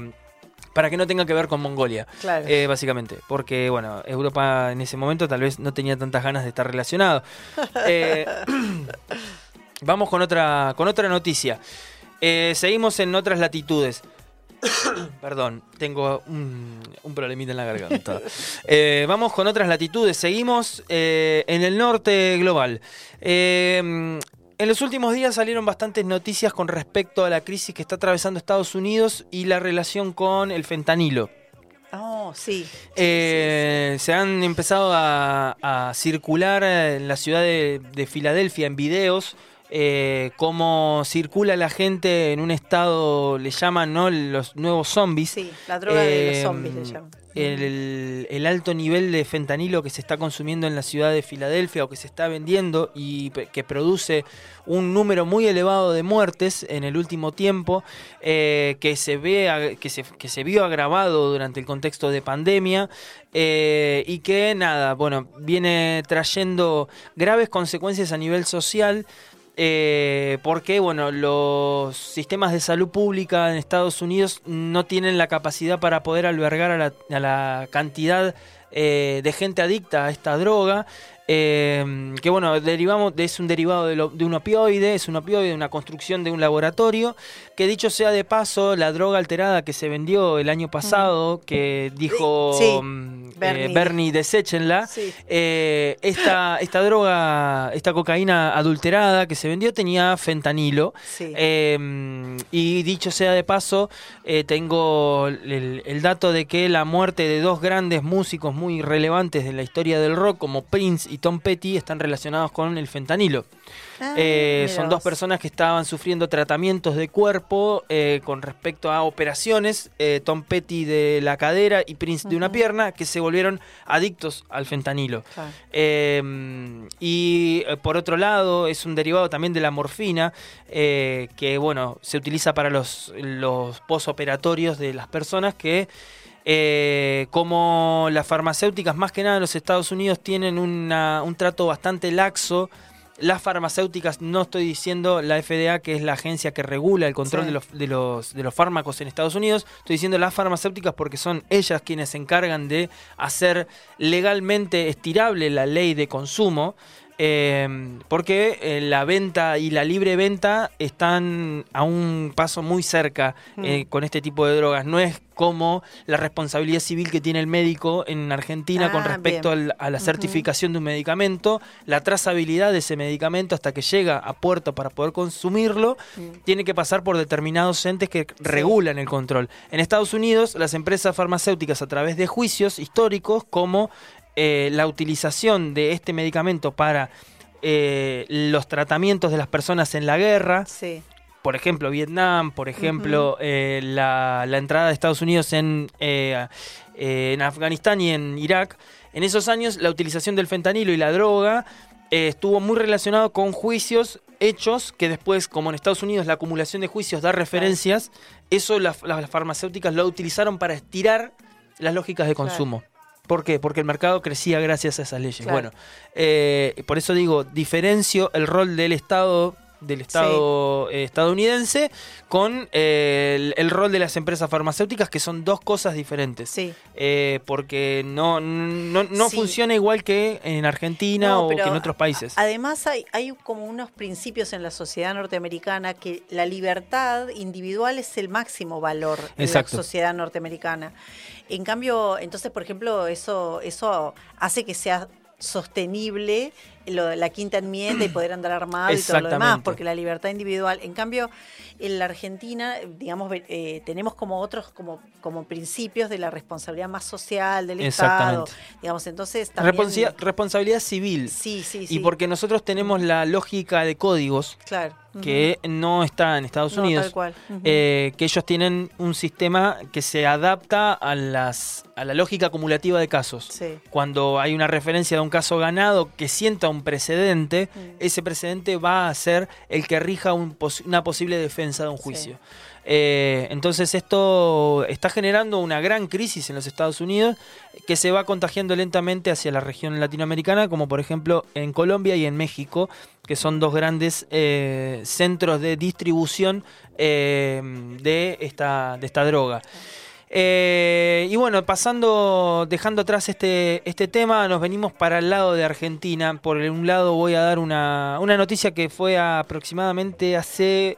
Para 0.73 0.89
que 0.89 0.97
no 0.97 1.07
tenga 1.07 1.25
que 1.25 1.33
ver 1.33 1.47
con 1.47 1.61
Mongolia. 1.61 2.07
Claro. 2.21 2.45
Eh, 2.47 2.67
básicamente. 2.67 3.17
Porque, 3.27 3.69
bueno, 3.69 4.03
Europa 4.05 4.71
en 4.71 4.81
ese 4.81 4.97
momento 4.97 5.27
tal 5.27 5.41
vez 5.41 5.59
no 5.59 5.73
tenía 5.73 5.97
tantas 5.97 6.23
ganas 6.23 6.43
de 6.43 6.49
estar 6.49 6.69
relacionado. 6.69 7.23
Eh, 7.87 8.25
vamos 9.81 10.09
con 10.09 10.21
otra, 10.21 10.73
con 10.75 10.87
otra 10.87 11.09
noticia. 11.09 11.59
Eh, 12.21 12.53
seguimos 12.55 12.99
en 12.99 13.15
otras 13.15 13.39
latitudes. 13.39 14.03
Perdón, 15.21 15.63
tengo 15.77 16.21
un, 16.27 16.79
un 17.03 17.15
problemita 17.15 17.51
en 17.51 17.57
la 17.57 17.65
garganta. 17.65 18.19
Eh, 18.65 19.05
vamos 19.07 19.33
con 19.33 19.47
otras 19.47 19.67
latitudes. 19.67 20.17
Seguimos 20.17 20.83
eh, 20.89 21.43
en 21.47 21.63
el 21.63 21.77
norte 21.77 22.37
global. 22.39 22.81
Eh, 23.21 24.19
en 24.59 24.67
los 24.67 24.81
últimos 24.81 25.13
días 25.13 25.35
salieron 25.35 25.65
bastantes 25.65 26.05
noticias 26.05 26.53
con 26.53 26.67
respecto 26.67 27.23
a 27.23 27.29
la 27.29 27.41
crisis 27.41 27.73
que 27.73 27.81
está 27.81 27.95
atravesando 27.95 28.37
Estados 28.37 28.75
Unidos 28.75 29.25
y 29.31 29.45
la 29.45 29.59
relación 29.59 30.11
con 30.11 30.51
el 30.51 30.65
fentanilo. 30.65 31.29
Oh, 31.93 32.33
sí. 32.35 32.67
Eh, 32.95 33.95
se 33.99 34.13
han 34.13 34.43
empezado 34.43 34.91
a, 34.93 35.57
a 35.61 35.93
circular 35.93 36.63
en 36.63 37.07
la 37.07 37.15
ciudad 37.15 37.41
de, 37.41 37.81
de 37.93 38.05
Filadelfia 38.05 38.67
en 38.67 38.75
videos 38.75 39.37
eh, 39.69 40.31
cómo 40.37 41.03
circula 41.05 41.55
la 41.55 41.69
gente 41.69 42.33
en 42.33 42.39
un 42.39 42.51
estado, 42.51 43.37
le 43.37 43.51
llaman 43.51 43.93
¿no? 43.93 44.09
los 44.09 44.55
nuevos 44.55 44.87
zombies. 44.89 45.31
Sí, 45.31 45.51
la 45.67 45.79
droga 45.79 46.01
de 46.01 46.27
los 46.27 46.37
Eh, 46.37 46.43
zombies 46.43 46.75
le 46.75 46.85
llaman. 46.85 47.11
El, 47.35 48.27
el 48.29 48.45
alto 48.47 48.73
nivel 48.73 49.11
de 49.11 49.23
fentanilo 49.23 49.83
que 49.83 49.91
se 49.91 50.01
está 50.01 50.17
consumiendo 50.17 50.65
en 50.65 50.75
la 50.75 50.81
ciudad 50.81 51.13
de 51.13 51.21
Filadelfia 51.21 51.83
o 51.83 51.87
que 51.87 51.95
se 51.95 52.07
está 52.07 52.27
vendiendo 52.27 52.91
y 52.95 53.29
que 53.29 53.63
produce 53.63 54.25
un 54.65 54.93
número 54.93 55.25
muy 55.25 55.45
elevado 55.47 55.93
de 55.93 56.03
muertes 56.03 56.65
en 56.69 56.83
el 56.83 56.97
último 56.97 57.31
tiempo, 57.31 57.83
eh, 58.21 58.77
que, 58.81 58.95
se 58.95 59.17
ve, 59.17 59.77
que, 59.79 59.89
se, 59.89 60.03
que 60.03 60.27
se 60.27 60.43
vio 60.43 60.65
agravado 60.65 61.31
durante 61.31 61.59
el 61.59 61.65
contexto 61.67 62.09
de 62.09 62.21
pandemia 62.23 62.89
eh, 63.31 64.03
y 64.07 64.19
que 64.19 64.53
nada, 64.55 64.95
bueno, 64.95 65.27
viene 65.39 66.03
trayendo 66.07 66.89
graves 67.15 67.47
consecuencias 67.47 68.11
a 68.11 68.17
nivel 68.17 68.43
social. 68.45 69.05
Eh, 69.61 70.37
porque 70.41 70.79
bueno, 70.79 71.11
los 71.11 71.97
sistemas 71.97 72.53
de 72.53 72.61
salud 72.61 72.87
pública 72.87 73.51
en 73.51 73.57
Estados 73.57 74.01
Unidos 74.01 74.41
no 74.45 74.85
tienen 74.85 75.17
la 75.17 75.27
capacidad 75.27 75.81
para 75.81 76.01
poder 76.01 76.25
albergar 76.25 76.71
a 76.71 76.93
la, 77.19 77.67
cantidad 77.69 78.33
eh, 78.71 79.19
de 79.21 79.31
gente 79.33 79.61
adicta 79.61 80.05
a 80.05 80.11
esta 80.11 80.37
droga. 80.37 80.85
eh, 81.27 82.15
que 82.21 82.29
bueno, 82.29 82.59
derivamos, 82.61 83.13
es 83.17 83.37
un 83.41 83.47
derivado 83.47 83.85
de, 83.87 83.97
lo- 83.97 84.07
de 84.07 84.23
un 84.23 84.33
opioide, 84.33 84.95
es 84.95 85.09
un 85.09 85.17
opioide, 85.17 85.53
una 85.53 85.69
construcción 85.69 86.23
de 86.23 86.31
un 86.31 86.39
laboratorio, 86.39 87.17
que 87.59 87.67
dicho 87.67 87.89
sea 87.89 88.11
de 88.11 88.23
paso, 88.23 88.77
la 88.77 88.93
droga 88.93 89.17
alterada 89.17 89.63
que 89.65 89.73
se 89.73 89.89
vendió 89.89 90.39
el 90.39 90.47
año 90.47 90.71
pasado, 90.71 91.41
que 91.45 91.91
dijo 91.93 92.53
Sí, 92.57 92.63
eh, 92.63 93.33
Bernie. 93.35 93.73
Bernie, 93.73 94.11
deséchenla, 94.13 94.87
Sí. 94.87 95.13
eh, 95.27 95.97
esta, 96.01 96.55
esta 96.61 96.81
droga, 96.81 97.71
esta 97.73 97.91
cocaína 97.91 98.57
adulterada 98.57 99.27
que 99.27 99.35
se 99.35 99.49
vendió 99.49 99.73
tenía 99.73 100.15
fentanilo. 100.15 100.93
Sí. 101.05 101.33
Eh, 101.35 102.37
y 102.49 102.83
dicho 102.83 103.11
sea 103.11 103.33
de 103.33 103.43
paso, 103.43 103.89
eh, 104.23 104.45
tengo 104.45 105.27
el, 105.27 105.83
el 105.85 106.01
dato 106.01 106.31
de 106.31 106.45
que 106.45 106.69
la 106.69 106.85
muerte 106.85 107.23
de 107.23 107.41
dos 107.41 107.59
grandes 107.59 108.03
músicos 108.03 108.55
muy 108.55 108.81
relevantes 108.81 109.43
de 109.43 109.51
la 109.51 109.63
historia 109.63 109.99
del 109.99 110.15
rock, 110.15 110.37
como 110.37 110.61
Prince 110.63 111.09
y 111.11 111.17
Tom 111.17 111.41
Petty, 111.41 111.75
están 111.75 111.99
relacionados 111.99 112.53
con 112.53 112.77
el 112.77 112.87
fentanilo. 112.87 113.43
Ah, 114.01 114.13
Eh, 114.17 114.71
son 114.73 114.87
dos 114.89 115.03
personas 115.03 115.39
que 115.39 115.47
estaban 115.47 115.83
sufriendo 115.85 116.27
tratamientos 116.29 116.95
de 116.95 117.09
cuerpo 117.09 117.83
eh, 117.89 118.21
con 118.23 118.41
respecto 118.41 118.91
a 118.91 119.03
operaciones, 119.03 119.91
eh, 119.99 120.21
Tom 120.23 120.43
Petty 120.43 120.85
de 120.85 121.19
la 121.21 121.37
cadera 121.37 121.83
y 121.85 121.95
Prince 121.95 122.27
de 122.29 122.35
una 122.35 122.51
pierna, 122.51 122.91
que 122.91 123.05
se 123.05 123.19
volvieron 123.19 123.59
adictos 123.85 124.45
al 124.49 124.65
fentanilo. 124.65 125.23
Claro. 125.33 125.49
Eh, 125.71 126.87
y 126.99 127.63
eh, 127.67 127.77
por 127.77 127.97
otro 127.97 128.17
lado, 128.17 128.67
es 128.67 128.85
un 128.85 128.95
derivado 128.95 129.29
también 129.29 129.53
de 129.53 129.59
la 129.61 129.71
morfina, 129.71 130.33
que 130.69 131.57
bueno, 131.59 131.97
se 132.01 132.17
utiliza 132.17 132.53
para 132.53 132.69
los, 132.69 133.13
los 133.17 133.79
posoperatorios 133.81 134.77
de 134.77 134.93
las 134.93 135.07
personas 135.07 135.55
que, 135.55 135.87
eh, 136.45 137.27
como 137.31 138.07
las 138.11 138.25
farmacéuticas, 138.25 138.95
más 138.95 139.11
que 139.11 139.23
nada 139.23 139.35
en 139.37 139.41
los 139.41 139.55
Estados 139.55 139.91
Unidos, 139.91 140.19
tienen 140.19 140.57
una- 140.57 141.21
un 141.23 141.35
trato 141.35 141.65
bastante 141.67 142.11
laxo. 142.11 142.69
Las 143.21 143.41
farmacéuticas, 143.41 144.21
no 144.21 144.43
estoy 144.43 144.63
diciendo 144.65 145.21
la 145.21 145.41
FDA, 145.41 145.79
que 145.79 145.95
es 145.95 146.01
la 146.01 146.13
agencia 146.13 146.53
que 146.53 146.63
regula 146.63 147.07
el 147.07 147.13
control 147.13 147.43
Sí. 147.43 147.47
de, 147.47 147.51
los, 147.51 147.71
de, 147.71 147.87
los, 147.87 148.33
de 148.33 148.43
los 148.43 148.53
fármacos 148.53 149.01
en 149.01 149.07
Estados 149.07 149.35
Unidos, 149.35 149.65
estoy 149.79 149.95
diciendo 149.95 150.17
las 150.17 150.33
farmacéuticas 150.33 150.93
porque 150.93 151.17
son 151.17 151.43
ellas 151.49 151.81
quienes 151.83 152.09
se 152.09 152.17
encargan 152.17 152.67
de 152.67 152.89
hacer 153.17 153.67
legalmente 153.97 154.87
estirable 154.89 155.49
la 155.49 155.65
ley 155.65 155.93
de 155.93 156.07
consumo. 156.07 156.75
Eh, 157.21 157.67
porque 158.07 158.79
la 158.81 159.03
venta 159.05 159.57
y 159.57 159.69
la 159.69 159.83
libre 159.83 160.15
venta 160.15 160.71
están 160.79 161.65
a 161.73 161.83
un 161.83 162.31
paso 162.33 162.61
muy 162.63 162.81
cerca 162.81 163.35
eh, 163.61 163.85
con 163.89 164.03
este 164.03 164.21
tipo 164.21 164.47
de 164.47 164.55
drogas. 164.55 164.85
No 164.85 164.99
es 164.99 165.21
como 165.35 165.83
la 166.05 166.17
responsabilidad 166.17 166.79
civil 166.81 167.09
que 167.11 167.21
tiene 167.21 167.39
el 167.39 167.47
médico 167.47 168.03
en 168.07 168.29
Argentina 168.31 168.91
con 168.91 169.03
Ah, 169.03 169.07
respecto 169.07 169.51
al- 169.51 169.73
a 169.79 169.89
la 169.89 169.99
certificación 169.99 170.73
de 170.73 170.79
un 170.79 170.83
medicamento, 170.83 171.61
la 171.85 172.01
trazabilidad 172.01 172.73
de 172.73 172.79
ese 172.79 172.97
medicamento 172.97 173.55
hasta 173.55 173.71
que 173.73 173.81
llega 173.81 174.17
a 174.17 174.33
puerto 174.33 174.75
para 174.75 174.89
poder 174.89 175.13
consumirlo, 175.13 175.97
Mm. 176.17 176.21
tiene 176.43 176.63
que 176.65 176.75
pasar 176.75 177.03
por 177.03 177.17
determinados 177.17 177.85
entes 177.85 178.09
que 178.09 178.27
regulan 178.39 178.97
el 178.97 179.07
control. 179.07 179.47
En 179.71 179.79
Estados 179.79 180.13
Unidos, 180.13 180.55
las 180.55 180.73
empresas 180.73 181.15
farmacéuticas 181.15 181.81
a 181.81 181.87
través 181.87 182.17
de 182.17 182.27
juicios 182.27 182.77
históricos 182.77 183.43
como 183.49 183.89
eh, 184.35 184.69
la 184.71 184.87
utilización 184.87 185.73
de 185.73 185.91
este 185.91 186.13
medicamento 186.13 186.71
para 186.71 187.09
eh, 187.61 188.25
los 188.29 188.67
tratamientos 188.67 189.31
de 189.31 189.37
las 189.37 189.47
personas 189.47 189.95
en 189.95 190.05
la 190.05 190.17
guerra, 190.17 190.65
Sí. 190.65 191.01
por 191.41 191.55
ejemplo, 191.55 191.89
Vietnam, 191.89 192.51
por 192.51 192.69
ejemplo, 192.69 193.37
eh, 193.41 193.81
la, 193.83 194.45
la 194.47 194.57
entrada 194.57 194.87
de 194.87 194.93
Estados 194.93 195.21
Unidos 195.21 195.51
en, 195.53 195.89
en 195.99 197.41
Afganistán 197.41 198.01
y 198.01 198.11
en 198.11 198.37
Irak, 198.37 198.77
en 199.13 199.23
esos 199.23 199.47
años 199.47 199.77
la 199.77 199.89
utilización 199.89 200.35
del 200.35 200.47
fentanilo 200.47 200.91
y 200.91 200.97
la 200.97 201.11
droga 201.11 201.65
estuvo 202.11 202.59
muy 202.59 202.77
relacionado 202.77 203.31
con 203.33 203.51
juicios 203.51 204.19
hechos 204.39 204.93
que 204.93 205.09
después, 205.09 205.47
como 205.47 205.69
en 205.69 205.75
Estados 205.75 206.01
Unidos 206.01 206.25
la 206.25 206.33
acumulación 206.33 206.81
de 206.81 206.87
juicios 206.87 207.21
da 207.21 207.31
referencias, 207.31 208.11
eso 208.49 208.79
las, 208.79 209.03
las 209.03 209.29
farmacéuticas 209.29 209.93
lo 209.93 210.05
utilizaron 210.05 210.57
para 210.57 210.73
estirar 210.73 211.33
las 211.77 211.93
lógicas 211.93 212.27
de 212.27 212.35
Claro. 212.35 212.49
¿Por 213.29 213.43
qué? 213.43 213.59
Porque 213.59 213.81
el 213.81 213.85
mercado 213.85 214.23
crecía 214.23 214.59
gracias 214.59 214.97
a 214.97 215.03
esas 215.03 215.21
leyes. 215.21 215.41
Claro. 215.41 215.53
Bueno, 215.53 215.71
eh, 216.15 216.83
por 216.87 216.97
eso 216.97 217.13
digo, 217.13 217.43
diferencio 217.43 218.31
el 218.33 218.47
rol 218.47 218.75
del 218.75 218.91
Estado 218.91 219.55
del 219.81 220.01
Estado 220.01 220.89
eh, 220.89 221.03
estadounidense 221.03 221.89
con 222.27 222.67
eh, 222.71 223.35
el, 223.37 223.53
el 223.57 223.69
rol 223.69 223.91
de 223.91 223.99
las 223.99 224.17
empresas 224.17 224.49
farmacéuticas, 224.49 225.09
que 225.09 225.19
son 225.19 225.43
dos 225.45 225.61
cosas 225.61 225.93
diferentes. 225.93 226.49
Sí. 226.49 226.73
Eh, 226.95 227.39
porque 227.45 228.03
no, 228.05 228.39
no, 228.39 229.03
no 229.05 229.29
Sí. 229.29 229.35
funciona 229.37 229.73
igual 229.73 230.03
que 230.03 230.41
en 230.43 230.65
Argentina 230.65 231.29
No, 231.29 231.45
o 231.45 231.49
que 231.49 231.61
en 231.61 231.69
otros 231.75 231.95
países. 231.95 232.33
Además 232.35 232.85
hay, 232.87 233.05
hay 233.11 233.31
como 233.43 233.65
unos 233.65 233.89
principios 233.91 234.51
en 234.53 234.63
la 234.63 234.71
sociedad 234.71 235.13
norteamericana 235.13 235.93
que 235.93 236.23
la 236.29 236.45
libertad 236.45 237.29
individual 237.29 237.97
es 237.99 238.17
el 238.17 238.29
máximo 238.29 238.81
valor 238.81 239.19
en 239.37 239.51
la 239.53 239.65
sociedad 239.67 240.13
norteamericana. 240.13 240.93
En 241.47 241.63
cambio, 241.63 242.19
entonces, 242.19 242.51
por 242.51 242.63
ejemplo, 242.63 243.07
eso, 243.07 243.61
eso 243.61 244.13
hace 244.37 244.65
que 244.65 244.73
sea 244.73 245.07
sostenible 245.63 246.53
lo 246.87 247.15
la 247.15 247.29
quinta 247.29 247.57
enmienda 247.57 248.05
y 248.05 248.09
poder 248.09 248.33
andar 248.33 248.51
armado 248.51 248.93
y 248.93 249.01
todo 249.01 249.21
lo 249.21 249.29
demás, 249.29 249.59
porque 249.63 249.83
la 249.83 249.93
libertad 249.95 250.29
individual. 250.29 250.79
En 250.81 250.93
cambio, 250.93 251.29
en 251.79 251.99
la 251.99 252.05
Argentina, 252.05 252.75
digamos, 252.97 253.31
eh, 253.33 253.81
tenemos 253.85 254.13
como 254.15 254.39
otros 254.41 254.69
como, 254.69 254.99
como 255.21 255.43
principios 255.45 256.09
de 256.09 256.17
la 256.17 256.29
responsabilidad 256.29 256.89
más 256.89 257.03
social 257.03 257.67
del 257.67 257.81
Estado. 257.81 258.45
Digamos, 258.81 259.05
entonces 259.07 259.51
también. 259.51 260.13
Responsabilidad 260.17 260.79
civil. 260.79 261.29
Sí, 261.29 261.63
sí, 261.63 261.87
sí. 261.87 261.95
Y 261.95 261.99
porque 261.99 262.27
nosotros 262.27 262.63
tenemos 262.63 263.01
la 263.01 263.25
lógica 263.25 263.83
de 263.83 263.95
códigos 263.97 264.57
Claro. 264.65 264.95
que 265.21 265.59
no 265.67 266.03
está 266.03 266.37
en 266.37 266.45
Estados 266.45 266.75
No, 266.75 266.83
Unidos. 266.83 267.05
tal 267.05 267.11
cual. 267.13 267.33
Ujú. 267.49 267.61
eh, 267.63 268.13
que 268.17 268.25
ellos 268.25 268.45
tienen 268.45 268.91
un 268.97 269.13
sistema 269.15 269.77
que 269.91 270.01
se 270.01 270.25
adapta 270.27 270.93
a, 270.93 271.15
las, 271.15 271.83
a 271.95 272.05
la 272.05 272.13
lógica 272.13 272.47
acumulativa 272.47 272.99
de 272.99 273.07
casos. 273.07 273.47
Sí. 273.51 273.79
Cuando 273.89 274.39
hay 274.39 274.53
una 274.53 274.67
referencia 274.67 275.17
de 275.17 275.21
un 275.21 275.29
caso 275.29 275.57
ganado 275.57 276.09
que 276.15 276.27
sienta 276.27 276.68
un 276.69 276.83
precedente, 276.83 277.69
Mm. 277.73 277.79
ese 277.99 278.23
precedente 278.23 278.77
va 278.77 279.09
a 279.09 279.13
ser 279.13 279.47
el 279.69 279.87
que 279.87 279.99
rija 279.99 280.33
un 280.33 280.53
pos- 280.55 280.81
una 280.85 281.03
posible 281.03 281.37
defensa 281.37 281.83
de 281.83 281.89
un 281.89 281.97
juicio. 281.97 282.37
Eh, 282.91 283.47
entonces 283.51 283.93
esto 283.93 284.83
está 284.89 285.09
generando 285.11 285.59
una 285.59 285.79
gran 285.79 286.07
crisis 286.07 286.49
en 286.49 286.55
los 286.55 286.65
Estados 286.65 287.01
Unidos 287.01 287.35
que 287.85 287.95
se 287.95 288.09
va 288.09 288.23
contagiando 288.23 288.75
lentamente 288.75 289.29
hacia 289.29 289.51
la 289.51 289.59
región 289.59 289.99
latinoamericana, 289.99 290.67
como 290.69 290.87
por 290.87 290.99
ejemplo 290.99 291.45
en 291.53 291.71
Colombia 291.73 292.15
y 292.15 292.25
en 292.25 292.35
México, 292.35 292.89
que 293.27 293.35
son 293.35 293.59
dos 293.59 293.75
grandes 293.75 294.25
eh, 294.31 295.01
centros 295.03 295.61
de 295.61 295.75
distribución 295.77 296.63
eh, 296.97 297.61
de, 298.01 298.37
esta, 298.41 298.97
de 298.99 299.05
esta 299.05 299.23
droga. 299.23 299.61
Eh, 300.31 301.27
y 301.29 301.35
bueno, 301.35 301.65
pasando, 301.65 302.67
dejando 302.69 303.01
atrás 303.01 303.29
este, 303.29 303.81
este 303.89 304.07
tema, 304.07 304.47
nos 304.47 304.61
venimos 304.61 304.93
para 304.93 305.19
el 305.19 305.29
lado 305.29 305.53
de 305.53 305.63
Argentina. 305.63 306.39
Por 306.41 306.57
un 306.57 306.85
lado 306.85 307.15
voy 307.15 307.33
a 307.33 307.41
dar 307.41 307.59
una, 307.59 308.17
una 308.21 308.37
noticia 308.37 308.71
que 308.71 308.89
fue 308.89 309.17
aproximadamente 309.17 310.37
hace 310.37 310.97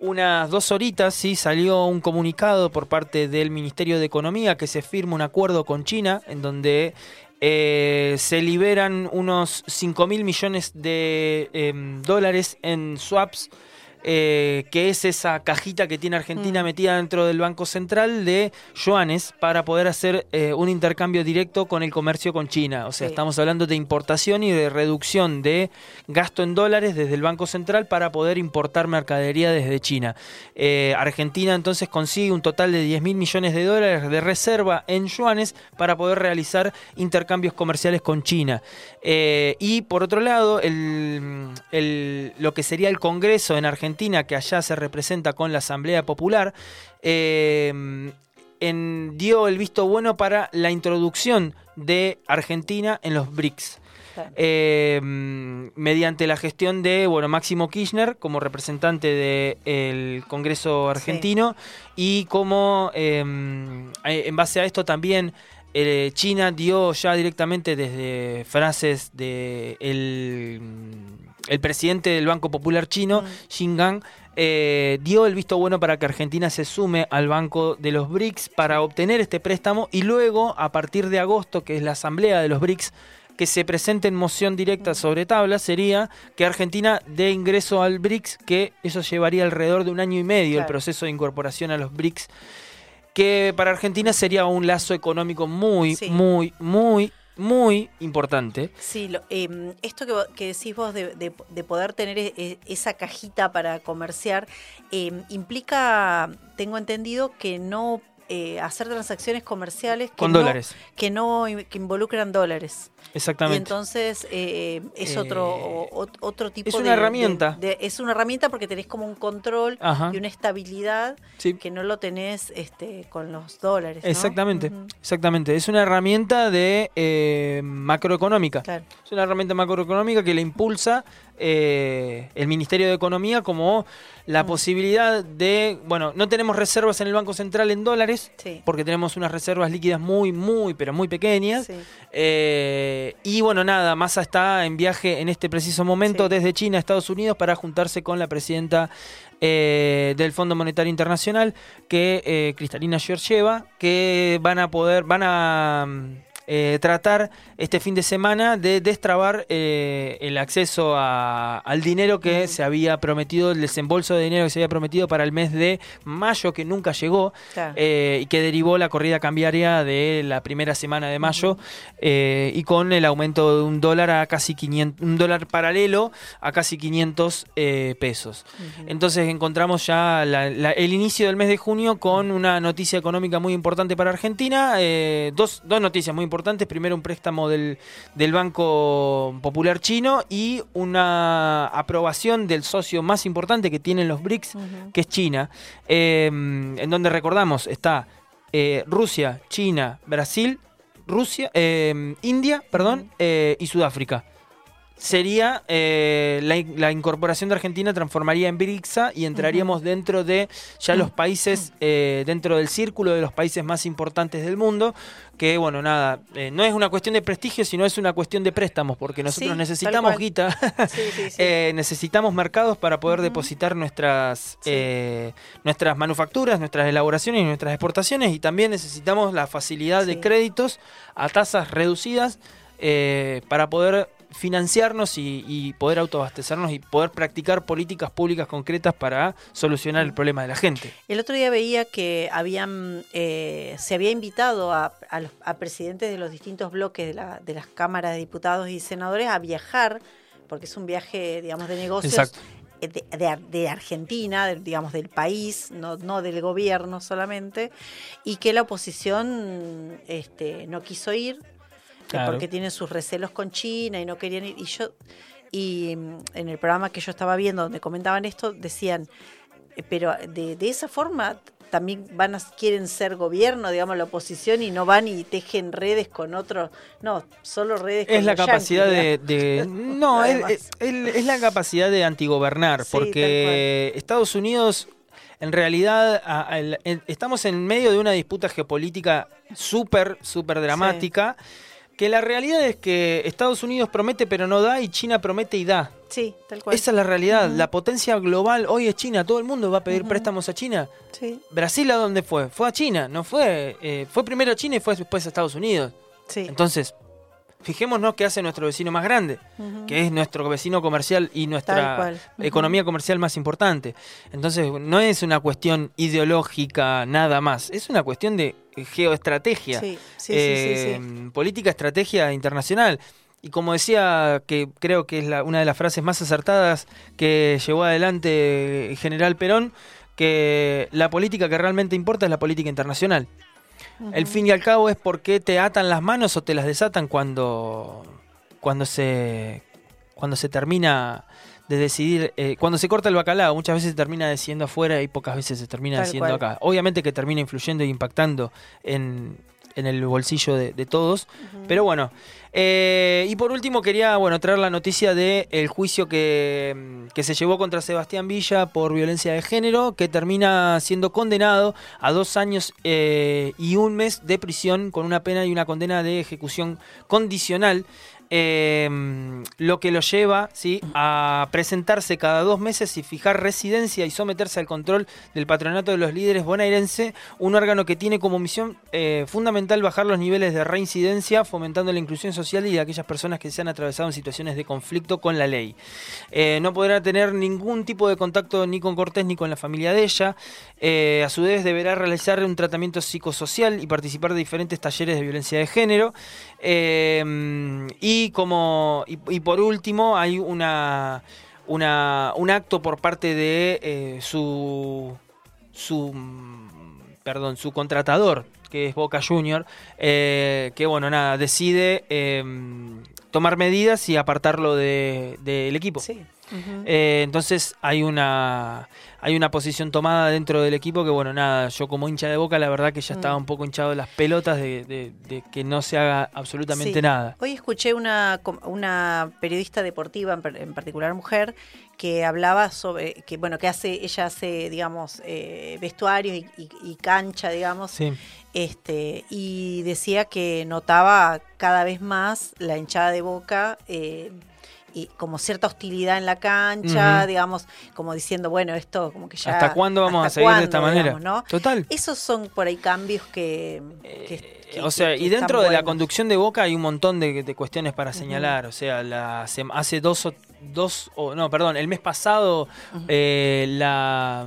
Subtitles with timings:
[0.00, 4.80] unas dos horitas, sí, salió un comunicado por parte del Ministerio de Economía que se
[4.80, 6.94] firma un acuerdo con China en donde
[7.40, 13.50] eh, se liberan unos 5 mil millones de em, dólares en swaps
[14.04, 16.64] eh, que es esa cajita que tiene Argentina Mm.
[16.64, 21.82] metida dentro del Banco Central de yuanes para poder hacer eh, un intercambio directo con
[21.82, 22.86] el comercio con China.
[22.86, 23.12] O sea, Sí.
[23.12, 25.70] estamos hablando de importación y de reducción de
[26.06, 30.14] gasto en dólares desde el Banco Central para poder importar mercadería desde China.
[30.54, 35.06] Eh, Argentina entonces consigue un total de 10 mil millones de dólares de reserva en
[35.06, 38.62] yuanes para poder realizar intercambios comerciales con China.
[39.02, 43.87] Eh, y por otro lado, el, el- lo que sería el Congreso en Argentina,
[44.24, 46.54] que allá se representa con la Asamblea Popular,
[47.02, 47.72] eh,
[48.60, 53.78] en- dio el visto bueno para la introducción de Argentina en los BRICS.
[54.34, 59.06] Eh, mm, mediante la gestión de bueno Máximo Kirchner como representante
[59.64, 61.54] del Congreso argentino
[61.94, 63.22] y como eh,
[64.04, 65.32] eh, en base a esto también
[65.72, 70.60] eh, China dio ya directamente desde frases de el,
[71.48, 73.26] el presidente del Banco Popular chino, Mm.
[73.48, 74.02] Xingang,
[74.36, 78.50] eh, dio el visto bueno para que Argentina se sume al Banco de los BRICS
[78.50, 82.48] para obtener este préstamo y luego, a partir de agosto, que es la asamblea de
[82.48, 82.92] los BRICS,
[83.36, 88.38] que se presente en moción directa sobre tabla sería que Argentina dé ingreso al BRICS,
[88.46, 91.92] que eso llevaría alrededor de un año y medio el proceso de incorporación a los
[91.92, 92.28] BRICS,
[93.14, 96.10] que para Argentina sería un lazo económico muy, Sí.
[96.10, 98.70] muy, muy, muy importante.
[98.78, 102.58] Sí, lo- em, esto que, que decís vos de, de- de poder tener e- e-
[102.66, 104.46] esa cajita para comerciar
[104.90, 110.74] em, implica, tengo entendido, que no eh, hacer transacciones comerciales que Con no- dólares.
[110.96, 112.90] que no que involucran dólares.
[113.14, 113.56] Y Exactamente.
[113.58, 117.56] entonces eh, es otro Eh, otro tipo es de- una de- herramienta.
[117.58, 120.10] de- es una herramienta porque tenés como un control Ajá.
[120.12, 121.54] y una estabilidad Sí.
[121.54, 124.04] que no lo tenés este con los dólares.
[124.04, 124.10] ¿no?
[124.10, 124.70] Exactamente,
[125.00, 125.56] exactamente.
[125.56, 128.62] Es una herramienta de eh, macroeconómica.
[128.62, 128.84] Claro.
[129.04, 131.04] Es una herramienta macroeconómica que le impulsa
[131.40, 133.86] el Ministerio de Economía como
[134.26, 134.46] la Mm.
[134.46, 138.60] posibilidad de, bueno, no tenemos reservas en el Banco Central en dólares, Sí.
[138.64, 141.66] porque tenemos unas reservas líquidas muy, muy, pero muy pequeñas.
[141.66, 141.74] Sí.
[142.90, 146.30] Eh, y bueno, nada, Massa está en viaje en este preciso momento Sí.
[146.30, 148.88] desde China a Estados Unidos para juntarse con la presidenta
[149.40, 151.54] eh, del Fondo Monetario Internacional,
[151.86, 156.16] que eh, Cristalina Georgieva, que van a poder, van a mm,
[156.50, 162.48] eh, tratar este fin de semana de destrabar eh, el acceso a- al dinero que
[162.48, 165.78] se había prometido, el desembolso de dinero que se había prometido para el mes de
[166.04, 167.74] mayo, que nunca llegó Claro.
[167.76, 171.58] eh, y que derivó la corrida cambiaria de la primera semana de mayo
[172.00, 176.78] y con el aumento de un dólar a casi 500, un dólar paralelo a casi
[176.78, 178.46] 500 eh, pesos.
[178.86, 183.38] Entonces encontramos ya la- la- el inicio del mes de junio con una noticia económica
[183.38, 184.76] muy importante para Argentina,
[185.34, 187.78] dos, dos noticias muy importantes, primero un préstamo del,
[188.14, 194.56] del Banco Popular Chino y una aprobación del socio más importante que tienen los BRICS,
[194.92, 195.50] que es China,
[195.86, 198.06] eh, en donde recordamos está
[198.52, 200.58] eh, Rusia, China, Brasil,
[201.06, 204.24] Rusia, eh, India, perdón, eh, y Sudáfrica.
[204.98, 210.48] Sería eh, la, in- la incorporación de Argentina transformaría en BRICSA y entraríamos dentro de
[210.80, 214.94] ya los países, eh, dentro del círculo de los países más importantes del mundo,
[215.36, 218.50] que bueno, nada, eh, no es una cuestión de prestigio, sino es una cuestión de
[218.50, 220.50] préstamos, porque nosotros Sí, necesitamos guita,
[220.88, 221.42] Sí, sí, sí.
[221.74, 224.58] necesitamos mercados para poder depositar nuestras,
[225.64, 230.80] nuestras manufacturas, nuestras elaboraciones y nuestras exportaciones, y también necesitamos la facilidad de créditos
[231.14, 232.40] a tasas reducidas
[233.48, 240.04] para poder financiarnos y, y poder autoabastecernos y poder practicar políticas públicas concretas para solucionar
[240.04, 240.92] el problema de la gente.
[241.08, 246.10] El otro día veía que habían eh, se había invitado a, a los- a presidentes
[246.10, 250.00] de los distintos bloques de, la- de las cámaras de diputados y senadores a viajar,
[250.48, 252.38] porque es un viaje, digamos, de negocios Exacto.
[252.80, 257.70] eh, de, de Ar- de Argentina, de- digamos, del país, no, no del gobierno solamente,
[258.24, 261.38] y que la oposición este, no quiso ir,
[262.08, 262.32] Claro.
[262.32, 264.54] porque tienen sus recelos con China y no querían ir.
[264.58, 264.92] Y yo,
[265.50, 269.08] y mm, en el programa que yo estaba viendo donde comentaban esto, decían,
[269.76, 271.38] eh, pero de, de esa forma
[271.70, 276.08] también van a, quieren ser gobierno, digamos, la oposición y no van y tejen redes
[276.08, 276.70] con otros,
[277.02, 282.84] no, solo redes con Es la los capacidad de, No, es, la capacidad de antigobernar,
[282.84, 284.88] Sí, porque Estados Unidos,
[285.40, 286.58] en realidad, a-
[287.06, 291.36] estamos en medio de una disputa geopolítica súper, súper dramática,
[291.98, 295.64] que la realidad es que Estados Unidos promete pero no da y China promete y
[295.64, 295.90] da.
[296.08, 296.74] Sí, tal cual.
[296.74, 297.50] Esa es la realidad.
[297.50, 299.26] La potencia global hoy es China.
[299.26, 300.88] Todo el mundo va a pedir préstamos a China.
[301.10, 302.48] Sí, Brasil a dónde fue?
[302.48, 303.76] Fue a China, no fue.
[303.82, 305.92] eh, fue primero a China y fue después a Estados Unidos.
[306.28, 306.46] sí.
[306.48, 306.94] Entonces,
[307.60, 309.40] fijémonos qué hace nuestro vecino más grande,
[309.88, 313.96] que es nuestro vecino comercial y nuestra economía comercial más importante.
[314.32, 318.54] Entonces, no es una cuestión ideológica nada más, es una cuestión de
[318.86, 321.30] geoestrategia, Sí, sí, sí, sí, eh, sí.
[321.30, 322.98] política, estrategia internacional.
[323.40, 327.60] Y como decía, que creo que es la- una de las frases más acertadas que
[327.64, 329.72] llevó adelante el general Perón,
[330.16, 333.28] que la política que realmente importa es la política internacional.
[334.12, 336.66] El fin y al cabo es por qué te atan las manos o te las
[336.66, 338.02] desatan cuando,
[338.60, 339.62] cuando, se,
[340.14, 341.24] cuando se termina
[341.68, 345.08] de decidir, eh, cuando se corta el bacalao, muchas veces se termina decidiendo afuera y
[345.08, 346.32] pocas veces se termina cual.
[346.32, 346.58] acá.
[346.60, 348.52] Obviamente que termina influyendo e impactando
[348.82, 349.36] en,
[349.76, 351.28] en el bolsillo de, de todos,
[351.68, 352.10] pero bueno.
[352.52, 357.34] eh, y por último quería bueno traer la noticia del el juicio que, que se
[357.34, 362.72] llevó contra Sebastián Villa por violencia de género, que termina siendo condenado a dos años
[362.82, 367.84] eh, y un mes de prisión con una pena y una condena de ejecución condicional.
[368.30, 368.88] Eh,
[369.56, 370.80] lo que lo lleva ¿sí?
[370.94, 375.98] a presentarse cada dos meses y fijar residencia y someterse al control del patronato de
[375.98, 380.64] los líderes bonaerense, un órgano que tiene como misión eh, fundamental bajar los niveles de
[380.64, 384.56] reincidencia, fomentando la inclusión social y de aquellas personas que se han atravesado en situaciones
[384.56, 385.74] de conflicto con la ley.
[386.30, 389.92] Eh, no podrá tener ningún tipo de contacto ni con Cortés ni con la familia
[389.92, 390.36] de ella.
[390.80, 395.22] Eh, a su vez deberá realizar un tratamiento psicosocial y participar de diferentes talleres de
[395.22, 396.12] violencia de género.
[396.60, 401.22] Eh, y como y, y por último hay una,
[401.66, 405.16] una un acto por parte de eh, su
[405.72, 406.12] su
[407.22, 409.66] perdón su contratador que es Boca Junior
[409.98, 412.42] eh, que bueno nada decide eh,
[413.30, 416.22] tomar medidas y apartarlo de- del equipo Sí.
[416.86, 418.88] Eh, entonces hay una
[419.20, 422.58] hay una posición tomada dentro del equipo que bueno nada yo como hincha de Boca
[422.58, 423.38] la verdad que ya estaba Mm.
[423.38, 427.02] un poco hinchado de las pelotas de, de- de que no se haga absolutamente Sí.
[427.02, 431.54] nada Hoy escuché una, una periodista deportiva, en, par- en particular mujer,
[431.96, 436.94] que hablaba sobre, que bueno, que hace, ella hace, digamos, eh, vestuarios y, y- y
[436.96, 438.12] cancha, digamos, sí
[438.54, 443.78] este, y decía que notaba cada vez más la hinchada de boca.
[443.88, 444.32] eh,
[444.94, 449.52] y como cierta hostilidad en la cancha, digamos, como diciendo, bueno, esto como que ya...
[449.52, 451.44] hasta cuándo vamos a seguir de esta manera digamos, ¿no?
[451.48, 451.86] total.
[451.90, 453.82] Esos son por ahí cambios que...
[454.02, 456.82] que- Eh, que- o sea, que- y dentro de la conducción de Boca hay un
[456.82, 458.66] montón de, de cuestiones para señalar.
[458.66, 460.34] O sea, la, hace dos o
[460.74, 462.68] dos o no, perdón, el mes pasado
[463.08, 464.46] eh, la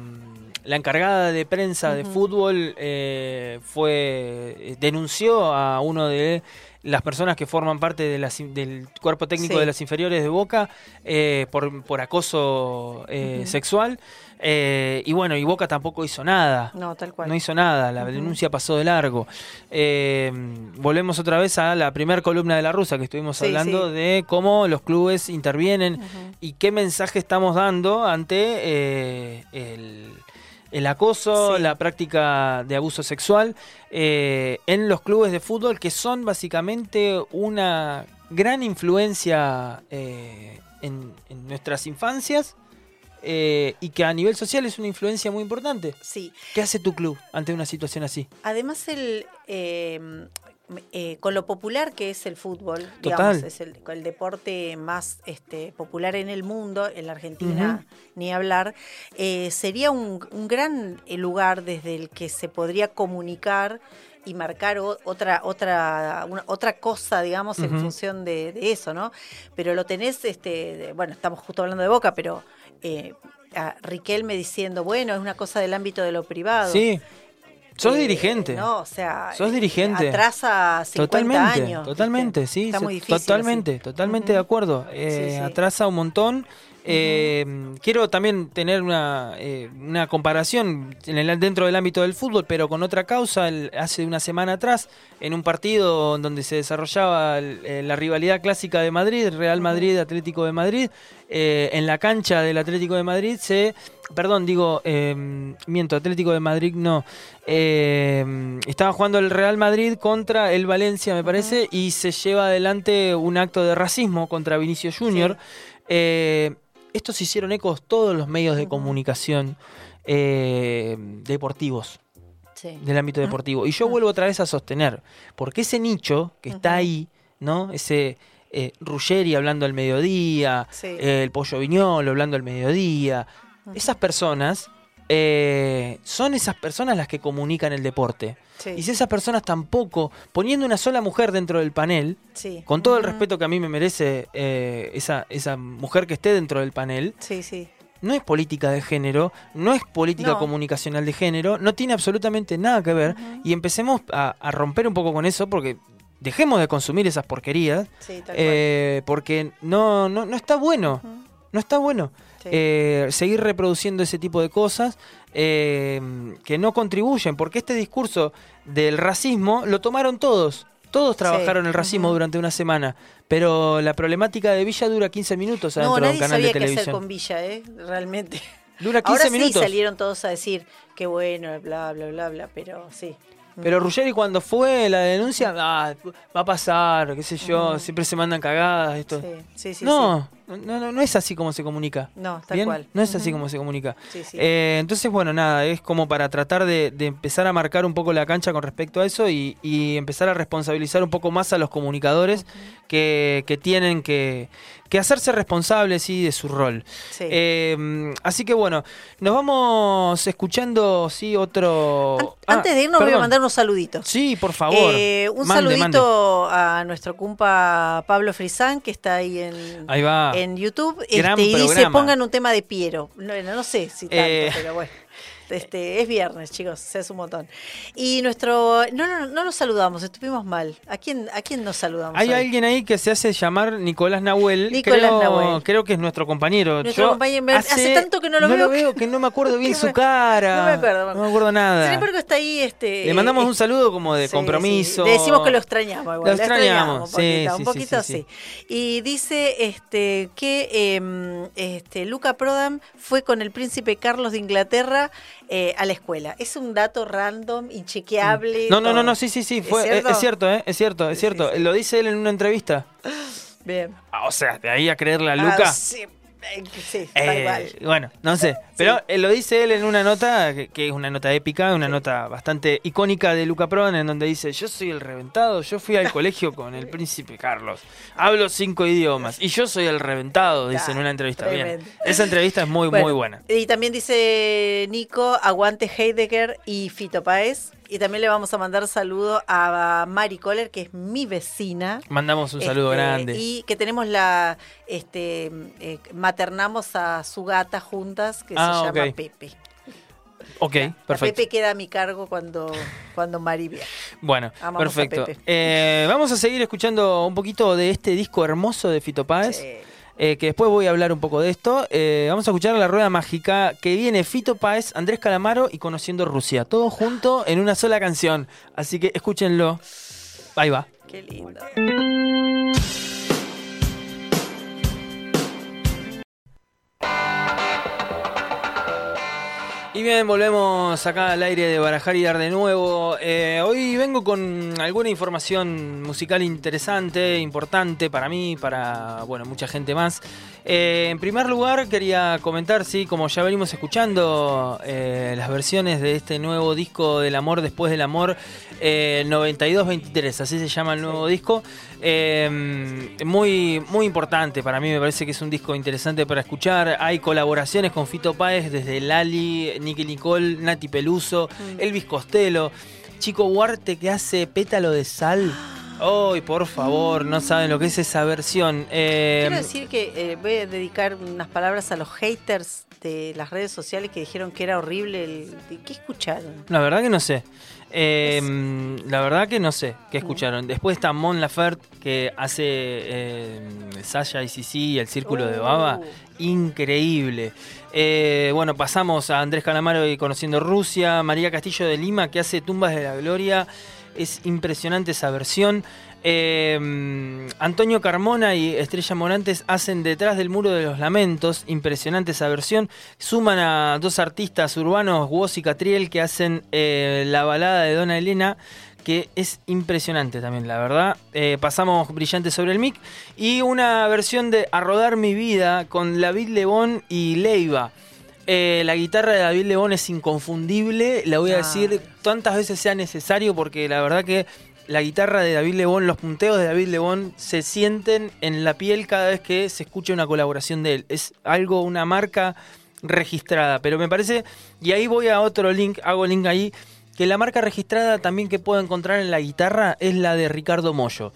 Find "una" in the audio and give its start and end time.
37.32-38.06, 44.80-44.88, 47.54-47.66, 66.30-66.44, 75.20-75.34, 88.82-89.34, 89.80-90.08, 94.06-94.20, 140.66-140.78, 172.38-172.52, 262.18-262.30, 269.84-270.04, 270.92-271.10, 271.74-271.88, 280.98-281.10, 317.60-317.74, 413.62-414.07, 430.14-430.28, 431.84-432.04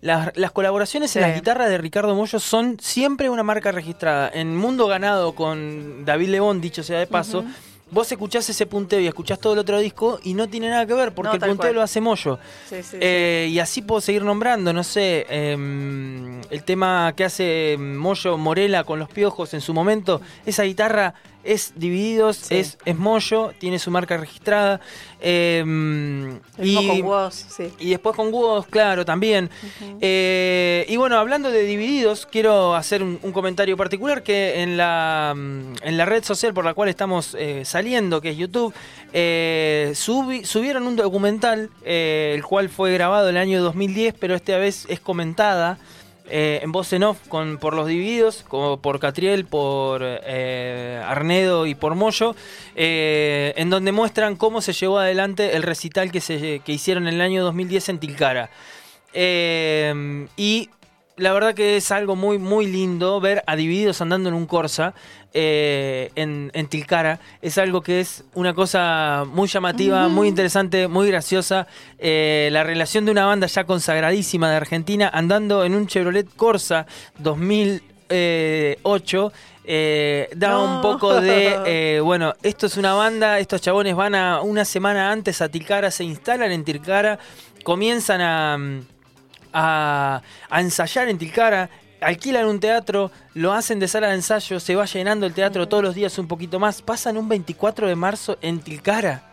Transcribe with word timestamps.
Las, 0.00 0.36
las 0.36 0.52
colaboraciones 0.52 1.14
en 1.16 1.22
las 1.22 1.34
guitarras 1.34 1.68
de 1.68 1.76
Ricardo 1.78 2.14
Mollo 2.14 2.38
son 2.38 2.76
siempre 2.80 3.28
una 3.30 3.42
marca 3.42 3.72
registrada. 3.72 4.30
En 4.32 4.56
Mundo 4.56 4.86
Ganado 4.86 5.34
con 5.34 6.04
David 6.04 6.28
León, 6.28 6.60
dicho 6.60 6.84
sea 6.84 7.00
de 7.00 7.08
paso, 7.08 7.44
vos 7.90 8.12
escuchás 8.12 8.48
ese 8.48 8.66
punteo 8.66 9.00
y 9.00 9.08
escuchás 9.08 9.40
todo 9.40 9.54
el 9.54 9.58
otro 9.58 9.78
disco 9.80 10.20
y 10.22 10.34
no 10.34 10.46
tiene 10.48 10.68
nada 10.70 10.86
que 10.86 10.94
ver 10.94 11.12
porque 11.12 11.30
No, 11.30 11.34
el 11.34 11.40
punteo 11.40 11.56
cual. 11.56 11.74
lo 11.74 11.82
hace 11.82 12.00
Mollo. 12.00 12.38
Sí, 12.68 12.76
sí, 12.76 12.82
sí. 12.92 12.96
Eh, 13.00 13.48
y 13.50 13.58
así 13.58 13.82
puedo 13.82 14.00
seguir 14.00 14.22
nombrando, 14.22 14.72
no 14.72 14.84
sé, 14.84 15.26
em, 15.30 16.40
el 16.50 16.62
tema 16.64 17.12
que 17.16 17.24
hace 17.24 17.76
Mollo 17.78 18.38
Morela 18.38 18.84
con 18.84 19.00
los 19.00 19.08
piojos 19.08 19.52
en 19.54 19.60
su 19.60 19.74
momento, 19.74 20.20
esa 20.46 20.62
guitarra 20.62 21.14
es 21.52 21.72
Divididos, 21.76 22.36
Sí. 22.36 22.56
es, 22.56 22.78
es 22.84 22.96
Mollo, 22.96 23.52
tiene 23.58 23.78
su 23.78 23.90
marca 23.90 24.16
registrada. 24.16 24.80
mismo 25.64 26.40
y, 26.58 26.86
con 26.88 27.02
Woz, 27.02 27.34
sí. 27.34 27.72
y 27.78 27.90
después 27.90 28.14
con 28.16 28.32
Woz, 28.32 28.66
claro, 28.66 29.04
también. 29.04 29.50
Eh, 30.00 30.84
y 30.88 30.96
bueno, 30.96 31.18
hablando 31.18 31.50
de 31.50 31.62
Divididos, 31.64 32.26
quiero 32.26 32.74
hacer 32.74 33.02
un, 33.02 33.18
un 33.22 33.32
comentario 33.32 33.76
particular 33.76 34.22
que 34.22 34.62
en 34.62 34.76
la, 34.76 35.32
en 35.34 35.96
la 35.96 36.04
red 36.04 36.24
social 36.24 36.54
por 36.54 36.64
la 36.64 36.74
cual 36.74 36.88
estamos 36.88 37.34
eh, 37.38 37.64
saliendo, 37.64 38.20
que 38.20 38.30
es 38.30 38.36
YouTube, 38.36 38.74
eh, 39.12 39.90
subi- 39.94 40.44
subieron 40.44 40.86
un 40.86 40.96
documental, 40.96 41.70
eh, 41.84 42.32
el 42.34 42.42
cual 42.44 42.68
fue 42.68 42.92
grabado 42.92 43.28
en 43.28 43.36
el 43.36 43.42
año 43.42 43.62
2010, 43.62 44.14
pero 44.18 44.34
esta 44.34 44.56
vez 44.58 44.86
es 44.88 45.00
comentada. 45.00 45.78
Eh, 46.30 46.60
en 46.62 46.72
voz 46.72 46.92
en 46.92 47.04
off 47.04 47.18
con, 47.28 47.58
por 47.58 47.74
los 47.74 47.86
divididos, 47.86 48.44
como 48.48 48.80
por 48.80 49.00
Catriel, 49.00 49.44
por 49.46 50.02
eh, 50.04 51.02
Arnedo 51.04 51.66
y 51.66 51.74
por 51.74 51.94
Moyo, 51.94 52.34
eh, 52.76 53.54
en 53.56 53.70
donde 53.70 53.92
muestran 53.92 54.36
cómo 54.36 54.60
se 54.60 54.72
llevó 54.72 54.98
adelante 54.98 55.56
el 55.56 55.62
recital 55.62 56.12
que, 56.12 56.20
se, 56.20 56.60
que 56.60 56.72
hicieron 56.72 57.08
en 57.08 57.14
el 57.14 57.20
año 57.20 57.42
2010 57.44 57.88
en 57.88 57.98
Tilcara. 57.98 58.50
Y 59.14 60.70
la 61.18 61.32
verdad 61.32 61.54
que 61.54 61.76
es 61.76 61.90
algo 61.92 62.16
muy, 62.16 62.38
muy 62.38 62.66
lindo 62.66 63.20
ver 63.20 63.42
a 63.46 63.56
Divididos 63.56 64.00
andando 64.00 64.28
en 64.28 64.34
un 64.34 64.46
Corsa 64.46 64.94
eh, 65.34 66.10
en, 66.14 66.50
en 66.54 66.66
Tilcara. 66.68 67.20
Es 67.42 67.58
algo 67.58 67.82
que 67.82 68.00
es 68.00 68.24
una 68.34 68.54
cosa 68.54 69.24
muy 69.30 69.48
llamativa, 69.48 70.08
muy 70.08 70.28
interesante, 70.28 70.88
muy 70.88 71.08
graciosa. 71.08 71.66
Eh, 71.98 72.48
la 72.52 72.64
relación 72.64 73.04
de 73.04 73.10
una 73.10 73.26
banda 73.26 73.46
ya 73.46 73.64
consagradísima 73.64 74.50
de 74.50 74.56
Argentina 74.56 75.10
andando 75.12 75.64
en 75.64 75.74
un 75.74 75.86
Chevrolet 75.86 76.26
Corsa 76.36 76.86
2008. 77.18 79.32
eh, 79.70 80.30
da 80.34 80.48
No. 80.50 80.76
un 80.76 80.80
poco 80.82 81.20
de, 81.20 81.58
eh, 81.96 82.00
bueno, 82.00 82.32
esto 82.42 82.66
es 82.66 82.76
una 82.78 82.94
banda, 82.94 83.38
estos 83.38 83.60
chabones 83.60 83.94
van 83.94 84.14
a 84.14 84.40
una 84.40 84.64
semana 84.64 85.12
antes 85.12 85.42
a 85.42 85.48
Tilcara, 85.50 85.90
se 85.90 86.04
instalan 86.04 86.50
en 86.52 86.64
Tilcara, 86.64 87.18
comienzan 87.64 88.22
a, 88.22 88.56
mm, 88.56 88.80
a, 89.58 90.22
a 90.48 90.60
ensayar 90.60 91.08
en 91.08 91.18
Tilcara, 91.18 91.68
alquilan 92.00 92.46
un 92.46 92.60
teatro, 92.60 93.10
lo 93.34 93.52
hacen 93.52 93.80
de 93.80 93.88
sala 93.88 94.08
de 94.08 94.14
ensayo, 94.14 94.60
se 94.60 94.76
va 94.76 94.84
llenando 94.84 95.26
el 95.26 95.34
teatro 95.34 95.66
todos 95.66 95.82
los 95.82 95.94
días 95.94 96.16
un 96.18 96.28
poquito 96.28 96.60
más, 96.60 96.80
pasan 96.80 97.16
un 97.16 97.28
24 97.28 97.88
de 97.88 97.96
marzo 97.96 98.38
en 98.40 98.60
Tilcara, 98.60 99.24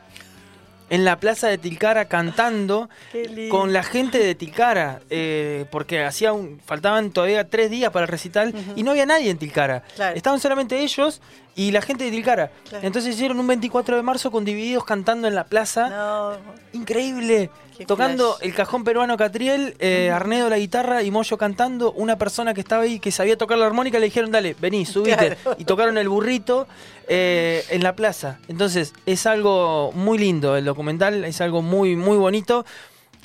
en 0.90 1.06
la 1.06 1.20
plaza 1.20 1.48
de 1.48 1.58
Tilcara 1.58 2.06
cantando 2.06 2.90
lindo. 3.14 3.56
con 3.56 3.72
la 3.72 3.84
gente 3.84 4.18
de 4.18 4.34
Tilcara, 4.34 5.02
eh, 5.10 5.66
porque 5.72 6.04
hacía 6.04 6.34
un, 6.34 6.60
faltaban 6.66 7.12
todavía 7.12 7.48
tres 7.48 7.70
días 7.70 7.92
para 7.92 8.06
el 8.06 8.12
recital 8.12 8.54
y 8.76 8.84
no 8.84 8.92
había 8.92 9.06
nadie 9.06 9.30
en 9.30 9.38
Tilcara. 9.38 9.84
Claro. 9.96 10.16
Estaban 10.16 10.40
solamente 10.40 10.80
ellos 10.80 11.22
y 11.56 11.72
la 11.72 11.82
gente 11.82 12.04
de 12.04 12.12
Tilcara. 12.12 12.52
Claro. 12.70 12.86
Entonces 12.86 13.16
hicieron 13.16 13.40
un 13.40 13.48
24 13.48 13.96
de 13.96 14.02
marzo 14.04 14.30
con 14.30 14.44
divididos 14.44 14.84
cantando 14.84 15.28
en 15.28 15.36
la 15.36 15.46
plaza. 15.46 15.90
No, 15.90 16.32
Increíble. 16.74 17.50
Qué 17.78 17.86
Tocando 17.86 18.36
flash. 18.36 18.48
el 18.48 18.56
cajón 18.56 18.84
peruano 18.86 19.18
Catriel, 19.18 19.76
eh, 19.80 20.10
Arnedo 20.10 20.50
la 20.50 20.58
guitarra 20.58 21.04
y 21.04 21.12
Moyo 21.12 21.38
cantando. 21.38 21.92
Una 21.94 22.18
persona 22.18 22.54
que 22.54 22.62
estaba 22.62 22.84
ahí 22.84 23.00
que 23.00 23.12
sabía 23.12 23.38
tocar 23.38 23.58
la 23.58 23.66
armónica 23.66 24.00
le 24.00 24.06
dijeron, 24.06 24.32
dale, 24.32 24.56
vení, 24.60 24.86
subite. 24.86 25.36
Claro. 25.36 25.56
Y 25.58 25.66
tocaron 25.66 25.98
el 25.98 26.08
burrito 26.10 26.68
eh, 27.08 27.64
en 27.70 27.84
la 27.84 27.96
plaza. 27.96 28.40
Entonces 28.48 28.94
es 29.06 29.26
algo 29.26 29.92
muy 29.94 30.18
lindo 30.18 30.56
el 30.56 30.66
documental, 30.66 31.26
es 31.26 31.42
algo 31.42 31.62
muy, 31.62 31.96
muy 31.96 32.18
bonito. 32.18 32.66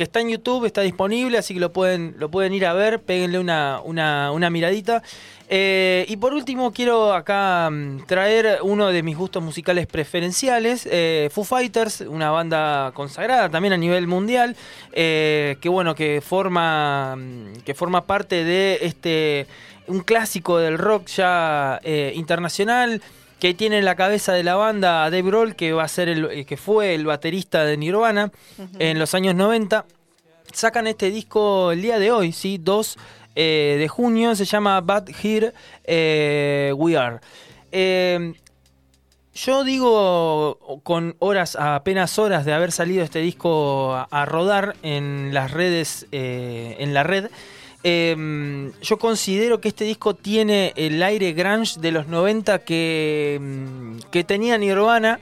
Que 0.01 0.05
está 0.05 0.23
en 0.23 0.31
YouTube, 0.31 0.65
está 0.65 0.81
disponible, 0.81 1.37
así 1.37 1.53
que 1.53 1.61
lo 1.61 1.75
pueden, 1.75 2.15
lo 2.17 2.31
pueden 2.31 2.55
ir 2.55 2.65
a 2.65 2.73
ver, 2.73 3.03
péguenle 3.03 3.39
una, 3.39 3.83
una, 3.83 4.49
miradita. 4.49 5.03
Eh, 5.51 6.07
y 6.09 6.17
por 6.17 6.33
último, 6.33 6.73
quiero 6.73 7.13
acá 7.13 7.69
mm, 7.71 8.07
traer 8.07 8.61
uno 8.63 8.87
de 8.93 9.03
mis 9.03 9.15
gustos 9.15 9.43
musicales 9.43 9.87
preferenciales, 9.87 10.89
eh, 10.91 11.29
Foo 11.31 11.45
Fighters, 11.45 12.01
una 12.01 12.31
banda 12.31 12.93
consagrada 12.95 13.51
también 13.51 13.75
a 13.75 13.77
nivel 13.77 14.07
mundial, 14.07 14.57
eh, 14.93 15.59
que 15.61 15.69
bueno, 15.69 15.95
que 15.95 16.23
forma, 16.23 17.17
mm, 17.17 17.61
que 17.67 17.75
forma 17.75 18.07
parte 18.07 18.43
de 18.43 18.79
este 18.81 19.47
un 19.87 20.01
clásico 20.01 20.57
del 20.59 20.79
rock 20.79 21.09
ya 21.09 21.79
eh, 21.83 22.13
internacional 22.15 23.03
que 23.41 23.55
tiene 23.55 23.79
en 23.79 23.85
la 23.85 23.97
cabeza 23.97 24.33
de 24.33 24.45
la 24.45 24.55
banda 24.55 25.05
a 25.05 25.11
Dave 25.11 25.23
Grohl, 25.23 25.57
que 25.57 25.73
va 25.73 25.85
a 25.85 25.89
ser 25.89 26.09
el, 26.09 26.27
eh, 26.27 26.45
que 26.45 26.57
fue 26.57 26.95
el 26.95 27.07
baterista 27.07 27.65
de 27.65 27.77
Nirvana 27.77 28.31
en 28.79 28.99
los 28.99 29.15
años 29.15 29.35
90. 29.35 29.87
Sacan 30.53 30.87
este 30.87 31.11
disco 31.11 31.73
el 31.73 31.83
día 31.83 31.99
de 31.99 32.13
hoy, 32.13 32.33
sí, 32.33 32.59
2 32.59 32.99
eh, 33.37 33.77
de 33.79 33.89
junio, 33.89 34.35
se 34.35 34.45
llama 34.45 34.81
Bad 34.81 35.09
Here 35.23 35.53
eh, 35.85 36.73
We 36.77 36.97
Are. 36.97 37.21
Eh, 37.73 38.35
yo 39.33 39.65
digo 39.65 40.81
con 40.83 41.17
horas, 41.21 41.57
apenas 41.57 42.19
horas 42.19 42.45
de 42.45 42.53
haber 42.53 42.73
salido 42.73 43.05
este 43.05 43.21
disco 43.21 43.95
a, 43.95 44.09
a 44.11 44.27
rodar 44.27 44.77
en 44.83 45.33
las 45.33 45.53
redes, 45.53 46.07
en 46.11 46.93
la 46.93 47.05
red, 47.05 47.31
Eh, 47.83 48.71
yo 48.83 48.99
considero 48.99 49.61
que 49.61 49.69
este 49.69 49.85
disco 49.85 50.15
tiene 50.15 50.73
el 50.77 51.03
aire 51.03 51.33
grunge 51.33 51.81
de 51.81 51.93
los 51.93 52.09
90 52.09 52.59
que, 52.61 53.39
mm, 53.41 53.99
que 54.11 54.25
tenía 54.25 54.59
Nirvana. 54.59 55.21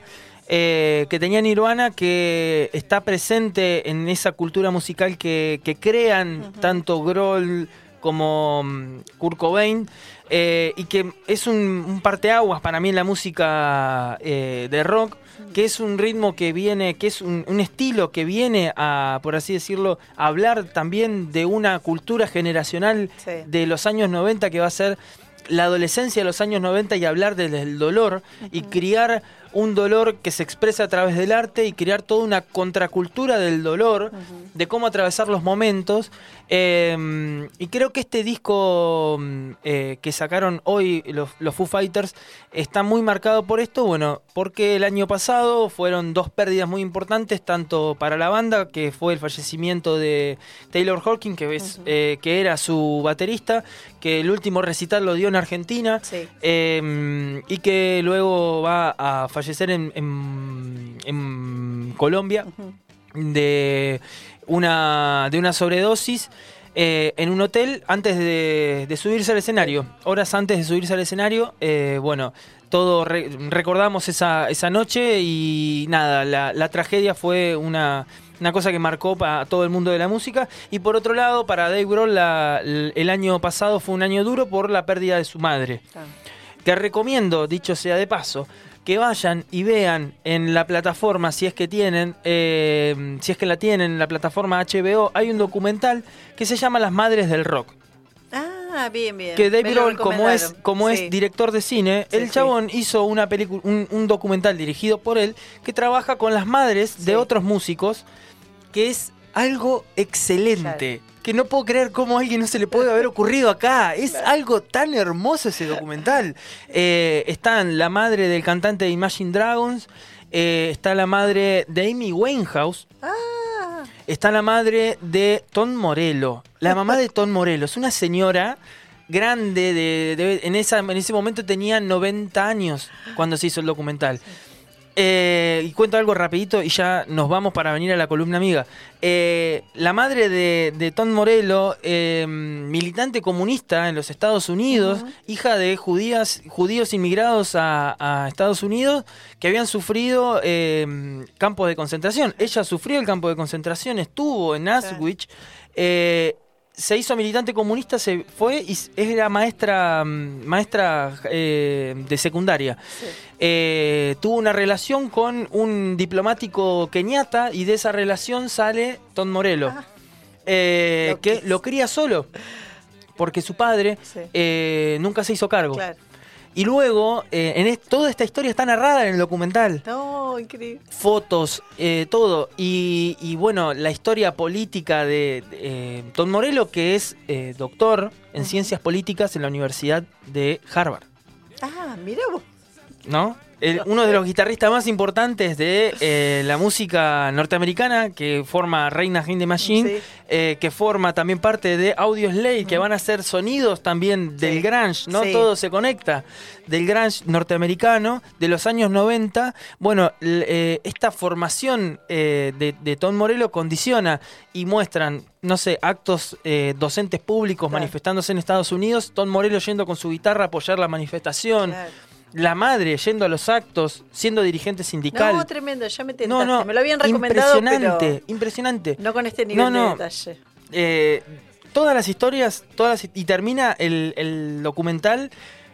eh, 0.51 1.05
que 1.11 1.19
tenía 1.19 1.41
Nirvana, 1.41 1.91
que 1.91 2.71
está 2.73 3.01
presente 3.01 3.87
en 3.87 4.09
esa 4.09 4.31
cultura 4.31 4.71
musical 4.71 5.15
que, 5.15 5.61
que 5.63 5.75
crean 5.75 6.51
tanto 6.59 7.03
Grohl 7.03 7.69
como 7.99 8.63
mm, 8.63 8.97
Kurt 9.17 9.37
Cobain, 9.37 9.87
eh, 10.29 10.73
y 10.77 10.83
que 10.85 11.11
es 11.27 11.47
un, 11.47 11.55
un 11.87 12.01
parteaguas 12.01 12.61
para 12.61 12.79
mí 12.79 12.89
en 12.89 12.95
la 12.95 13.03
música 13.03 14.17
eh, 14.21 14.67
de 14.69 14.83
rock, 14.83 15.15
que 15.53 15.65
es 15.65 15.79
un 15.79 15.97
ritmo 15.97 16.35
que 16.35 16.53
viene, 16.53 16.95
que 16.95 17.07
es 17.07 17.21
un, 17.21 17.45
un 17.47 17.59
estilo 17.61 18.11
que 18.11 18.25
viene 18.25 18.73
a, 18.75 19.19
por 19.23 19.35
así 19.35 19.53
decirlo, 19.53 19.97
a 20.17 20.27
hablar 20.27 20.65
también 20.65 21.31
de 21.31 21.45
una 21.45 21.79
cultura 21.79 22.27
generacional 22.27 23.09
Sí. 23.17 23.31
de 23.47 23.65
los 23.65 23.85
años 23.85 24.09
90 24.09 24.49
que 24.49 24.59
va 24.59 24.67
a 24.67 24.71
ser 24.71 24.97
la 25.47 25.63
adolescencia 25.63 26.19
de 26.21 26.25
los 26.25 26.41
años 26.41 26.61
90 26.61 26.95
y 26.97 27.05
hablar 27.05 27.35
del, 27.35 27.51
del 27.51 27.79
dolor 27.79 28.21
y 28.51 28.61
criar 28.63 29.23
un 29.51 29.73
dolor 29.75 30.15
que 30.17 30.31
se 30.31 30.43
expresa 30.43 30.83
a 30.83 30.87
través 30.87 31.15
del 31.17 31.31
arte 31.31 31.65
y 31.65 31.73
crear 31.73 32.01
toda 32.01 32.23
una 32.23 32.41
contracultura 32.41 33.39
del 33.39 33.63
dolor, 33.63 34.11
de 34.53 34.67
cómo 34.67 34.85
atravesar 34.87 35.27
los 35.27 35.41
momentos. 35.43 36.11
Eh, 36.49 37.47
y 37.57 37.67
creo 37.67 37.91
que 37.91 37.99
este 37.99 38.23
disco 38.23 39.17
mm, 39.19 39.51
eh, 39.63 39.97
que 40.01 40.11
sacaron 40.11 40.61
hoy 40.63 41.03
los, 41.07 41.29
los 41.39 41.55
Foo 41.55 41.65
Fighters 41.67 42.15
está 42.51 42.83
muy 42.83 43.01
marcado 43.01 43.43
por 43.43 43.59
esto, 43.59 43.85
bueno, 43.85 44.21
porque 44.33 44.75
el 44.75 44.83
año 44.83 45.07
pasado 45.07 45.69
fueron 45.69 46.13
dos 46.13 46.29
pérdidas 46.29 46.67
muy 46.67 46.81
importantes, 46.81 47.41
tanto 47.43 47.95
para 47.99 48.17
la 48.17 48.29
banda, 48.29 48.67
que 48.67 48.91
fue 48.91 49.13
el 49.13 49.19
fallecimiento 49.19 49.97
de 49.97 50.37
Taylor 50.71 51.01
Hawkins, 51.03 51.37
que, 51.37 51.55
es, 51.55 51.79
eh, 51.85 52.17
que 52.21 52.41
era 52.41 52.57
su 52.57 53.01
baterista, 53.03 53.63
que 53.99 54.19
el 54.19 54.29
último 54.31 54.61
recital 54.61 55.05
lo 55.05 55.13
dio 55.13 55.27
en 55.27 55.35
Argentina, 55.35 55.99
Sí. 56.03 56.27
eh, 56.41 57.41
y 57.47 57.57
que 57.59 58.01
luego 58.03 58.61
va 58.61 58.95
a 58.97 59.27
fallecer 59.27 59.38
en, 59.71 59.91
en- 59.95 60.97
en 61.05 61.93
Colombia 61.97 62.45
de 63.13 63.99
una, 64.47 65.27
de 65.31 65.39
una 65.39 65.53
sobredosis 65.53 66.29
eh, 66.75 67.13
en 67.17 67.29
un 67.29 67.41
hotel 67.41 67.83
antes 67.87 68.17
de, 68.17 68.85
de 68.87 68.97
subirse 68.97 69.31
al 69.31 69.37
escenario. 69.39 69.85
Horas 70.03 70.33
antes 70.33 70.57
de 70.57 70.63
subirse 70.63 70.93
al 70.93 70.99
escenario, 70.99 71.53
eh, 71.61 71.97
bueno, 72.01 72.33
todo 72.69 73.03
re- 73.05 73.29
recordamos 73.49 74.07
esa, 74.07 74.49
esa 74.49 74.69
noche 74.69 75.19
y 75.21 75.87
nada, 75.89 76.23
la, 76.25 76.53
la 76.53 76.69
tragedia 76.69 77.15
fue 77.15 77.55
una, 77.55 78.05
una 78.39 78.51
cosa 78.51 78.71
que 78.71 78.77
marcó 78.79 79.17
a 79.21 79.45
todo 79.47 79.63
el 79.63 79.69
mundo 79.71 79.89
de 79.91 79.97
la 79.97 80.07
música. 80.07 80.47
Y 80.69 80.79
por 80.79 80.95
otro 80.95 81.13
lado, 81.15 81.45
para 81.47 81.69
Dave 81.69 81.85
Grohl, 81.85 82.13
la- 82.13 82.61
el 82.63 83.09
año 83.09 83.39
pasado 83.41 83.79
fue 83.79 83.95
un 83.95 84.03
año 84.03 84.23
duro 84.23 84.47
por 84.47 84.69
la 84.69 84.85
pérdida 84.85 85.17
de 85.17 85.25
su 85.25 85.39
madre 85.39 85.81
Ah. 85.95 86.03
que 86.63 86.75
recomiendo, 86.75 87.47
dicho 87.47 87.75
sea 87.75 87.95
de 87.95 88.05
paso, 88.05 88.47
que 88.89 88.97
vayan 88.97 89.45
y 89.51 89.61
vean 89.61 90.15
en 90.23 90.55
la 90.55 90.65
plataforma, 90.65 91.31
si 91.31 91.45
es 91.45 91.53
que 91.53 91.67
tienen, 91.67 92.15
eh, 92.23 93.19
si 93.21 93.31
es 93.31 93.37
que 93.37 93.45
la 93.45 93.57
tienen, 93.57 93.91
en 93.91 93.99
la 93.99 94.07
plataforma 94.07 94.59
HBO, 94.65 95.11
hay 95.13 95.29
un 95.29 95.37
documental 95.37 96.03
que 96.35 96.43
se 96.47 96.55
llama 96.55 96.79
Las 96.79 96.91
Madres 96.91 97.29
del 97.29 97.45
Rock. 97.45 97.71
Ah, 98.31 98.89
bien, 98.91 99.15
bien. 99.15 99.35
Que 99.35 99.51
Dave 99.51 99.61
Me 99.61 99.75
lo 99.75 99.81
Grohl, 99.85 99.97
como 99.99 100.27
es, 100.27 100.55
como 100.63 100.89
Sí. 100.89 100.95
es 101.05 101.11
director 101.11 101.51
de 101.51 101.61
cine, 101.61 102.07
Sí, 102.09 102.17
el 102.17 102.25
sí. 102.25 102.31
chabón 102.31 102.71
hizo 102.73 103.03
una 103.03 103.29
película, 103.29 103.61
un, 103.63 103.87
un 103.91 104.07
documental 104.07 104.57
dirigido 104.57 104.97
por 104.97 105.19
él, 105.19 105.35
que 105.63 105.71
trabaja 105.71 106.15
con 106.15 106.33
las 106.33 106.47
madres 106.47 107.05
de 107.05 107.15
otros 107.15 107.43
músicos, 107.43 108.05
que 108.71 108.87
es 108.89 109.13
algo 109.35 109.85
excelente. 109.97 110.99
Que 111.29 111.33
no 111.35 111.45
puedo 111.45 111.63
creer 111.63 111.91
cómo 111.91 112.17
a 112.17 112.21
alguien 112.21 112.41
no 112.41 112.47
se 112.47 112.57
le 112.57 112.65
puede 112.65 112.89
haber 112.89 113.05
ocurrido 113.05 113.51
acá. 113.51 113.93
Es 113.95 114.15
algo 114.15 114.63
tan 114.63 114.95
hermoso 114.95 115.49
ese 115.49 115.67
documental. 115.67 116.35
Eh, 116.69 117.23
están 117.27 117.77
la 117.77 117.87
madre 117.87 118.27
del 118.27 118.43
cantante 118.43 118.85
de 118.85 118.89
Imagine 118.89 119.31
Dragons, 119.31 119.87
eh, 120.31 120.69
está 120.71 120.95
la 120.95 121.05
madre 121.05 121.65
de 121.67 121.91
Amy 121.91 122.11
Winehouse, 122.11 122.87
Ah, 123.03 123.83
está 124.07 124.31
la 124.31 124.41
madre 124.41 124.97
de 125.01 125.43
Tom 125.53 125.75
Morello. 125.75 126.43
La 126.61 126.73
mamá 126.73 126.97
de 126.97 127.09
Tom 127.09 127.29
Morello 127.29 127.65
es 127.65 127.77
una 127.77 127.91
señora 127.91 128.57
grande, 129.07 129.73
de, 129.75 130.15
de- 130.15 130.39
en, 130.41 130.55
esa, 130.55 130.79
en 130.79 130.89
ese 130.97 131.13
momento 131.13 131.45
tenía 131.45 131.79
90 131.79 132.47
años 132.47 132.89
cuando 133.15 133.37
se 133.37 133.45
hizo 133.45 133.59
el 133.59 133.67
documental. 133.67 134.19
Eh, 135.01 135.63
y 135.65 135.71
cuento 135.71 135.95
algo 135.95 136.13
rapidito 136.13 136.61
y 136.61 136.67
ya 136.67 137.05
nos 137.07 137.29
vamos 137.29 137.53
para 137.53 137.71
venir 137.71 137.93
a 137.93 137.95
la 137.95 138.07
columna 138.07 138.35
amiga. 138.35 138.65
Eh, 139.01 139.63
la 139.73 139.93
madre 139.93 140.27
de, 140.27 140.73
de 140.77 140.91
Tom 140.91 141.07
Morello, 141.11 141.77
eh, 141.83 142.25
militante 142.27 143.21
comunista 143.21 143.87
en 143.87 143.95
los 143.95 144.09
Estados 144.09 144.49
Unidos, 144.49 145.05
hija 145.25 145.57
de 145.57 145.77
judías, 145.77 146.41
judíos 146.49 146.93
inmigrados 146.93 147.55
a, 147.55 147.95
a 147.97 148.27
Estados 148.27 148.61
Unidos 148.61 149.05
que 149.39 149.47
habían 149.47 149.67
sufrido 149.67 150.41
campos 151.37 151.69
de 151.69 151.77
concentración. 151.77 152.35
Ella 152.37 152.65
sufrió 152.65 152.99
el 152.99 153.05
campo 153.05 153.29
de 153.29 153.37
concentración, 153.37 153.99
estuvo 153.99 154.53
en 154.57 154.67
Auschwitz. 154.67 155.29
Se 156.79 156.95
hizo 156.97 157.15
militante 157.17 157.53
comunista, 157.53 157.99
se 157.99 158.23
fue 158.37 158.61
y 158.65 158.77
era 158.95 159.27
maestra, 159.27 160.03
mm, 160.05 160.45
maestra 160.45 161.13
eh, 161.29 161.93
de 162.07 162.17
secundaria. 162.17 162.77
Eh, 163.37 164.15
tuvo 164.21 164.35
una 164.37 164.53
relación 164.53 165.09
con 165.09 165.47
un 165.51 165.97
diplomático 165.97 166.89
keniata 166.89 167.51
y 167.53 167.65
de 167.65 167.73
esa 167.73 167.91
relación 167.91 168.49
sale 168.49 168.97
Tom 169.13 169.29
Morello, 169.29 169.73
eh, 170.45 171.17
que 171.21 171.31
Loquísimo. 171.35 171.49
lo 171.49 171.61
cría 171.61 171.87
solo, 171.87 172.25
porque 173.17 173.41
su 173.41 173.55
padre 173.55 173.97
Sí. 174.01 174.21
eh, 174.33 174.97
nunca 175.01 175.23
se 175.25 175.33
hizo 175.33 175.49
cargo. 175.49 175.75
claro. 175.75 175.97
Y 176.55 176.65
luego, 176.65 177.23
eh, 177.31 177.53
en 177.57 177.67
es- 177.67 177.79
toda 177.79 178.09
esta 178.09 178.23
historia 178.23 178.49
está 178.49 178.65
narrada 178.65 179.05
en 179.07 179.13
el 179.13 179.19
documental 179.19 179.83
No, 179.85 180.37
increíble. 180.39 180.81
fotos, 180.89 181.61
eh, 181.77 182.07
todo. 182.09 182.49
Y, 182.57 183.15
y 183.21 183.35
bueno, 183.35 183.73
la 183.73 183.91
historia 183.91 184.35
política 184.35 185.05
de, 185.05 185.43
de, 185.51 185.57
eh, 185.99 186.03
Tom 186.13 186.29
Morello, 186.29 186.69
que 186.71 186.95
es 186.95 187.15
eh, 187.27 187.53
doctor 187.57 188.11
en 188.33 188.45
ciencias 188.45 188.79
políticas 188.81 189.35
en 189.35 189.43
la 189.43 189.47
Universidad 189.47 190.03
de 190.27 190.59
Harvard, 190.73 191.03
Ah, 191.61 191.95
mira 192.03 192.21
vos. 192.31 192.41
¿no? 193.05 193.35
El- 193.61 193.81
uno 193.85 194.05
de 194.05 194.13
los 194.13 194.25
guitarristas 194.25 194.69
más 194.71 194.87
importantes 194.87 195.57
de 195.57 195.93
eh, 195.99 196.43
la 196.45 196.57
música 196.57 197.31
norteamericana, 197.31 198.09
que 198.11 198.43
forma 198.45 198.89
Reina 198.89 199.23
the 199.23 199.45
Machine, 199.45 199.89
Sí. 199.89 199.97
eh, 200.29 200.57
que 200.59 200.71
forma 200.71 201.13
también 201.13 201.39
parte 201.39 201.77
de 201.77 201.93
Audio 201.97 202.31
Slave, 202.31 202.65
que 202.65 202.77
van 202.77 202.91
a 202.91 202.99
ser 202.99 203.23
sonidos 203.23 203.81
también 203.83 204.37
del 204.37 204.55
Sí. 204.55 204.61
grunge, 204.61 205.03
¿no? 205.11 205.23
Sí. 205.23 205.31
Todo 205.33 205.55
se 205.55 205.69
conecta. 205.69 206.23
Del 206.67 206.85
grunge 206.85 207.23
norteamericano 207.25 208.21
de 208.39 208.47
los 208.47 208.67
años 208.67 208.91
90. 208.91 209.55
Bueno, 209.79 210.11
eh, 210.21 210.79
esta 210.83 211.11
formación 211.11 211.99
eh, 212.09 212.53
de, 212.57 212.75
de 212.81 212.95
Tom 212.95 213.15
Morello 213.15 213.51
condiciona 213.51 214.19
y 214.53 214.65
muestran, 214.65 215.23
no 215.41 215.57
sé, 215.57 215.79
actos 215.81 216.37
eh, 216.43 216.73
docentes 216.77 217.19
públicos 217.19 217.69
Claro. 217.69 217.81
manifestándose 217.81 218.31
en 218.31 218.37
Estados 218.37 218.71
Unidos, 218.71 219.11
Tom 219.13 219.29
Morello 219.29 219.59
yendo 219.59 219.85
con 219.85 219.95
su 219.95 220.09
guitarra 220.09 220.43
a 220.45 220.47
apoyar 220.47 220.77
la 220.79 220.87
manifestación. 220.87 221.71
Claro. 221.71 221.89
La 222.33 222.53
madre 222.55 222.95
yendo 222.97 223.25
a 223.25 223.27
los 223.27 223.49
actos, 223.49 224.03
siendo 224.11 224.41
dirigente 224.41 224.83
sindical. 224.83 225.35
No, 225.35 225.45
tremendo, 225.45 225.87
ya 225.87 226.03
me 226.03 226.13
tentaste. 226.13 226.45
No, 226.45 226.59
no, 226.59 226.65
me 226.65 226.73
lo 226.73 226.79
habían 226.79 226.99
recomendado, 226.99 227.57
impresionante, 227.57 227.97
pero 227.99 228.25
impresionante. 228.27 228.95
no 228.99 229.13
con 229.13 229.25
este 229.25 229.45
nivel 229.45 229.71
No, 229.73 229.83
de 229.83 229.89
detalle. 229.91 230.39
Eh, 230.71 231.23
todas 231.73 231.95
las 231.95 232.07
historias, 232.07 232.63
todas 232.75 233.03
y 233.13 233.25
termina 233.25 233.75
el, 233.79 234.13
el 234.15 234.61
documental, 234.61 235.31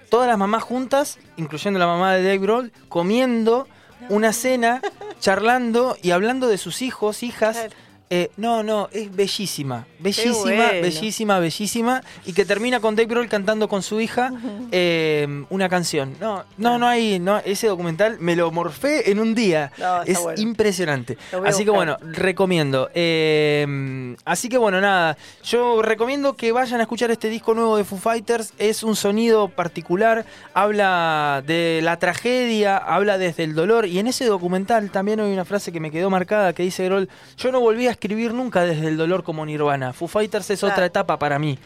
todas 0.10 0.28
las 0.28 0.38
mamás 0.38 0.64
juntas, 0.64 1.18
incluyendo 1.36 1.78
la 1.80 1.88
mamá 1.88 2.14
de 2.14 2.24
Dave 2.24 2.38
Grohl, 2.38 2.72
comiendo 2.88 3.68
una 4.10 4.32
cena, 4.32 4.82
charlando 5.20 5.98
y 6.02 6.12
hablando 6.12 6.48
de 6.48 6.58
sus 6.58 6.82
hijos, 6.82 7.24
hijas. 7.24 7.58
Claro. 7.58 7.85
Eh, 8.12 8.30
no, 8.38 8.62
no, 8.62 8.88
es 8.92 9.14
bellísima, 9.16 9.88
bellísima, 9.98 10.42
bueno. 10.42 10.82
bellísima, 10.82 11.40
bellísima, 11.40 12.04
y 12.28 12.34
que 12.34 12.46
termina 12.46 12.80
con 12.80 12.96
Dave 12.96 13.08
Grohl 13.08 13.28
cantando 13.28 13.68
con 13.68 13.82
su 13.82 14.00
hija 14.00 14.32
eh, 14.72 15.44
una 15.50 15.70
canción. 15.70 16.16
No, 16.20 16.44
no, 16.58 16.78
no 16.78 16.88
hay, 16.88 17.18
no, 17.20 17.40
ese 17.40 17.66
documental 17.66 18.18
me 18.20 18.36
lo 18.36 18.52
morfé 18.52 19.10
en 19.10 19.20
un 19.20 19.34
día. 19.34 19.72
No, 19.80 20.04
es 20.04 20.22
bueno. 20.22 20.40
impresionante. 20.40 21.18
Así 21.46 21.66
que 21.66 21.72
bueno, 21.72 21.98
recomiendo. 22.02 22.92
Eh, 22.94 24.16
así 24.24 24.50
que 24.50 24.60
bueno, 24.60 24.80
nada, 24.82 25.18
yo 25.44 25.82
recomiendo 25.82 26.36
que 26.36 26.52
vayan 26.52 26.82
a 26.82 26.84
escuchar 26.84 27.10
este 27.10 27.30
disco 27.30 27.56
nuevo 27.56 27.76
de 27.76 27.86
Foo 27.86 27.98
Fighters. 27.98 28.54
Es 28.60 28.84
un 28.84 28.96
sonido 28.96 29.48
particular, 29.50 30.28
habla 30.54 31.44
de 31.48 31.80
la 31.82 31.98
tragedia, 31.98 32.78
habla 32.78 33.18
desde 33.18 33.46
el 33.46 33.56
dolor. 33.56 33.88
Y 33.88 33.98
en 33.98 34.06
ese 34.06 34.26
documental 34.26 34.92
también 34.92 35.20
hay 35.20 35.34
una 35.34 35.44
frase 35.44 35.72
que 35.72 35.80
me 35.80 35.90
quedó 35.90 36.12
marcada 36.12 36.54
que 36.54 36.62
dice 36.62 36.86
Grohl, 36.86 37.10
yo 37.38 37.52
no 37.52 37.60
volví 37.60 37.88
a 37.88 37.95
escribir 37.96 38.34
nunca 38.34 38.62
desde 38.64 38.88
el 38.88 38.98
dolor 38.98 39.24
como 39.24 39.46
Nirvana. 39.46 39.92
Foo 39.94 40.08
Fighters 40.08 40.50
es 40.52 40.60
Claro. 40.60 40.74
otra 40.74 40.86
etapa 40.86 41.18
para 41.20 41.40
mí. 41.40 41.58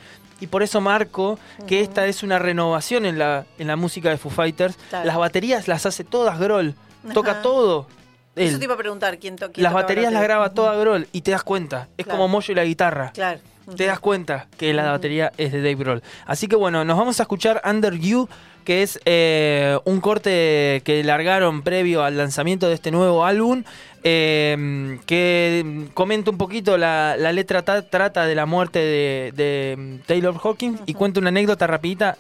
Y 0.41 0.47
por 0.47 0.63
eso 0.63 0.79
marco 0.79 1.37
que 1.67 1.81
esta 1.81 2.05
es 2.07 2.23
una 2.23 2.39
renovación 2.39 3.05
en 3.05 3.19
la, 3.19 3.45
en 3.57 3.67
la 3.67 3.75
música 3.75 4.09
de 4.09 4.17
Foo 4.17 4.31
Fighters. 4.31 4.77
Claro. 4.89 5.05
Las 5.05 5.17
baterías 5.17 5.67
las 5.67 5.85
hace 5.85 6.03
todas 6.05 6.39
Grohl. 6.39 6.75
Toca 7.13 7.41
todo. 7.41 7.87
él. 8.35 8.47
Eso 8.47 8.57
te 8.59 8.63
iba 8.65 8.75
a 8.75 8.77
preguntar 8.77 9.17
quién, 9.19 9.35
to 9.35 9.51
quién 9.51 9.63
Las 9.63 9.73
baterías 9.73 10.13
las 10.13 10.23
graba 10.23 10.53
toda 10.53 10.73
Grohl 10.77 11.07
y 11.11 11.21
te 11.21 11.31
das 11.31 11.43
cuenta. 11.43 11.89
Es 11.97 12.05
Claro. 12.05 12.19
como 12.19 12.27
Moyo 12.29 12.51
y 12.53 12.55
la 12.55 12.63
guitarra. 12.63 13.11
Claro. 13.13 13.39
te 13.77 13.85
das 13.85 13.99
cuenta 13.99 14.47
que 14.57 14.73
la 14.73 14.89
batería 14.91 15.31
es 15.37 15.51
de 15.51 15.59
Dave 15.59 15.75
Grohl. 15.75 16.01
Así 16.25 16.47
que 16.47 16.55
bueno, 16.55 16.83
nos 16.85 16.97
vamos 16.97 17.19
a 17.19 17.23
escuchar 17.23 17.61
Under 17.69 17.93
You, 17.99 18.27
que 18.65 18.81
es 18.81 18.99
eh, 19.05 19.77
un 19.85 20.01
corte 20.01 20.81
que 20.85 21.03
largaron 21.03 21.61
previo 21.61 22.03
al 22.03 22.17
lanzamiento 22.17 22.67
de 22.67 22.73
este 22.73 22.89
nuevo 22.91 23.25
álbum, 23.25 23.63
eh, 24.03 24.99
que 25.05 25.87
comenta 25.93 26.31
un 26.31 26.37
poquito, 26.37 26.77
la, 26.77 27.15
la 27.17 27.31
letra 27.33 27.61
ta- 27.63 27.81
trata 27.81 28.25
de 28.25 28.35
la 28.35 28.45
muerte 28.45 28.79
de, 28.79 29.33
de 29.35 29.99
Taylor 30.05 30.35
Hawkins 30.43 30.81
y 30.85 30.93
cuenta 30.93 31.19
una 31.19 31.29
anécdota 31.29 31.67
rapidita. 31.67 32.17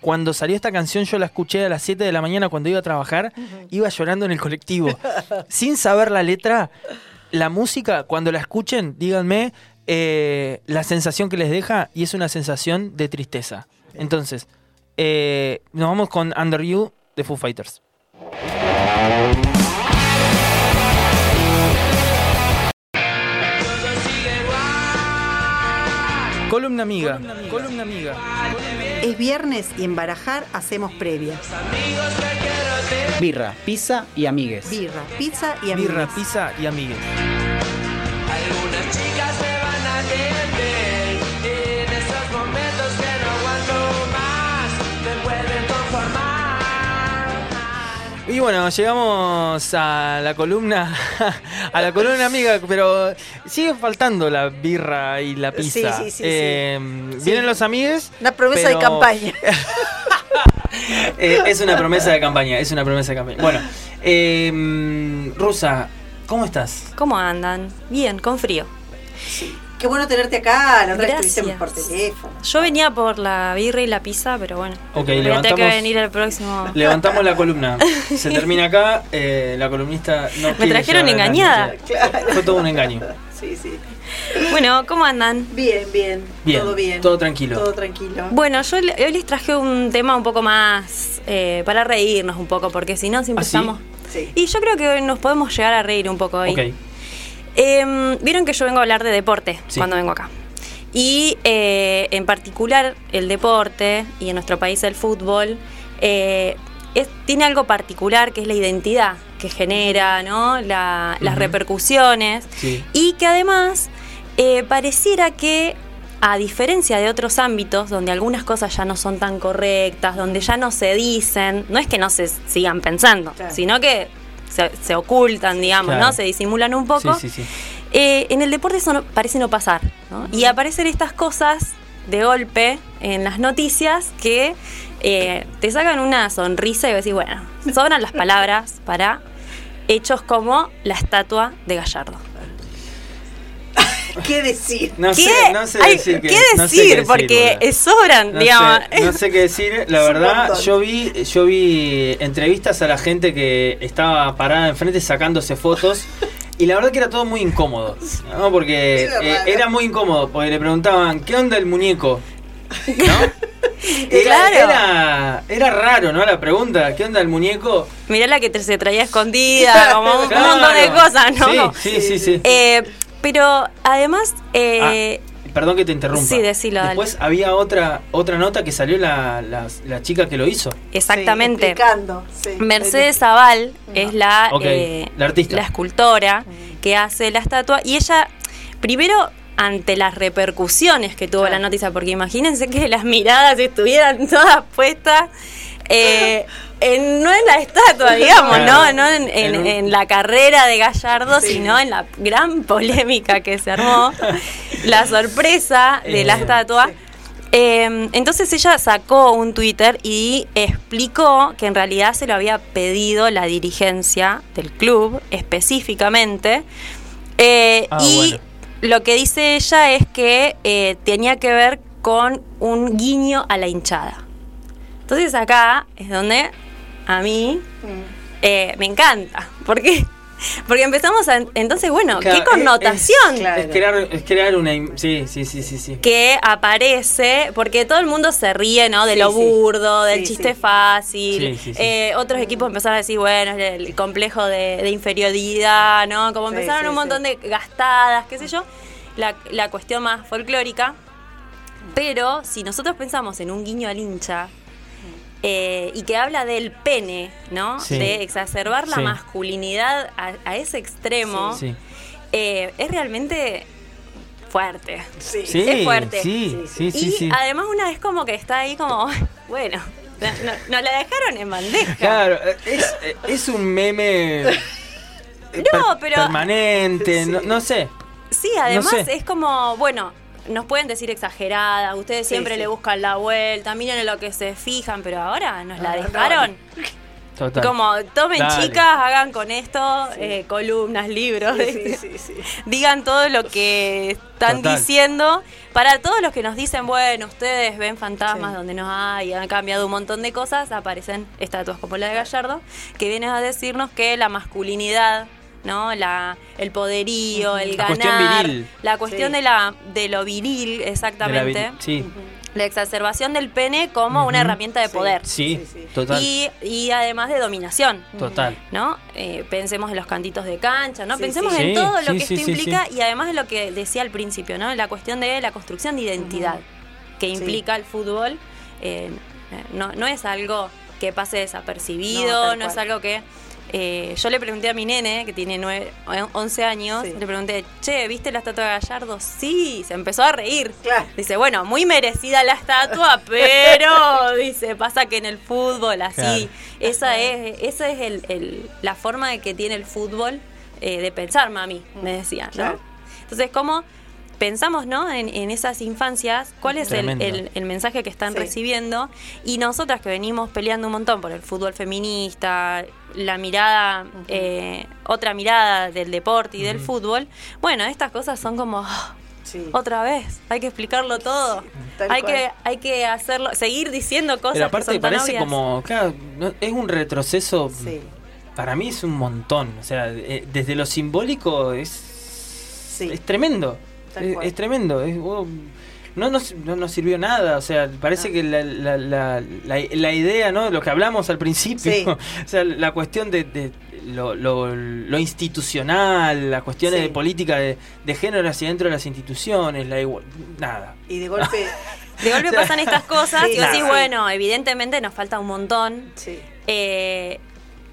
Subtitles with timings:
[0.00, 2.78] Cuando salió esta canción yo la escuché a las 7 de la mañana cuando iba
[2.78, 3.32] a trabajar,
[3.70, 4.88] iba llorando en el colectivo.
[5.48, 6.70] Sin saber la letra,
[7.32, 9.52] la música, cuando la escuchen, díganme
[9.88, 13.66] eh, la sensación que les deja y es una sensación de tristeza.
[13.94, 14.46] Entonces,
[14.96, 17.82] eh, nos vamos con Under You de Foo Fighters.
[26.50, 27.20] Columna amiga,
[27.50, 28.14] columna amiga.
[29.02, 31.34] Es viernes y en Barajar hacemos previa.
[33.20, 34.70] Birra, pizza y amigues.
[34.70, 35.92] Birra, pizza y amigos.
[35.92, 36.98] Birra, pizza y amigues.
[48.36, 50.94] Y bueno, llegamos a la columna,
[51.72, 53.14] a la columna amiga, pero
[53.46, 55.96] sigue faltando la birra y la pizza.
[55.96, 56.78] Sí, sí, sí, Eh,
[57.12, 57.24] sí.
[57.24, 57.46] Vienen Sí.
[57.46, 58.12] los amigues.
[58.20, 59.32] Una promesa pero- de campaña.
[61.18, 63.38] Eh, es una promesa de campaña, es una promesa de campaña.
[63.40, 63.60] Bueno,
[64.02, 65.88] eh, Rusa,
[66.26, 66.92] ¿cómo estás?
[66.94, 67.68] ¿Cómo andan?
[67.88, 68.66] Bien, con frío.
[69.78, 70.86] Qué bueno tenerte acá.
[70.86, 71.36] La otra vez Gracias.
[71.36, 72.32] estuviste por teléfono.
[72.42, 74.74] Yo venía por la birra y la pizza, pero bueno.
[74.94, 76.68] Ok, voy a tener que levantamos- venir el próximo.
[76.74, 77.78] Levantamos la columna.
[78.16, 79.02] Se termina acá.
[79.12, 81.74] eh, la columnista no Me trajeron engañada.
[82.32, 83.00] Fue todo un engaño.
[83.38, 83.72] Sí, sí.
[84.50, 85.46] Bueno, ¿cómo andan?
[85.52, 86.24] Bien, bien.
[86.44, 87.00] Bien, Todo bien.
[87.02, 87.58] todo tranquilo.
[87.58, 88.28] Todo tranquilo.
[88.30, 92.70] Bueno, yo hoy les traje un tema un poco más eh, para reírnos un poco,
[92.70, 93.56] porque si no siempre ¿Ah, sí?
[93.56, 93.78] estamos.
[94.10, 94.30] Sí.
[94.34, 96.52] Y yo creo que hoy nos podemos llegar a reír un poco hoy.
[96.52, 96.74] Ok.
[97.56, 99.80] Em, Vieron que yo vengo a hablar de deporte Sí.
[99.80, 100.28] cuando vengo acá.
[100.92, 105.58] Y eh, en particular el deporte, y en nuestro país el fútbol,
[106.00, 106.56] eh,
[106.94, 110.60] es- tiene algo particular que es la identidad que genera, ¿no?
[110.62, 112.46] La- las repercusiones.
[112.56, 112.82] Sí.
[112.92, 113.88] Y que además
[114.38, 115.76] eh, pareciera que,
[116.20, 120.56] a diferencia de otros ámbitos donde algunas cosas ya no son tan correctas, donde ya
[120.58, 123.54] no se dicen, no es que no se sigan pensando, Claro.
[123.54, 124.08] sino que
[124.56, 126.06] se, se ocultan, digamos, Claro.
[126.06, 126.12] ¿no?
[126.12, 127.14] Se disimulan un poco.
[127.14, 127.46] Sí, sí, sí.
[127.92, 129.80] Eh, en el deporte eso no- parece no pasar,
[130.10, 130.26] ¿no?
[130.32, 131.72] Y aparecen estas cosas
[132.08, 134.54] de golpe en las noticias que
[135.00, 137.42] eh, te sacan una sonrisa y decís, bueno,
[137.74, 139.20] sobran las palabras para
[139.88, 142.16] hechos como la estatua de Gallardo.
[144.26, 144.92] ¿Qué decir?
[144.98, 145.22] No ¿Qué?
[145.22, 146.82] sé, no sé Ay, decir qué, ¿qué no sé decir?
[146.82, 147.72] qué decir, Porque boludo.
[147.72, 148.80] sobran, No digamos.
[148.90, 152.98] sé, no sé qué decir, la Es verdad, yo vi, yo vi entrevistas a la
[152.98, 156.04] gente que estaba parada enfrente sacándose fotos
[156.58, 157.96] y la verdad que era todo muy incómodo,
[158.38, 158.50] ¿no?
[158.50, 162.20] Porque Era eh, era muy incómodo, porque le preguntaban, ¿qué onda el muñeco?
[162.86, 163.14] ¿No?
[164.10, 164.56] Era, Claro.
[164.56, 166.24] era, era raro, ¿no?
[166.24, 167.86] La pregunta, ¿qué onda el muñeco?
[168.08, 171.72] Mirá la que te- se traía escondida, como un, un montón de cosas, ¿no?
[171.74, 172.40] Sí, sí, sí, sí.
[172.42, 172.82] Eh,
[173.20, 175.20] pero además, eh,
[175.54, 176.26] Perdón que te interrumpa.
[176.26, 176.88] sí, decilo, dale.
[176.90, 180.70] Después había otra otra nota que salió la, la, la chica que lo hizo.
[180.92, 181.66] exactamente.
[181.66, 182.50] Sí, explicando, sí.
[182.58, 185.58] Mercedes Zaval es la, eh, la artista.
[185.60, 186.44] escultora
[186.82, 188.28] que hace la estatua y ella,
[188.80, 191.54] primero, ante las repercusiones que tuvo Claro.
[191.56, 195.30] la noticia, porque imagínense que las miradas estuvieran todas puestas.
[195.88, 196.44] eh,
[196.80, 198.72] en- no en la estatua, digamos, Claro.
[198.72, 198.92] ¿no?
[198.92, 201.54] No en, en- En un- en la carrera de Gallardo, Sí.
[201.54, 204.12] sino en la gran polémica que se armó,
[204.84, 206.86] la sorpresa de la Eh, estatua.
[206.88, 206.92] sí.
[207.52, 213.30] Eh, entonces ella sacó un Twitter y explicó que en realidad se lo había pedido
[213.30, 216.64] la dirigencia del club específicamente.
[217.38, 218.38] Eh, Ah, y bueno.
[218.82, 223.68] lo que dice ella es que eh, tenía que ver con un guiño a la
[223.68, 224.24] hinchada.
[225.06, 226.50] Entonces acá es donde
[227.06, 227.60] a mí
[228.42, 229.48] eh, me encanta.
[229.64, 230.04] ¿Por qué?
[230.66, 231.44] Porque empezamos a...
[231.54, 233.36] Entonces, bueno, Claro, ¿qué es- connotación?
[233.38, 233.62] Claro.
[233.62, 234.72] Es crear, es crear una...
[234.96, 235.96] Sí, sí, sí, sí, sí.
[236.02, 239.06] que aparece, porque todo el mundo se ríe, ¿no?
[239.06, 239.36] De Sí, lo sí.
[239.36, 240.60] burdo, del Sí, chiste sí.
[240.60, 241.40] fácil.
[241.56, 241.80] Sí, sí, sí.
[241.82, 246.32] Eh, otros equipos empezaron a decir, bueno, es el complejo de, de inferioridad, ¿no?
[246.34, 247.36] Como Sí, empezaron sí, un montón sí.
[247.40, 248.64] de gastadas, qué sé yo.
[249.16, 250.94] La, la cuestión más folclórica.
[251.94, 254.48] Pero si nosotros pensamos en un guiño al hincha,
[255.48, 257.78] eh, y que habla del pene, ¿no?
[257.78, 257.96] Sí.
[257.98, 259.02] De exacerbar la Sí.
[259.02, 261.72] masculinidad a, a ese extremo, Sí.
[262.32, 263.64] eh, es realmente
[264.50, 265.02] fuerte.
[265.18, 265.46] Sí.
[265.46, 266.20] Sí, Es fuerte.
[266.20, 267.28] Sí, sí, sí, y sí.
[267.32, 269.06] además una vez como que está ahí como,
[269.48, 269.80] bueno,
[270.20, 271.94] no- nos la dejaron en bandeja.
[271.94, 272.94] Claro, es,
[273.28, 274.44] es un meme...
[275.72, 277.30] No, per- pero- Permanente, Sí.
[277.30, 277.88] no, no sé.
[278.30, 279.06] Sí, además sé.
[279.14, 280.12] es como, bueno,
[280.48, 282.60] nos pueden decir exagerada, ustedes Sí, siempre sí.
[282.60, 286.02] le buscan la vuelta, miren en lo que se fijan, pero ahora nos la no,
[286.02, 286.56] dejaron.
[287.36, 287.62] Total.
[287.62, 288.62] Como tomen Dale.
[288.62, 292.34] chicas, hagan con esto eh, columnas, libros, Sí, sí, sí, sí.
[292.64, 294.76] digan todo lo que están Total.
[294.78, 295.42] diciendo.
[295.74, 298.56] Para todos los que nos dicen, bueno, ustedes ven fantasmas Sí.
[298.56, 302.62] donde no hay, han cambiado un montón de cosas, aparecen estatuas como la de Gallardo,
[302.96, 305.26] que vienen a decirnos que la masculinidad,
[305.66, 305.94] ¿no?
[305.94, 308.68] La, el poderío, el La ganar, cuestión viril.
[308.82, 309.36] la cuestión Sí.
[309.36, 311.70] de la de lo viril, De la exactamente.
[311.72, 312.04] vi- sí,
[312.54, 314.92] La exacerbación del pene como una herramienta de Sí.
[314.94, 315.26] poder.
[315.26, 315.86] sí, Sí, sí.
[315.94, 316.22] total.
[316.22, 318.02] Y, y además de dominación.
[318.18, 318.56] Total.
[318.72, 318.96] ¿no?
[319.14, 321.16] Eh, pensemos en los cantitos de cancha, ¿no?
[321.16, 321.62] Sí, Pensemos sí.
[321.62, 322.94] en todo lo sí, que sí, esto sí, implica sí.
[322.96, 324.74] y además de lo que decía al principio, ¿no?
[324.74, 326.60] La cuestión de la construcción de identidad
[327.20, 328.38] que implica el fútbol.
[328.80, 329.10] eh,
[329.74, 330.68] no, no es algo
[331.00, 333.22] que pase desapercibido, no, es algo que...
[333.72, 335.92] eh, yo le pregunté a mi nene, que tiene nueve,
[336.32, 337.14] 11 años, Sí.
[337.18, 339.18] le pregunté, che, ¿viste la estatua de Gallardo?
[339.20, 340.72] Sí, se empezó a reír.
[340.82, 341.06] Claro.
[341.16, 346.48] Dice, bueno, muy merecida la estatua, pero dice, pasa que en el fútbol así, Claro.
[346.80, 350.40] esa es, esa es el, el- la forma de que tiene el fútbol
[350.80, 352.52] eh, de pensar, mami, me decía, ¿no?
[352.52, 352.80] Claro.
[353.22, 353.82] Entonces, ¿cómo
[354.38, 355.10] pensamos, no?
[355.10, 357.24] En, en esas infancias, ¿cuál es el, Tremendo.
[357.24, 358.38] el- el mensaje que están Sí.
[358.38, 359.08] recibiendo?
[359.44, 362.84] Y nosotras que venimos peleando un montón por el fútbol feminista,
[363.14, 367.26] la mirada, eh, otra mirada del deporte y del fútbol,
[367.60, 368.78] bueno, estas cosas son como...
[368.86, 369.14] ah,
[369.44, 369.64] Sí.
[369.72, 371.62] otra vez, hay que explicarlo todo.
[372.00, 372.24] hay cual.
[372.34, 375.44] que hay que hacerlo, seguir diciendo cosas Pero que aparte son tan parece obvias.
[375.44, 377.70] como, claro, no- es un retroceso.
[377.70, 378.00] Sí.
[378.56, 379.72] Para mí es un montón.
[379.78, 381.88] O sea, eh, desde lo simbólico es,
[382.98, 383.08] Sí.
[383.12, 383.78] es tremendo.
[384.20, 385.02] Tal Es, tremendo.
[385.04, 385.46] es- oh,
[386.16, 387.58] no, nos, no nos sirvió nada.
[387.58, 388.34] O sea, parece No.
[388.34, 390.70] que la, la, la, la, la idea, ¿no?
[390.70, 391.92] Lo que hablamos al principio.
[391.92, 392.04] Sí.
[392.44, 393.72] o sea, la cuestión de, de
[394.06, 397.06] lo, lo, lo institucional, las cuestiones Sí.
[397.06, 400.24] de política de, de género hacia dentro de las instituciones, la igual.
[400.58, 400.94] Nada.
[401.08, 401.66] Y de golpe.
[402.22, 405.38] de golpe o sea, pasan estas cosas Sí, y vos decís, bueno, evidentemente nos falta
[405.38, 406.12] un montón.
[406.14, 406.38] sí.
[406.68, 407.38] Eh,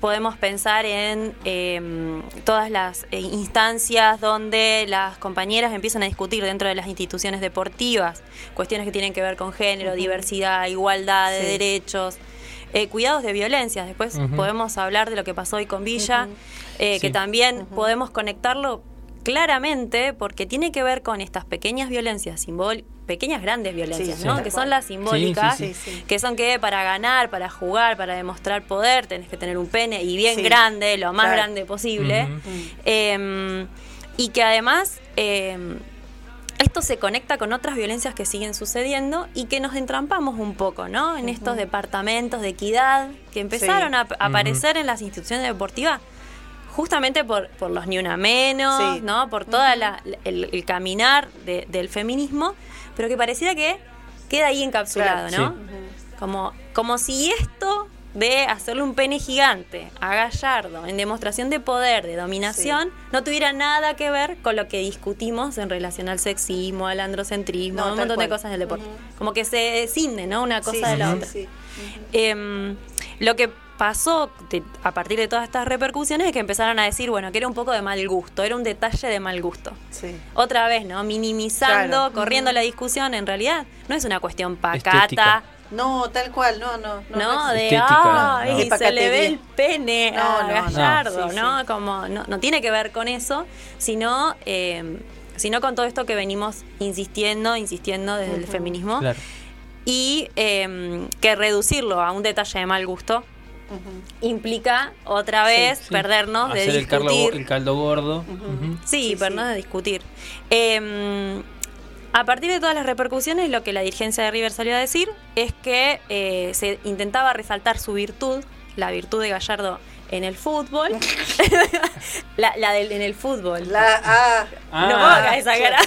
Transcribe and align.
podemos 0.03 0.35
pensar 0.35 0.85
en 0.85 1.33
eh, 1.45 2.21
todas 2.43 2.69
las 2.69 3.05
eh, 3.11 3.21
instancias 3.21 4.19
donde 4.19 4.83
las 4.89 5.17
compañeras 5.17 5.71
empiezan 5.71 6.03
a 6.03 6.07
discutir 6.07 6.43
dentro 6.43 6.67
de 6.67 6.75
las 6.75 6.87
instituciones 6.87 7.39
deportivas 7.39 8.21
cuestiones 8.53 8.85
que 8.85 8.91
tienen 8.91 9.13
que 9.13 9.21
ver 9.21 9.37
con 9.37 9.53
género, 9.53 9.95
diversidad, 9.95 10.67
igualdad 10.67 11.31
de 11.31 11.39
Sí. 11.39 11.45
derechos. 11.45 12.17
eh, 12.73 12.89
cuidados 12.89 13.23
de 13.23 13.31
violencia. 13.31 13.85
Después 13.85 14.19
podemos 14.35 14.77
hablar 14.79 15.09
de 15.09 15.15
lo 15.15 15.23
que 15.23 15.33
pasó 15.35 15.55
hoy 15.57 15.67
con 15.67 15.83
Villa, 15.85 16.27
eh, 16.79 16.99
que 16.99 17.09
también 17.11 17.65
podemos 17.67 18.09
conectarlo 18.09 18.81
claramente 19.23 20.11
porque 20.13 20.45
tiene 20.45 20.71
que 20.73 20.83
ver 20.83 21.01
con 21.01 21.21
estas 21.21 21.45
pequeñas 21.45 21.87
violencias, 21.89 22.41
simbol 22.41 22.83
pequeñas 23.05 23.41
grandes 23.41 23.75
violencias, 23.75 24.19
Sí, 24.19 24.25
¿no? 24.25 24.37
sí. 24.37 24.43
que 24.43 24.51
son 24.51 24.69
las 24.69 24.85
simbólicas, 24.85 25.57
Sí, 25.57 25.73
sí, 25.73 25.91
sí. 25.91 26.03
que 26.07 26.19
son 26.19 26.35
que 26.35 26.57
para 26.59 26.83
ganar, 26.83 27.29
para 27.29 27.49
jugar, 27.49 27.97
para 27.97 28.15
demostrar 28.15 28.63
poder, 28.63 29.07
tenés 29.07 29.27
que 29.29 29.37
tener 29.37 29.57
un 29.57 29.67
pene 29.67 30.03
y 30.03 30.15
bien 30.17 30.35
Sí. 30.35 30.41
grande, 30.43 30.97
lo 30.97 31.11
más 31.13 31.25
Claro. 31.25 31.37
grande 31.41 31.65
posible. 31.65 32.23
Ujú. 32.23 32.49
Eh, 32.85 33.65
y 34.17 34.29
que 34.29 34.43
además 34.43 34.99
eh, 35.17 35.57
esto 36.59 36.81
se 36.81 36.97
conecta 36.97 37.37
con 37.37 37.51
otras 37.51 37.75
violencias 37.75 38.13
que 38.15 38.25
siguen 38.25 38.53
sucediendo 38.53 39.27
y 39.33 39.45
que 39.45 39.59
nos 39.59 39.75
entrampamos 39.75 40.39
un 40.39 40.53
poco, 40.55 40.87
¿no? 40.87 41.17
En 41.17 41.27
estos 41.29 41.57
departamentos 41.57 42.41
de 42.41 42.49
equidad 42.49 43.09
que 43.33 43.39
empezaron 43.41 43.89
Sí. 43.91 43.95
a, 43.95 44.23
a 44.23 44.27
aparecer 44.27 44.77
en 44.77 44.85
las 44.85 45.01
instituciones 45.01 45.45
deportivas 45.45 45.99
justamente 46.75 47.23
por, 47.23 47.49
por 47.49 47.69
los 47.69 47.85
ni 47.87 47.99
una 47.99 48.17
menos, 48.17 48.95
Sí. 48.95 49.01
¿no? 49.03 49.29
Por 49.29 49.45
todo 49.45 49.63
el, 49.65 49.83
el 50.25 50.65
caminar 50.65 51.27
de- 51.45 51.65
del 51.69 51.89
feminismo, 51.89 52.55
pero 52.95 53.07
que 53.07 53.17
pareciera 53.17 53.55
que 53.55 53.77
queda 54.29 54.47
ahí 54.47 54.63
encapsulado, 54.63 55.27
Claro, 55.29 55.49
¿no? 55.51 55.55
Como, 56.19 56.53
como 56.73 56.97
si 56.97 57.31
esto 57.31 57.87
de 58.13 58.43
hacerle 58.45 58.83
un 58.83 58.93
pene 58.93 59.17
gigante 59.19 59.89
a 59.99 60.13
Gallardo 60.13 60.85
en 60.85 60.97
demostración 60.97 61.49
de 61.49 61.59
poder, 61.59 62.05
de 62.05 62.15
dominación, 62.15 62.91
no 63.11 63.23
tuviera 63.23 63.53
nada 63.53 63.95
que 63.95 64.11
ver 64.11 64.37
con 64.43 64.55
lo 64.55 64.67
que 64.67 64.77
discutimos 64.79 65.57
en 65.57 65.69
relación 65.69 66.09
al 66.09 66.19
sexismo, 66.19 66.87
al 66.87 66.99
androcentrismo, 66.99 67.81
No, 67.81 67.93
un 67.93 67.97
montón 67.97 68.19
de 68.19 68.29
cosas 68.29 68.51
del 68.51 68.59
deporte. 68.59 68.85
Ujú. 68.85 68.93
Como 69.17 69.33
que 69.33 69.45
se 69.45 69.87
cinde, 69.91 70.27
¿no? 70.27 70.43
Una 70.43 70.61
cosa 70.61 70.77
Sí, 70.77 70.91
de 70.91 70.97
la 70.97 71.13
otra. 71.15 71.27
sí. 71.27 71.47
Em, 72.11 72.75
lo 73.19 73.35
que 73.35 73.49
pasó 73.83 74.29
de- 74.49 74.63
a 74.81 74.91
partir 74.93 75.19
de 75.19 75.27
todas 75.27 75.43
estas 75.43 75.67
repercusiones 75.67 76.27
es 76.27 76.31
que 76.31 76.39
empezaron 76.39 76.79
a 76.79 76.85
decir, 76.85 77.09
bueno, 77.09 77.33
que 77.33 77.37
era 77.39 77.49
un 77.49 77.53
poco 77.53 77.73
de 77.73 77.81
mal 77.81 78.07
gusto, 78.07 78.41
era 78.41 78.55
un 78.55 78.63
detalle 78.63 79.09
de 79.09 79.19
mal 79.19 79.41
gusto. 79.41 79.73
Sí. 79.91 80.15
Otra 80.35 80.69
vez, 80.69 80.85
¿no? 80.85 81.03
Minimizando, 81.03 81.97
Claro. 81.97 82.13
corriendo 82.13 82.53
la 82.53 82.61
discusión, 82.61 83.13
en 83.13 83.27
realidad 83.27 83.65
no 83.89 83.95
es 83.95 84.05
una 84.05 84.21
cuestión 84.21 84.55
pacata, 84.55 84.91
Estética. 85.03 85.43
No, 85.71 86.09
tal 86.11 86.31
cual, 86.31 86.61
no, 86.61 86.77
no. 86.77 87.03
¿no? 87.09 87.17
no 87.17 87.47
de, 87.49 87.63
Estética, 87.65 88.39
ay, 88.39 88.69
no. 88.69 88.77
Se 88.77 88.91
le 88.93 89.09
ve 89.09 89.25
el 89.27 89.39
pene 89.39 90.11
No, 90.15 90.21
a 90.21 90.41
no, 90.43 90.47
no. 90.47 90.53
Gallardo, 90.53 91.29
Sí, 91.29 91.35
¿no? 91.35 91.59
sí. 91.59 91.65
Como, 91.65 92.07
no, 92.07 92.23
no 92.25 92.39
tiene 92.39 92.61
que 92.61 92.71
ver 92.71 92.93
con 92.93 93.09
eso, 93.09 93.45
sino, 93.79 94.33
eh, 94.45 94.97
sino 95.35 95.59
con 95.59 95.75
todo 95.75 95.85
esto 95.85 96.05
que 96.05 96.15
venimos 96.15 96.63
insistiendo, 96.79 97.57
insistiendo 97.57 98.15
desde 98.15 98.35
el 98.35 98.47
feminismo. 98.47 98.99
Claro. 98.99 99.19
Y 99.83 100.29
eh, 100.37 101.05
que 101.19 101.35
reducirlo 101.35 102.01
a 102.01 102.13
un 102.13 102.23
detalle 102.23 102.59
de 102.59 102.65
mal 102.65 102.87
gusto 102.87 103.25
implica 104.21 104.93
otra 105.05 105.43
vez 105.45 105.79
Sí. 105.79 105.85
perdernos 105.91 106.53
de 106.53 106.61
Hacer 106.61 106.75
el, 106.75 106.87
carlo- 106.87 107.11
discutir. 107.11 107.39
el 107.41 107.47
caldo 107.47 107.75
gordo. 107.75 108.23
Sí, 108.85 109.09
Sí, 109.09 109.15
perdernos 109.15 109.47
de 109.49 109.55
discutir. 109.55 110.01
Eh, 110.49 111.41
a 112.15 112.23
partir 112.25 112.51
de 112.51 112.59
todas 112.59 112.75
las 112.75 112.85
repercusiones, 112.85 113.49
lo 113.49 113.63
que 113.63 113.73
la 113.73 113.81
dirigencia 113.81 114.23
de 114.23 114.29
River 114.31 114.51
salió 114.51 114.75
a 114.75 114.79
decir 114.79 115.09
es 115.35 115.51
que 115.63 115.99
eh, 116.09 116.51
se 116.53 116.77
intentaba 116.83 117.33
resaltar 117.33 117.79
su 117.79 117.93
virtud, 117.93 118.43
la 118.75 118.91
virtud 118.91 119.19
de 119.21 119.29
Gallardo 119.29 119.79
en 120.11 120.23
el 120.23 120.35
fútbol. 120.35 120.91
la, 122.37 122.53
la 122.57 122.71
del, 122.73 122.91
en 122.91 123.01
el 123.01 123.15
fútbol. 123.15 123.71
La, 123.71 123.99
ah, 124.03 124.45
Ah, 124.71 124.87
no 124.89 124.97
hagas 124.97 125.37
esa 125.37 125.57
cara. 125.57 125.79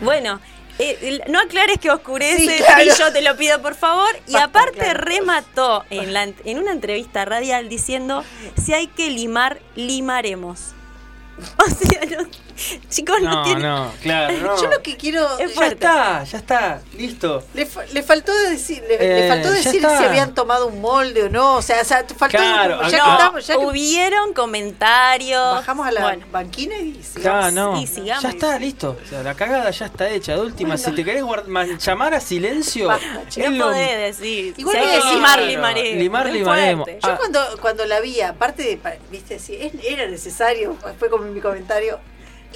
bueno, 0.00 0.40
eh, 0.78 1.20
no 1.28 1.38
aclares 1.40 1.78
que 1.78 1.90
oscurece, 1.90 2.58
Sí, 2.58 2.62
claro. 2.64 2.82
y 2.84 2.88
yo 2.98 3.12
te 3.12 3.22
lo 3.22 3.36
pido 3.36 3.60
por 3.62 3.74
favor. 3.74 4.08
Y 4.26 4.32
Basta, 4.32 4.44
aparte 4.48 4.78
claro. 4.78 5.00
remató 5.04 5.84
en, 5.90 6.12
la, 6.12 6.24
en 6.24 6.58
una 6.58 6.72
entrevista 6.72 7.24
radial 7.24 7.68
diciendo, 7.68 8.24
si 8.62 8.72
hay 8.74 8.86
que 8.88 9.10
limar, 9.10 9.60
limaremos. 9.76 10.72
O 11.58 11.64
sea, 11.68 12.00
no- 12.16 12.28
chicos, 12.88 13.20
no, 13.22 13.30
No, 13.30 13.42
tiene... 13.42 13.60
no, 13.62 13.92
claro. 14.02 14.36
no. 14.42 14.60
yo 14.62 14.68
lo 14.70 14.82
que 14.82 14.96
quiero. 14.96 15.38
Es 15.38 15.54
Ya 15.54 15.66
está, 15.66 16.24
ya 16.24 16.38
está, 16.38 16.82
listo. 16.96 17.42
Le, 17.54 17.66
fa- 17.66 17.84
le 17.92 18.02
faltó 18.02 18.32
decir, 18.50 18.82
le, 18.88 18.98
le 18.98 19.26
Eh, 19.26 19.28
faltó 19.28 19.50
decir 19.50 19.80
si 19.80 20.04
habían 20.04 20.34
tomado 20.34 20.66
un 20.66 20.80
molde 20.80 21.24
o 21.24 21.28
no. 21.28 21.56
O 21.56 21.62
sea, 21.62 21.80
o 21.80 21.84
sea, 21.84 22.04
faltó. 22.16 22.36
Claro, 22.38 22.80
ya 22.82 22.88
que 22.90 22.96
estamos, 22.96 23.46
ya 23.46 23.56
que 23.56 23.64
Hubieron 23.66 24.32
comentarios. 24.34 25.40
bajamos 25.54 25.86
a 25.86 25.92
la 25.92 26.00
Bueno, 26.02 26.26
banquina 26.30 26.76
y 26.76 27.02
sigamos. 27.02 27.44
Ya, 27.46 27.50
no. 27.50 27.80
y 27.80 27.86
sigamos. 27.86 28.22
Ya 28.22 28.28
está, 28.30 28.58
listo. 28.58 28.96
O 29.04 29.08
sea, 29.08 29.22
la 29.22 29.34
cagada 29.34 29.70
ya 29.70 29.86
está 29.86 30.08
hecha. 30.10 30.34
De 30.34 30.40
última, 30.40 30.76
si 30.76 30.90
te 30.92 31.04
querés 31.04 31.24
llamar 31.80 32.14
a 32.14 32.20
silencio, 32.20 32.88
Basta, 32.88 33.06
no 33.36 33.50
lo- 33.50 33.64
podés 33.66 34.18
decir. 34.18 34.54
Igual 34.56 34.76
si 34.76 34.82
que 34.82 34.86
decir- 34.96 35.12
limar, 35.14 35.32
Claro, 35.34 35.46
limaremos. 35.46 35.98
limar, 36.02 36.28
Muy 36.28 36.38
limaremos. 36.38 36.84
fuerte. 36.84 37.00
Yo 37.06 37.12
Ah. 37.12 37.16
cuando, 37.18 37.40
cuando 37.60 37.84
la 37.86 38.00
vi, 38.00 38.20
aparte 38.20 38.62
de, 38.62 38.98
viste, 39.10 39.38
sí, 39.38 39.56
es- 39.60 39.72
era 39.84 40.06
necesario, 40.06 40.76
fue 40.98 41.08
como 41.10 41.24
mi 41.24 41.40
comentario, 41.40 41.98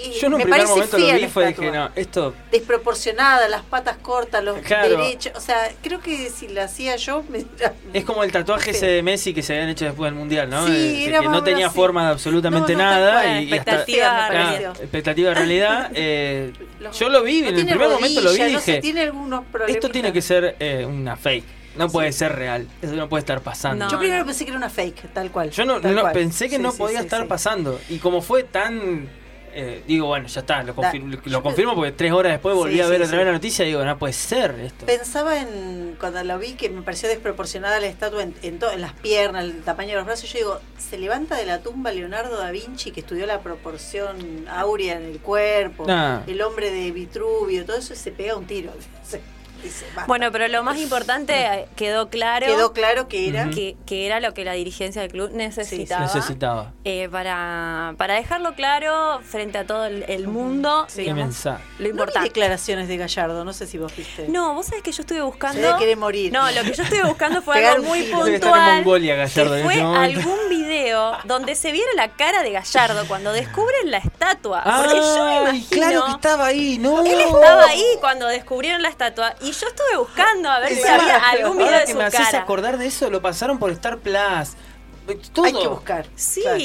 y 0.04 0.18
Yo 0.20 0.26
en 0.28 0.34
un 0.34 0.38
me 0.38 0.44
primer 0.44 0.66
momento 0.66 0.98
lo 0.98 1.12
vi 1.14 1.26
fue 1.26 1.48
dije, 1.48 1.70
no, 1.70 1.90
esto 1.96 2.34
Desproporcionada, 2.52 3.48
las 3.48 3.62
patas 3.62 3.96
cortas, 3.98 4.42
los 4.44 4.58
Claro. 4.60 4.88
derechos. 4.88 5.32
O 5.36 5.40
sea, 5.40 5.70
creo 5.82 6.00
que 6.00 6.30
si 6.30 6.48
la 6.48 6.64
hacía 6.64 6.96
yo. 6.96 7.24
Me... 7.28 7.44
es 7.92 8.04
como 8.04 8.22
el 8.24 8.30
tatuaje 8.32 8.70
ese 8.70 8.86
de 8.86 9.02
Messi 9.02 9.34
que 9.34 9.42
se 9.42 9.54
habían 9.54 9.70
hecho 9.70 9.84
después 9.86 10.10
del 10.10 10.18
Mundial, 10.18 10.48
¿no? 10.50 10.66
Sí, 10.66 10.72
Eh, 10.72 10.76
que, 10.76 11.04
era 11.08 11.20
que 11.20 11.26
más 11.26 11.34
no 11.36 11.42
tenía 11.44 11.66
así. 11.66 11.76
forma 11.76 12.04
de 12.06 12.12
absolutamente 12.12 12.72
No, 12.74 12.78
no, 12.78 12.84
nada 12.84 13.22
cual, 13.22 13.42
y, 13.42 13.52
hasta 13.52 13.56
expectativa, 13.56 14.12
me 14.22 14.28
Claro, 14.28 14.44
pareció. 14.48 14.82
expectativa 14.84 15.28
de 15.30 15.34
realidad. 15.34 15.90
eh, 15.94 16.52
Los- 16.80 16.98
yo 16.98 17.08
lo 17.08 17.22
vi, 17.22 17.42
no 17.42 17.48
en 17.48 17.56
el 17.58 17.66
primer 17.66 17.88
momento 17.88 18.20
lo 18.20 18.30
vi 18.32 18.36
y 18.36 18.40
rodilla, 18.40 18.52
no 18.58 18.60
sé, 18.60 18.70
dije, 18.72 18.82
tiene 18.82 19.00
algunos 19.02 19.44
problemas. 19.46 19.74
esto 19.74 19.88
tiene 19.90 20.12
que 20.12 20.22
ser 20.22 20.56
eh, 20.60 20.84
una 20.86 21.16
fake, 21.16 21.44
no 21.76 21.88
puede 21.88 22.12
ser 22.12 22.34
real, 22.34 22.66
eso 22.82 22.92
no 22.94 23.08
puede 23.08 23.20
estar 23.20 23.40
pasando. 23.40 23.84
No. 23.84 23.90
Yo 23.90 23.98
primero 23.98 24.24
pensé 24.24 24.44
que 24.44 24.50
era 24.50 24.58
una 24.58 24.70
fake, 24.70 25.12
tal 25.12 25.30
cual. 25.30 25.50
Yo 25.50 25.64
no, 25.64 25.80
tal 25.80 25.94
no- 25.94 26.00
cual. 26.02 26.12
pensé 26.12 26.48
que 26.48 26.56
Sí, 26.56 26.62
no 26.62 26.72
sí, 26.72 26.78
podía 26.78 26.98
sí, 27.00 27.04
estar 27.04 27.22
sí. 27.22 27.26
pasando. 27.28 27.80
Y 27.88 27.98
como 27.98 28.20
fue 28.22 28.42
tan. 28.44 29.08
Eh, 29.54 29.82
digo, 29.86 30.06
bueno, 30.06 30.26
ya 30.28 30.40
está, 30.40 30.62
lo, 30.62 30.72
Da- 30.74 30.92
confir- 30.92 31.20
lo 31.24 31.42
confirmo 31.42 31.74
porque 31.74 31.92
tres 31.92 32.12
horas 32.12 32.32
después 32.32 32.54
volví 32.54 32.74
Sí, 32.74 32.80
a 32.80 32.86
ver 32.88 32.98
sí, 32.98 33.02
otra 33.04 33.10
sí. 33.12 33.16
vez 33.18 33.26
la 33.26 33.32
noticia 33.32 33.64
y 33.64 33.68
digo, 33.68 33.84
no 33.84 33.98
puede 33.98 34.12
ser 34.12 34.52
esto. 34.60 34.86
Pensaba 34.86 35.40
en 35.40 35.96
cuando 35.98 36.22
lo 36.24 36.38
vi 36.38 36.54
que 36.54 36.68
me 36.70 36.82
pareció 36.82 37.08
desproporcionada 37.08 37.80
la 37.80 37.86
estatua 37.86 38.22
en, 38.22 38.34
en, 38.42 38.58
to- 38.58 38.70
en 38.70 38.80
las 38.80 38.92
piernas, 38.94 39.44
el 39.44 39.62
tamaño 39.62 39.90
de 39.90 39.96
los 39.96 40.06
brazos. 40.06 40.32
Yo 40.32 40.38
digo, 40.38 40.60
se 40.78 40.98
levanta 40.98 41.36
de 41.36 41.46
la 41.46 41.60
tumba 41.60 41.92
Leonardo 41.92 42.36
da 42.38 42.50
Vinci 42.50 42.90
que 42.90 43.00
estudió 43.00 43.26
la 43.26 43.40
proporción 43.40 44.46
áurea 44.48 44.96
en 44.96 45.04
el 45.04 45.18
cuerpo, 45.20 45.86
el 46.26 46.42
hombre 46.42 46.70
de 46.70 46.90
Vitruvio, 46.92 47.64
todo 47.64 47.76
eso 47.76 47.92
y 47.94 47.96
se 47.96 48.12
pega 48.12 48.36
un 48.36 48.46
tiro. 48.46 48.72
Dice. 49.62 49.86
Bueno, 50.06 50.30
pero 50.32 50.48
lo 50.48 50.62
más 50.62 50.78
importante 50.78 51.34
eh, 51.54 51.68
quedó 51.76 52.08
claro, 52.08 52.46
quedó 52.46 52.72
claro 52.72 53.08
que 53.08 53.28
era. 53.28 53.50
Que, 53.50 53.76
que 53.86 54.06
era 54.06 54.20
lo 54.20 54.34
que 54.34 54.44
la 54.44 54.52
dirigencia 54.52 55.02
del 55.02 55.10
club 55.10 55.30
necesitaba. 55.32 56.02
Necesitaba. 56.02 56.72
eh, 56.84 57.08
para, 57.10 57.94
para 57.98 58.14
dejarlo 58.14 58.54
claro 58.54 59.20
frente 59.22 59.58
a 59.58 59.66
todo 59.66 59.86
el, 59.86 60.04
el 60.08 60.28
mundo, 60.28 60.84
Sí. 60.88 60.96
Qué 60.96 61.02
digamos, 61.02 61.24
mensaje. 61.24 61.62
lo 61.78 61.84
No 61.84 61.90
importante. 61.90 62.28
declaraciones 62.28 62.88
de 62.88 62.96
Gallardo, 62.96 63.44
no 63.44 63.52
sé 63.52 63.66
si 63.66 63.78
vos 63.78 63.94
viste. 63.96 64.28
No, 64.28 64.54
vos 64.54 64.66
sabés 64.66 64.82
que 64.82 64.92
yo 64.92 65.02
estuve 65.02 65.20
buscando. 65.22 65.72
Se 65.72 65.78
querer 65.78 65.96
morir. 65.96 66.32
No, 66.32 66.50
lo 66.50 66.62
que 66.62 66.72
yo 66.72 66.82
estuve 66.82 67.02
buscando 67.04 67.42
fue 67.42 67.66
algo 67.66 67.84
muy 67.88 68.04
en 68.04 68.10
puntual. 68.12 68.76
Mongolia, 68.76 69.16
Gallardo, 69.16 69.52
que 69.54 69.58
en 69.60 69.64
fue 69.64 69.74
este 69.74 69.84
momento. 69.84 70.18
algún 70.20 70.48
video 70.48 71.12
donde 71.24 71.54
se 71.54 71.72
viera 71.72 71.90
la 71.96 72.08
cara 72.10 72.42
de 72.42 72.52
Gallardo 72.52 73.06
cuando 73.08 73.32
descubren 73.32 73.90
la 73.90 73.98
estatua. 73.98 74.62
Porque 74.64 74.96
yo 74.98 75.24
me 75.24 75.30
Ay, 75.30 75.38
imagino. 75.42 75.66
claro 75.70 76.04
que 76.06 76.10
estaba 76.12 76.46
ahí, 76.46 76.78
no. 76.78 77.04
Él 77.04 77.20
estaba 77.20 77.64
ahí 77.66 77.84
cuando 78.00 78.26
descubrieron 78.28 78.82
la 78.82 78.88
estatua 78.88 79.34
y 79.40 79.47
yo 79.52 79.66
estuve 79.68 79.96
buscando 79.98 80.50
a 80.50 80.60
ver 80.60 80.74
si 80.74 80.86
había 80.86 81.16
algún 81.30 81.56
video 81.58 81.66
ahora 81.66 81.80
de 81.80 81.86
que 81.86 81.92
su 81.92 81.98
me 81.98 82.04
haces 82.04 82.34
acordar 82.34 82.78
de 82.78 82.86
eso, 82.86 83.10
lo 83.10 83.20
pasaron 83.22 83.58
por 83.58 83.70
Star 83.72 83.98
Plus. 83.98 84.54
Todo. 85.32 85.44
Hay 85.46 85.52
que 85.54 85.68
buscar. 85.68 86.06
Sí, 86.16 86.42
Claro. 86.42 86.58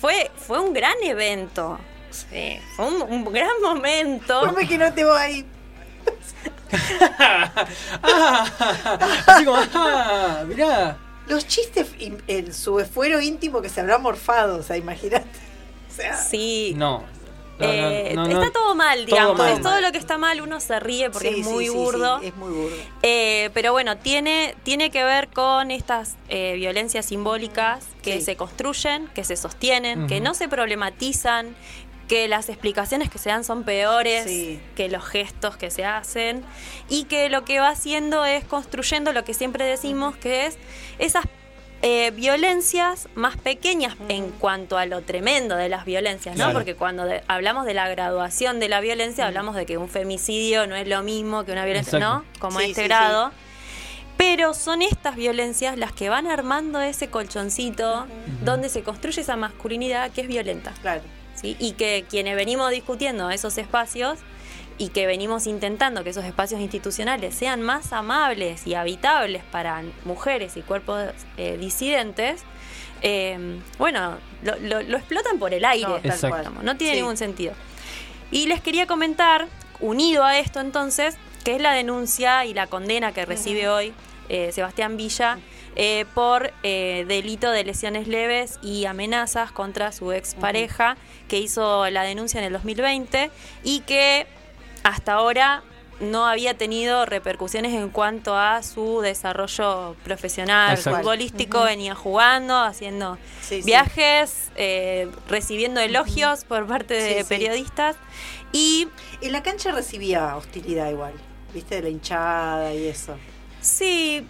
fue, 0.00 0.30
fue 0.46 0.58
un 0.60 0.72
gran 0.72 0.96
evento. 1.02 1.78
Sí, 2.10 2.58
fue 2.76 2.86
un, 2.86 3.02
un 3.02 3.32
gran 3.32 3.60
momento. 3.62 4.40
¿Cómo 4.40 4.58
es 4.58 4.68
que 4.68 4.78
no 4.78 4.92
te 4.92 5.04
voy 5.04 5.18
ahí? 5.18 5.46
Ah, 8.02 8.46
así 9.26 9.44
como, 9.44 9.58
ah, 9.74 10.44
mirá. 10.46 10.96
Los 11.26 11.46
chistes 11.46 11.88
en 11.98 12.52
su 12.54 12.80
esfuero 12.80 13.20
íntimo 13.20 13.60
que 13.62 13.68
se 13.68 13.80
habrá 13.80 13.98
morfado, 13.98 14.58
o 14.58 14.62
sea, 14.62 14.76
imagínate. 14.76 15.26
O 15.90 15.94
sea, 15.94 16.16
Sí. 16.16 16.74
No. 16.76 17.04
No, 17.60 17.66
no, 17.66 17.72
Eh, 17.72 18.12
no, 18.14 18.26
no. 18.26 18.40
está 18.40 18.52
todo 18.52 18.74
mal, 18.74 18.98
Todo 18.98 19.06
digamos. 19.06 19.38
mal. 19.38 19.60
Todo 19.62 19.80
lo 19.80 19.92
que 19.92 19.98
está 19.98 20.18
mal, 20.18 20.40
uno 20.40 20.60
se 20.60 20.80
ríe 20.80 21.10
porque 21.10 21.28
sí, 21.34 21.40
es 21.40 21.46
sí, 21.46 21.52
muy 21.52 21.64
sí, 21.66 21.70
burdo. 21.70 22.20
sí, 22.20 22.26
es 22.26 22.36
muy 22.36 22.50
burdo. 22.50 22.76
Eh, 23.02 23.50
pero 23.54 23.72
bueno, 23.72 23.96
tiene, 23.98 24.54
tiene 24.62 24.90
que 24.90 25.04
ver 25.04 25.28
con 25.28 25.70
estas 25.70 26.16
eh, 26.28 26.54
violencias 26.56 27.06
simbólicas 27.06 27.86
que 28.02 28.18
Sí. 28.18 28.22
se 28.22 28.36
construyen, 28.36 29.08
que 29.14 29.24
se 29.24 29.36
sostienen, 29.36 30.06
que 30.06 30.20
no 30.20 30.34
se 30.34 30.48
problematizan, 30.48 31.54
que 32.08 32.26
las 32.26 32.48
explicaciones 32.48 33.08
que 33.08 33.18
se 33.18 33.28
dan 33.28 33.44
son 33.44 33.62
peores 33.62 34.24
Sí. 34.24 34.60
que 34.74 34.88
los 34.88 35.04
gestos 35.04 35.56
que 35.56 35.70
se 35.70 35.84
hacen 35.84 36.42
y 36.88 37.04
que 37.04 37.28
lo 37.28 37.44
que 37.44 37.60
va 37.60 37.68
haciendo 37.68 38.24
es 38.24 38.44
construyendo 38.44 39.12
lo 39.12 39.22
que 39.22 39.32
siempre 39.32 39.64
decimos 39.64 40.16
que 40.16 40.46
es 40.46 40.58
esas 40.98 41.24
eh, 41.82 42.10
violencias 42.10 43.08
más 43.14 43.36
pequeñas 43.38 43.96
en 44.08 44.30
cuanto 44.30 44.76
a 44.76 44.84
lo 44.86 45.00
tremendo 45.02 45.56
de 45.56 45.68
las 45.70 45.84
violencias, 45.86 46.34
¿no? 46.36 46.44
Claro. 46.44 46.52
Porque 46.52 46.74
cuando 46.74 47.04
de- 47.06 47.22
hablamos 47.26 47.64
de 47.64 47.72
la 47.74 47.88
graduación 47.88 48.60
de 48.60 48.68
la 48.68 48.80
violencia, 48.80 49.26
hablamos 49.26 49.56
de 49.56 49.64
que 49.66 49.78
un 49.78 49.88
femicidio 49.88 50.66
no 50.66 50.76
es 50.76 50.86
lo 50.86 51.02
mismo 51.02 51.44
que 51.44 51.52
una 51.52 51.64
violencia, 51.64 51.98
Exacto. 51.98 52.24
¿no? 52.34 52.40
Como 52.40 52.58
Sí, 52.60 52.66
este 52.66 52.82
sí, 52.82 52.88
grado. 52.88 53.32
Pero 54.18 54.52
son 54.52 54.82
estas 54.82 55.16
violencias 55.16 55.78
las 55.78 55.92
que 55.92 56.10
van 56.10 56.26
armando 56.26 56.80
ese 56.82 57.08
colchoncito 57.08 58.06
donde 58.42 58.68
se 58.68 58.82
construye 58.82 59.22
esa 59.22 59.36
masculinidad 59.36 60.10
que 60.10 60.20
es 60.20 60.28
violenta. 60.28 60.72
Claro. 60.82 61.00
¿sí? 61.34 61.56
Y 61.58 61.72
que 61.72 62.04
quienes 62.10 62.36
venimos 62.36 62.70
discutiendo 62.70 63.30
esos 63.30 63.56
espacios 63.56 64.18
y 64.80 64.88
que 64.88 65.06
venimos 65.06 65.46
intentando 65.46 66.02
que 66.02 66.10
esos 66.10 66.24
espacios 66.24 66.58
institucionales 66.60 67.34
sean 67.34 67.60
más 67.60 67.92
amables 67.92 68.66
y 68.66 68.74
habitables 68.74 69.42
para 69.44 69.82
mujeres 70.06 70.56
y 70.56 70.62
cuerpos 70.62 71.10
eh, 71.36 71.58
disidentes, 71.60 72.42
eh, 73.02 73.58
bueno, 73.78 74.16
lo, 74.42 74.56
lo- 74.58 74.82
lo 74.82 74.96
explotan 74.96 75.38
por 75.38 75.52
el 75.52 75.64
aire. 75.66 75.86
No, 75.86 76.00
tal 76.00 76.30
cual. 76.30 76.48
no 76.62 76.76
tiene 76.78 76.94
Sí. 76.94 77.00
ningún 77.00 77.16
sentido. 77.18 77.52
Y 78.30 78.46
les 78.46 78.60
quería 78.62 78.86
comentar, 78.86 79.48
unido 79.80 80.24
a 80.24 80.38
esto 80.38 80.60
entonces, 80.60 81.16
que 81.44 81.56
es 81.56 81.60
la 81.60 81.72
denuncia 81.72 82.46
y 82.46 82.54
la 82.54 82.66
condena 82.66 83.12
que 83.12 83.26
recibe 83.26 83.68
hoy 83.68 83.92
eh, 84.30 84.50
Sebastián 84.52 84.96
Villa 84.96 85.38
eh, 85.76 86.04
por 86.14 86.52
eh, 86.62 87.04
delito 87.06 87.50
de 87.50 87.64
lesiones 87.64 88.08
leves 88.08 88.58
y 88.62 88.86
amenazas 88.86 89.52
contra 89.52 89.92
su 89.92 90.12
expareja, 90.12 90.96
que 91.28 91.38
hizo 91.38 91.88
la 91.90 92.02
denuncia 92.02 92.38
en 92.38 92.44
el 92.46 92.52
2020 92.54 93.30
y 93.64 93.80
que 93.80 94.26
hasta 94.82 95.14
ahora 95.14 95.62
no 96.00 96.24
había 96.26 96.56
tenido 96.56 97.04
repercusiones 97.04 97.74
en 97.74 97.90
cuanto 97.90 98.34
a 98.34 98.62
su 98.62 99.00
desarrollo 99.02 99.96
profesional, 100.02 100.76
Exacto. 100.76 101.00
futbolístico, 101.00 101.62
venía 101.64 101.94
jugando, 101.94 102.56
haciendo 102.56 103.18
Sí, 103.42 103.60
sí. 103.60 103.66
viajes, 103.66 104.50
eh, 104.56 105.10
recibiendo 105.28 105.78
elogios 105.80 106.44
por 106.44 106.66
parte 106.66 106.94
de 106.94 107.16
Sí, 107.16 107.22
sí. 107.22 107.28
periodistas 107.28 107.96
y 108.52 108.88
En 109.20 109.32
la 109.32 109.42
cancha 109.42 109.72
recibía 109.72 110.34
hostilidad 110.36 110.88
igual, 110.90 111.12
viste, 111.52 111.74
de 111.76 111.82
la 111.82 111.88
hinchada 111.90 112.72
y 112.74 112.86
eso. 112.86 113.16
sí, 113.60 114.26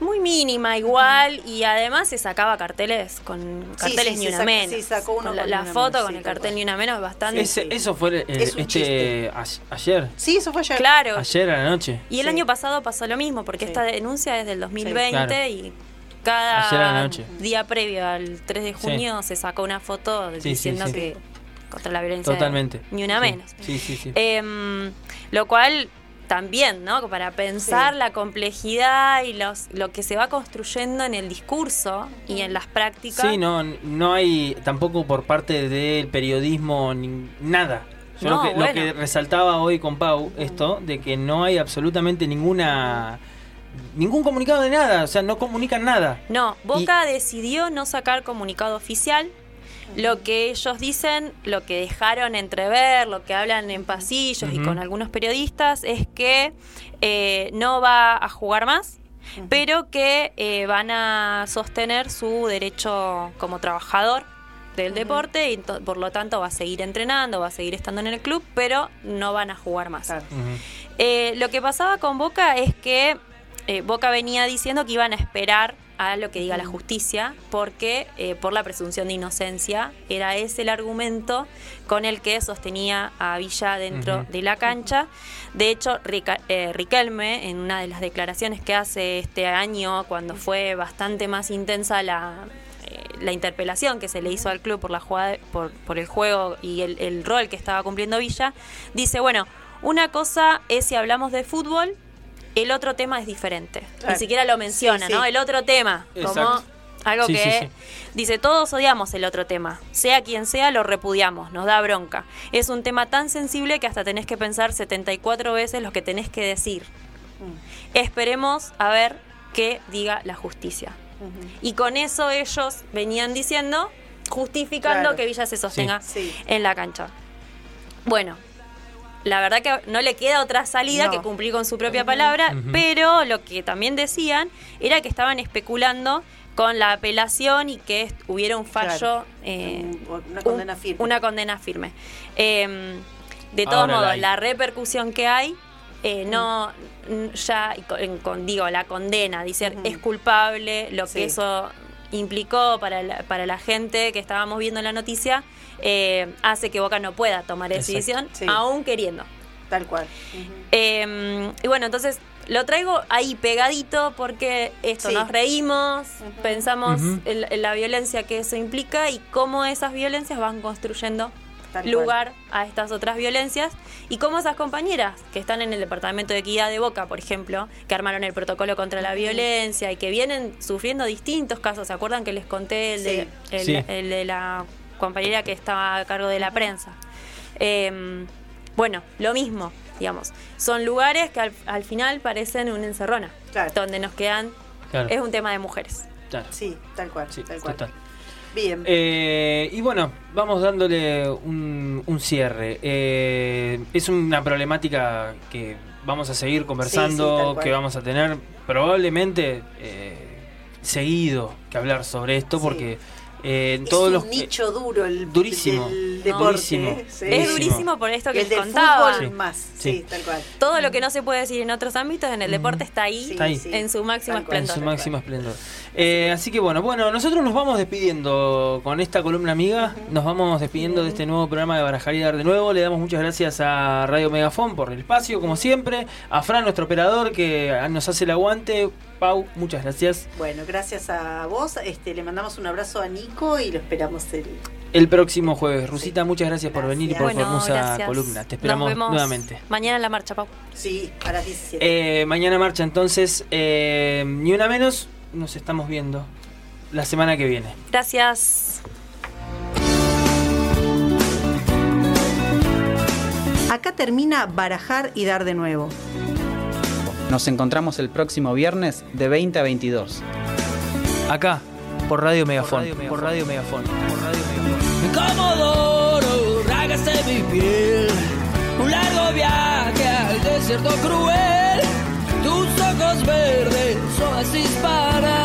muy 0.00 0.18
mínima 0.20 0.76
igual 0.78 1.42
y 1.46 1.62
además 1.64 2.08
se 2.08 2.18
sacaba 2.18 2.56
carteles 2.56 3.20
con 3.24 3.64
carteles 3.78 4.14
sí, 4.18 4.20
ni 4.20 4.28
una 4.28 4.44
menos. 4.44 4.74
sí, 4.74 4.82
sacó 4.82 5.12
uno 5.12 5.28
Con 5.28 5.36
la, 5.36 5.42
con 5.42 5.50
la 5.50 5.56
ni 5.58 5.62
una 5.64 5.72
foto 5.72 5.90
menos, 5.90 6.02
con 6.04 6.12
sí, 6.12 6.16
el 6.18 6.22
cartel 6.24 6.54
ni 6.54 6.62
una 6.62 6.76
menos 6.76 7.00
bastante. 7.00 7.40
Ese- 7.42 7.62
sí. 7.62 7.68
Eso 7.70 7.94
fue 7.94 8.18
eh, 8.20 8.24
Es 8.28 8.54
este 8.56 9.30
a- 9.34 9.44
ayer. 9.74 10.08
Sí, 10.16 10.36
eso 10.38 10.52
fue 10.52 10.60
ayer. 10.62 10.78
Claro. 10.78 11.18
Ayer 11.18 11.50
a 11.50 11.62
la 11.64 11.70
noche. 11.70 12.00
Y 12.10 12.20
el 12.20 12.24
Sí. 12.26 12.28
año 12.30 12.46
pasado 12.46 12.82
pasó 12.82 13.06
lo 13.06 13.16
mismo, 13.16 13.44
porque 13.44 13.66
Sí. 13.66 13.72
esta 13.72 13.82
denuncia 13.82 14.38
es 14.40 14.46
del 14.46 14.60
2020 14.60 15.10
Claro. 15.26 15.46
y 15.48 15.72
cada 16.24 16.66
Ayer 16.68 16.80
a 16.80 16.92
la 16.92 17.02
noche. 17.02 17.24
día 17.38 17.64
previo 17.66 18.06
al 18.06 18.40
3 18.46 18.62
de 18.64 18.70
Sí. 18.74 18.78
junio 18.80 19.22
se 19.22 19.36
sacó 19.36 19.62
una 19.62 19.80
foto 19.80 20.30
sí, 20.40 20.48
diciendo 20.50 20.86
sí. 20.86 20.92
que 20.92 21.16
contra 21.70 21.92
la 21.92 22.00
violencia 22.00 22.32
Totalmente. 22.32 22.80
ni 22.90 23.04
una 23.04 23.16
Sí. 23.16 23.30
menos. 23.30 23.50
Sí, 23.60 23.78
sí, 23.78 23.96
sí. 23.96 24.12
Em, 24.14 24.92
lo 25.30 25.46
cual 25.46 25.88
también, 26.30 26.84
¿no? 26.84 27.08
Para 27.08 27.32
pensar 27.32 27.92
Sí. 27.94 27.98
la 27.98 28.12
complejidad 28.12 29.24
y 29.24 29.32
los, 29.32 29.66
lo 29.72 29.90
que 29.90 30.04
se 30.04 30.14
va 30.14 30.28
construyendo 30.28 31.02
en 31.02 31.14
el 31.14 31.28
discurso 31.28 32.06
y 32.28 32.42
en 32.42 32.52
las 32.52 32.68
prácticas. 32.68 33.28
Sí, 33.28 33.36
no, 33.36 33.64
no 33.64 34.12
hay 34.14 34.56
tampoco 34.62 35.04
por 35.06 35.24
parte 35.24 35.68
del 35.68 36.06
periodismo 36.06 36.94
ni- 36.94 37.28
nada. 37.40 37.82
Yo 38.20 38.30
No, 38.30 38.44
lo, 38.44 38.52
que, 38.52 38.60
lo 38.60 38.72
que 38.72 38.92
resaltaba 38.92 39.56
hoy 39.56 39.80
con 39.80 39.96
Pau, 39.98 40.30
esto, 40.38 40.78
de 40.82 41.00
que 41.00 41.16
no 41.16 41.42
hay 41.42 41.58
absolutamente 41.58 42.28
ninguna. 42.28 43.18
ningún 43.96 44.22
comunicado 44.22 44.62
de 44.62 44.70
nada, 44.70 45.02
o 45.02 45.06
sea, 45.08 45.22
no 45.22 45.36
comunican 45.36 45.84
nada. 45.84 46.20
No, 46.28 46.56
Boca 46.62 47.06
decidió 47.06 47.70
no 47.70 47.86
sacar 47.86 48.22
comunicado 48.22 48.76
oficial. 48.76 49.28
Lo 49.96 50.22
que 50.22 50.50
ellos 50.50 50.78
dicen, 50.78 51.32
lo 51.44 51.64
que 51.64 51.80
dejaron 51.80 52.34
entrever, 52.34 53.08
lo 53.08 53.24
que 53.24 53.34
hablan 53.34 53.70
en 53.70 53.84
pasillos 53.84 54.52
y 54.52 54.58
con 54.58 54.78
algunos 54.78 55.08
periodistas 55.08 55.84
es 55.84 56.06
que 56.14 56.52
eh, 57.00 57.50
no 57.52 57.80
va 57.80 58.16
a 58.16 58.28
jugar 58.28 58.66
más, 58.66 58.98
pero 59.48 59.90
que 59.90 60.32
eh, 60.36 60.66
van 60.66 60.90
a 60.90 61.44
sostener 61.48 62.10
su 62.10 62.46
derecho 62.46 63.32
como 63.38 63.58
trabajador 63.58 64.24
del 64.76 64.94
deporte 64.94 65.50
y 65.50 65.56
por 65.58 65.96
lo 65.96 66.10
tanto 66.10 66.40
va 66.40 66.46
a 66.46 66.50
seguir 66.50 66.80
entrenando, 66.80 67.40
va 67.40 67.48
a 67.48 67.50
seguir 67.50 67.74
estando 67.74 68.00
en 68.00 68.06
el 68.06 68.20
club, 68.20 68.42
pero 68.54 68.88
no 69.02 69.32
van 69.32 69.50
a 69.50 69.56
jugar 69.56 69.90
más. 69.90 70.06
Claro. 70.06 70.24
Eh, 70.98 71.34
lo 71.36 71.48
que 71.48 71.60
pasaba 71.60 71.98
con 71.98 72.18
Boca 72.18 72.56
es 72.56 72.74
que 72.74 73.16
eh, 73.66 73.82
Boca 73.82 74.10
venía 74.10 74.44
diciendo 74.46 74.84
que 74.84 74.92
iban 74.92 75.12
a 75.12 75.16
esperar 75.16 75.74
a 76.02 76.16
lo 76.16 76.30
que 76.30 76.40
diga 76.40 76.56
la 76.56 76.64
justicia, 76.64 77.34
porque 77.50 78.06
eh, 78.16 78.34
por 78.34 78.54
la 78.54 78.62
presunción 78.62 79.08
de 79.08 79.12
inocencia 79.14 79.92
era 80.08 80.34
ese 80.34 80.62
el 80.62 80.70
argumento 80.70 81.46
con 81.86 82.06
el 82.06 82.22
que 82.22 82.40
sostenía 82.40 83.12
a 83.18 83.36
Villa 83.36 83.76
dentro 83.76 84.24
de 84.30 84.40
la 84.40 84.56
cancha. 84.56 85.08
De 85.52 85.68
hecho, 85.68 85.98
Rica- 86.02 86.40
eh, 86.48 86.72
Riquelme, 86.72 87.50
en 87.50 87.58
una 87.58 87.82
de 87.82 87.86
las 87.88 88.00
declaraciones 88.00 88.62
que 88.62 88.74
hace 88.74 89.18
este 89.18 89.46
año, 89.46 90.04
cuando 90.04 90.36
fue 90.36 90.74
bastante 90.74 91.28
más 91.28 91.50
intensa 91.50 92.02
la, 92.02 92.46
eh, 92.86 93.02
la 93.20 93.32
interpelación 93.32 93.98
que 94.00 94.08
se 94.08 94.22
le 94.22 94.32
hizo 94.32 94.48
al 94.48 94.60
club 94.60 94.80
por 94.80 94.90
la 94.90 95.00
jugada, 95.00 95.36
por, 95.52 95.70
por 95.86 95.98
el 95.98 96.06
juego 96.06 96.56
y 96.62 96.80
el, 96.80 96.98
el 96.98 97.24
rol 97.24 97.50
que 97.50 97.56
estaba 97.56 97.82
cumpliendo 97.82 98.16
Villa, 98.16 98.54
dice, 98.94 99.20
bueno, 99.20 99.46
una 99.82 100.10
cosa 100.10 100.62
es 100.70 100.86
si 100.86 100.94
hablamos 100.94 101.30
de 101.30 101.44
fútbol, 101.44 101.94
el 102.54 102.70
otro 102.72 102.94
tema 102.96 103.20
es 103.20 103.26
diferente. 103.26 103.82
Claro. 103.98 104.12
Ni 104.14 104.18
siquiera 104.18 104.44
lo 104.44 104.56
menciona, 104.58 105.06
Sí, 105.06 105.12
¿no? 105.12 105.24
El 105.24 105.36
otro 105.36 105.62
tema, 105.64 106.06
como 106.22 106.62
algo 107.04 107.26
Sí, 107.26 107.32
que 107.34 107.42
sí, 107.42 107.50
sí. 107.66 107.68
dice, 108.14 108.38
todos 108.38 108.72
odiamos 108.74 109.14
el 109.14 109.24
otro 109.24 109.46
tema, 109.46 109.80
sea 109.92 110.22
quien 110.22 110.44
sea, 110.46 110.70
lo 110.70 110.82
repudiamos, 110.82 111.50
nos 111.52 111.64
da 111.64 111.80
bronca. 111.80 112.24
Es 112.52 112.68
un 112.68 112.82
tema 112.82 113.06
tan 113.06 113.30
sensible 113.30 113.80
que 113.80 113.86
hasta 113.86 114.04
tenés 114.04 114.26
que 114.26 114.36
pensar 114.36 114.72
74 114.72 115.52
veces 115.54 115.82
lo 115.82 115.92
que 115.92 116.02
tenés 116.02 116.28
que 116.28 116.42
decir. 116.42 116.82
Esperemos 117.94 118.72
a 118.78 118.90
ver 118.90 119.16
qué 119.54 119.80
diga 119.88 120.20
la 120.24 120.34
justicia. 120.34 120.92
Y 121.60 121.74
con 121.74 121.96
eso 121.96 122.30
ellos 122.30 122.78
venían 122.92 123.34
diciendo, 123.34 123.90
justificando 124.30 125.00
Claro. 125.02 125.16
que 125.16 125.26
Villa 125.26 125.44
se 125.46 125.56
sostenga 125.56 126.00
Sí. 126.00 126.34
en 126.46 126.62
la 126.62 126.74
cancha. 126.74 127.08
Bueno, 128.06 128.36
la 129.24 129.40
verdad 129.40 129.62
que 129.62 129.90
no 129.90 130.00
le 130.00 130.14
queda 130.14 130.42
otra 130.42 130.64
salida 130.66 131.06
No. 131.06 131.10
que 131.12 131.18
cumplir 131.18 131.52
con 131.52 131.64
su 131.64 131.76
propia 131.78 132.04
palabra, 132.04 132.54
pero 132.72 133.24
lo 133.24 133.44
que 133.44 133.62
también 133.62 133.96
decían 133.96 134.48
era 134.80 135.00
que 135.00 135.08
estaban 135.08 135.38
especulando 135.38 136.22
con 136.54 136.78
la 136.78 136.92
apelación 136.92 137.68
y 137.68 137.76
que 137.78 138.12
hubiera 138.28 138.56
un 138.56 138.66
fallo, 138.66 138.98
Claro. 138.98 139.24
eh, 139.44 139.82
Un- 140.08 140.22
una 140.30 140.42
condena 140.42 140.76
firme. 140.76 141.04
Una 141.04 141.20
condena 141.20 141.58
firme. 141.58 141.92
Eh, 142.36 142.98
de 143.52 143.64
todos 143.64 143.78
Ahora 143.80 143.94
modos, 143.96 144.18
la 144.18 144.36
repercusión 144.36 145.12
que 145.12 145.26
hay, 145.26 145.54
eh, 146.02 146.24
no, 146.24 146.70
n- 147.08 147.30
ya, 147.34 147.74
con, 148.22 148.46
digo, 148.46 148.68
la 148.70 148.84
condena, 148.84 149.42
dice 149.44 149.68
Ujú. 149.70 149.80
es 149.84 149.98
culpable, 149.98 150.88
lo 150.92 151.06
Sí. 151.06 151.14
que 151.20 151.24
eso 151.26 151.70
implicó 152.12 152.78
para 152.80 153.02
la, 153.02 153.18
para 153.28 153.46
la 153.46 153.58
gente 153.58 154.12
que 154.12 154.18
estábamos 154.18 154.58
viendo 154.58 154.80
en 154.80 154.84
la 154.84 154.92
noticia, 154.92 155.42
eh, 155.82 156.32
hace 156.42 156.70
que 156.70 156.80
Boca 156.80 156.98
no 156.98 157.12
pueda 157.12 157.42
tomar 157.42 157.72
esa 157.72 157.92
decisión, 157.92 158.28
Sí. 158.32 158.46
aún 158.48 158.84
queriendo. 158.84 159.24
Tal 159.68 159.86
cual. 159.86 160.06
Eh, 160.72 161.52
y 161.62 161.68
bueno, 161.68 161.86
entonces 161.86 162.18
lo 162.48 162.64
traigo 162.66 163.00
ahí 163.08 163.34
pegadito 163.36 164.12
porque 164.16 164.72
esto, 164.82 165.08
Sí. 165.08 165.14
nos 165.14 165.28
reímos, 165.28 166.06
pensamos 166.42 167.00
en 167.24 167.62
la 167.62 167.74
violencia 167.74 168.24
que 168.24 168.38
eso 168.38 168.56
implica 168.56 169.10
y 169.10 169.20
cómo 169.30 169.64
esas 169.64 169.92
violencias 169.92 170.38
van 170.40 170.60
construyendo 170.60 171.30
Tal 171.72 171.82
cual. 171.84 171.92
lugar 171.92 172.32
a 172.50 172.66
estas 172.66 172.90
otras 172.92 173.16
violencias 173.16 173.72
y 174.08 174.18
cómo 174.18 174.38
esas 174.38 174.56
compañeras 174.56 175.14
que 175.32 175.38
están 175.38 175.62
en 175.62 175.72
el 175.72 175.80
Departamento 175.80 176.32
de 176.32 176.40
Equidad 176.40 176.68
de 176.70 176.78
Boca, 176.78 177.06
por 177.06 177.18
ejemplo, 177.18 177.68
que 177.88 177.94
armaron 177.94 178.24
el 178.24 178.32
protocolo 178.32 178.74
contra 178.76 179.00
la 179.00 179.14
violencia 179.14 179.92
y 179.92 179.96
que 179.96 180.10
vienen 180.10 180.54
sufriendo 180.60 181.04
distintos 181.04 181.60
casos. 181.60 181.86
¿Se 181.86 181.92
acuerdan 181.92 182.24
que 182.24 182.32
les 182.32 182.44
conté 182.46 182.94
el, 182.94 183.04
de, 183.04 183.28
el- 183.52 183.64
Sí. 183.64 183.84
el 183.88 184.10
de 184.10 184.24
la 184.24 184.64
compañera 184.98 185.42
que 185.44 185.52
estaba 185.52 185.96
a 185.96 186.04
cargo 186.04 186.26
de 186.28 186.40
la 186.40 186.50
prensa? 186.50 186.92
Eh, 187.58 188.26
bueno, 188.76 189.02
lo 189.18 189.32
mismo, 189.34 189.72
digamos. 189.98 190.32
Son 190.56 190.84
lugares 190.84 191.30
que 191.30 191.40
al, 191.40 191.52
al 191.66 191.84
final 191.84 192.20
parecen 192.20 192.70
una 192.72 192.86
encerrona, 192.86 193.30
Claro. 193.52 193.70
donde 193.74 193.98
nos 193.98 194.12
quedan... 194.12 194.50
Claro. 194.90 195.08
Es 195.08 195.20
un 195.20 195.30
tema 195.30 195.52
de 195.52 195.58
mujeres. 195.60 196.04
Claro. 196.30 196.46
Sí, 196.50 196.76
tal 196.96 197.10
cual. 197.10 197.28
Sí, 197.30 197.42
tal 197.44 197.60
cual. 197.60 197.76
total. 197.76 197.94
Bien. 198.54 198.82
Eh, 198.86 199.68
y 199.72 199.80
bueno, 199.80 200.10
vamos 200.34 200.60
dándole 200.62 201.28
un, 201.30 202.02
un 202.06 202.20
cierre. 202.20 202.78
Eh, 202.82 203.80
es 203.92 204.08
una 204.08 204.42
problemática 204.42 205.34
que 205.50 205.76
vamos 206.04 206.30
a 206.30 206.34
seguir 206.34 206.58
Sí, 206.58 206.62
sí, 206.62 206.66
conversando, 206.66 207.58
que 207.62 207.70
vamos 207.70 207.94
a 207.96 208.02
tener 208.02 208.36
probablemente 208.66 209.62
eh, 209.78 210.16
seguido 210.82 211.52
que 211.70 211.78
hablar 211.78 212.04
sobre 212.04 212.36
esto, 212.36 212.58
Sí. 212.58 212.62
porque 212.64 212.98
eh, 213.42 213.74
en 213.78 213.84
es 213.84 213.88
todos 213.90 214.08
un 214.08 214.12
los 214.14 214.26
nicho 214.26 214.70
duro 214.72 215.04
el 215.04 215.32
durísimo, 215.32 215.88
del 215.88 216.22
deporte. 216.22 216.44
durísimo. 216.52 216.90
¿eh? 216.90 217.06
Sí. 217.08 217.24
Es 217.28 217.50
Durísimo. 217.50 217.98
por 217.98 218.10
esto 218.10 218.32
que 218.32 218.42
el 218.42 218.48
les 218.48 218.58
contaba. 218.58 219.12
fútbol 219.14 219.28
Sí. 219.28 219.34
más. 219.34 219.56
Sí. 219.56 219.92
Sí, 219.92 220.06
tal 220.08 220.20
cual. 220.22 220.42
Todo 220.58 220.80
lo 220.80 220.90
que 220.90 221.00
no 221.00 221.10
se 221.10 221.22
puede 221.22 221.40
decir 221.40 221.60
en 221.62 221.70
otros 221.70 221.96
ámbitos, 221.96 222.30
en 222.30 222.42
el 222.42 222.50
deporte 222.50 222.84
está 222.84 223.04
ahí, 223.04 223.24
Sí, 223.24 223.32
Está 223.32 223.44
ahí. 223.44 223.56
sí. 223.56 223.70
en 223.72 223.88
su 223.88 224.04
máximo 224.04 224.36
Tal 224.36 224.44
cual. 224.46 224.56
en 224.58 224.64
esplendor. 224.64 224.84
su 224.84 224.90
máximo 224.90 225.16
esplendor. 225.18 225.54
Eh, 225.96 226.30
así 226.32 226.50
que 226.50 226.60
bueno, 226.60 226.82
bueno, 226.82 227.10
nosotros 227.10 227.42
nos 227.42 227.52
vamos 227.54 227.76
despidiendo 227.78 228.80
con 228.84 229.00
esta 229.00 229.22
columna 229.22 229.52
amiga. 229.52 229.94
Nos 230.10 230.24
vamos 230.24 230.60
despidiendo 230.60 231.02
de 231.02 231.08
este 231.08 231.26
nuevo 231.26 231.46
programa 231.48 231.76
de 231.76 231.82
Barajar 231.82 232.14
y 232.14 232.20
Dar 232.20 232.36
de 232.36 232.44
nuevo. 232.44 232.72
Le 232.72 232.80
damos 232.80 232.98
muchas 233.00 233.20
gracias 233.20 233.60
a 233.60 234.06
Radio 234.06 234.30
Megafón 234.30 234.76
por 234.76 234.92
el 234.92 234.98
espacio, 235.00 235.40
como 235.40 235.56
siempre. 235.56 236.06
A 236.28 236.42
Fran, 236.42 236.62
nuestro 236.64 236.84
operador, 236.84 237.32
que 237.32 237.74
nos 237.90 238.08
hace 238.08 238.24
el 238.24 238.30
aguante. 238.30 238.90
Pau, 239.20 239.46
muchas 239.54 239.82
gracias. 239.82 240.26
Bueno, 240.38 240.62
gracias 240.66 241.10
a 241.10 241.46
vos. 241.46 241.76
Este, 241.84 242.14
le 242.14 242.22
mandamos 242.22 242.56
un 242.56 242.66
abrazo 242.66 243.02
a 243.02 243.06
Nico 243.08 243.60
y 243.60 243.70
lo 243.70 243.78
esperamos 243.78 244.24
el. 244.32 244.46
El 244.94 245.08
próximo 245.08 245.54
jueves. 245.54 245.88
Rusita, 245.90 246.24
muchas 246.24 246.48
gracias 246.48 246.72
por 246.72 246.86
venir 246.86 247.10
y 247.10 247.14
por 247.14 247.30
hermosa 247.30 247.74
gracias. 247.74 248.08
columna. 248.08 248.44
Te 248.44 248.56
Nos 248.56 248.62
esperamos 248.62 248.88
vemos 248.88 249.10
nuevamente. 249.10 249.60
Mañana 249.68 249.96
en 249.96 250.02
la 250.02 250.08
marcha, 250.08 250.34
Pau. 250.34 250.46
Sí, 250.74 251.12
a 251.26 251.32
las 251.32 251.44
17. 251.44 252.20
Eh, 252.22 252.24
mañana 252.24 252.58
marcha, 252.58 252.82
entonces, 252.82 253.44
eh, 253.50 254.24
ni 254.26 254.54
una 254.54 254.68
menos. 254.68 255.06
Nos 255.34 255.54
estamos 255.54 255.86
viendo 255.86 256.24
la 256.90 257.04
semana 257.04 257.36
que 257.36 257.44
viene. 257.46 257.72
Gracias. 257.92 258.80
Acá 263.70 263.92
termina 263.92 264.46
barajar 264.46 265.12
y 265.14 265.26
dar 265.26 265.44
de 265.44 265.54
nuevo. 265.54 265.90
Nos 267.30 267.46
encontramos 267.46 268.00
el 268.00 268.10
próximo 268.10 268.54
viernes 268.54 269.04
de 269.12 269.28
20 269.28 269.60
a 269.60 269.62
22. 269.62 270.20
Acá, 271.30 271.60
por 272.08 272.24
Radio 272.24 272.44
Megafón. 272.44 272.88
Por 273.08 273.22
Radio 273.22 273.46
Megafón. 273.46 273.84
Por 273.84 274.20
Radio 274.20 274.46
Megafón. 274.64 275.36
Comodoro, 275.36 276.62
rágase 276.66 277.12
mi 277.28 277.40
piel. 277.52 278.08
Un 278.82 278.90
largo 278.90 279.32
viaje 279.32 280.08
al 280.08 280.42
desierto 280.42 280.90
cruel. 281.06 281.80
Tus 282.42 282.66
ojos 282.80 283.24
verdes, 283.24 283.96
oasis 284.20 284.70
para 284.82 285.40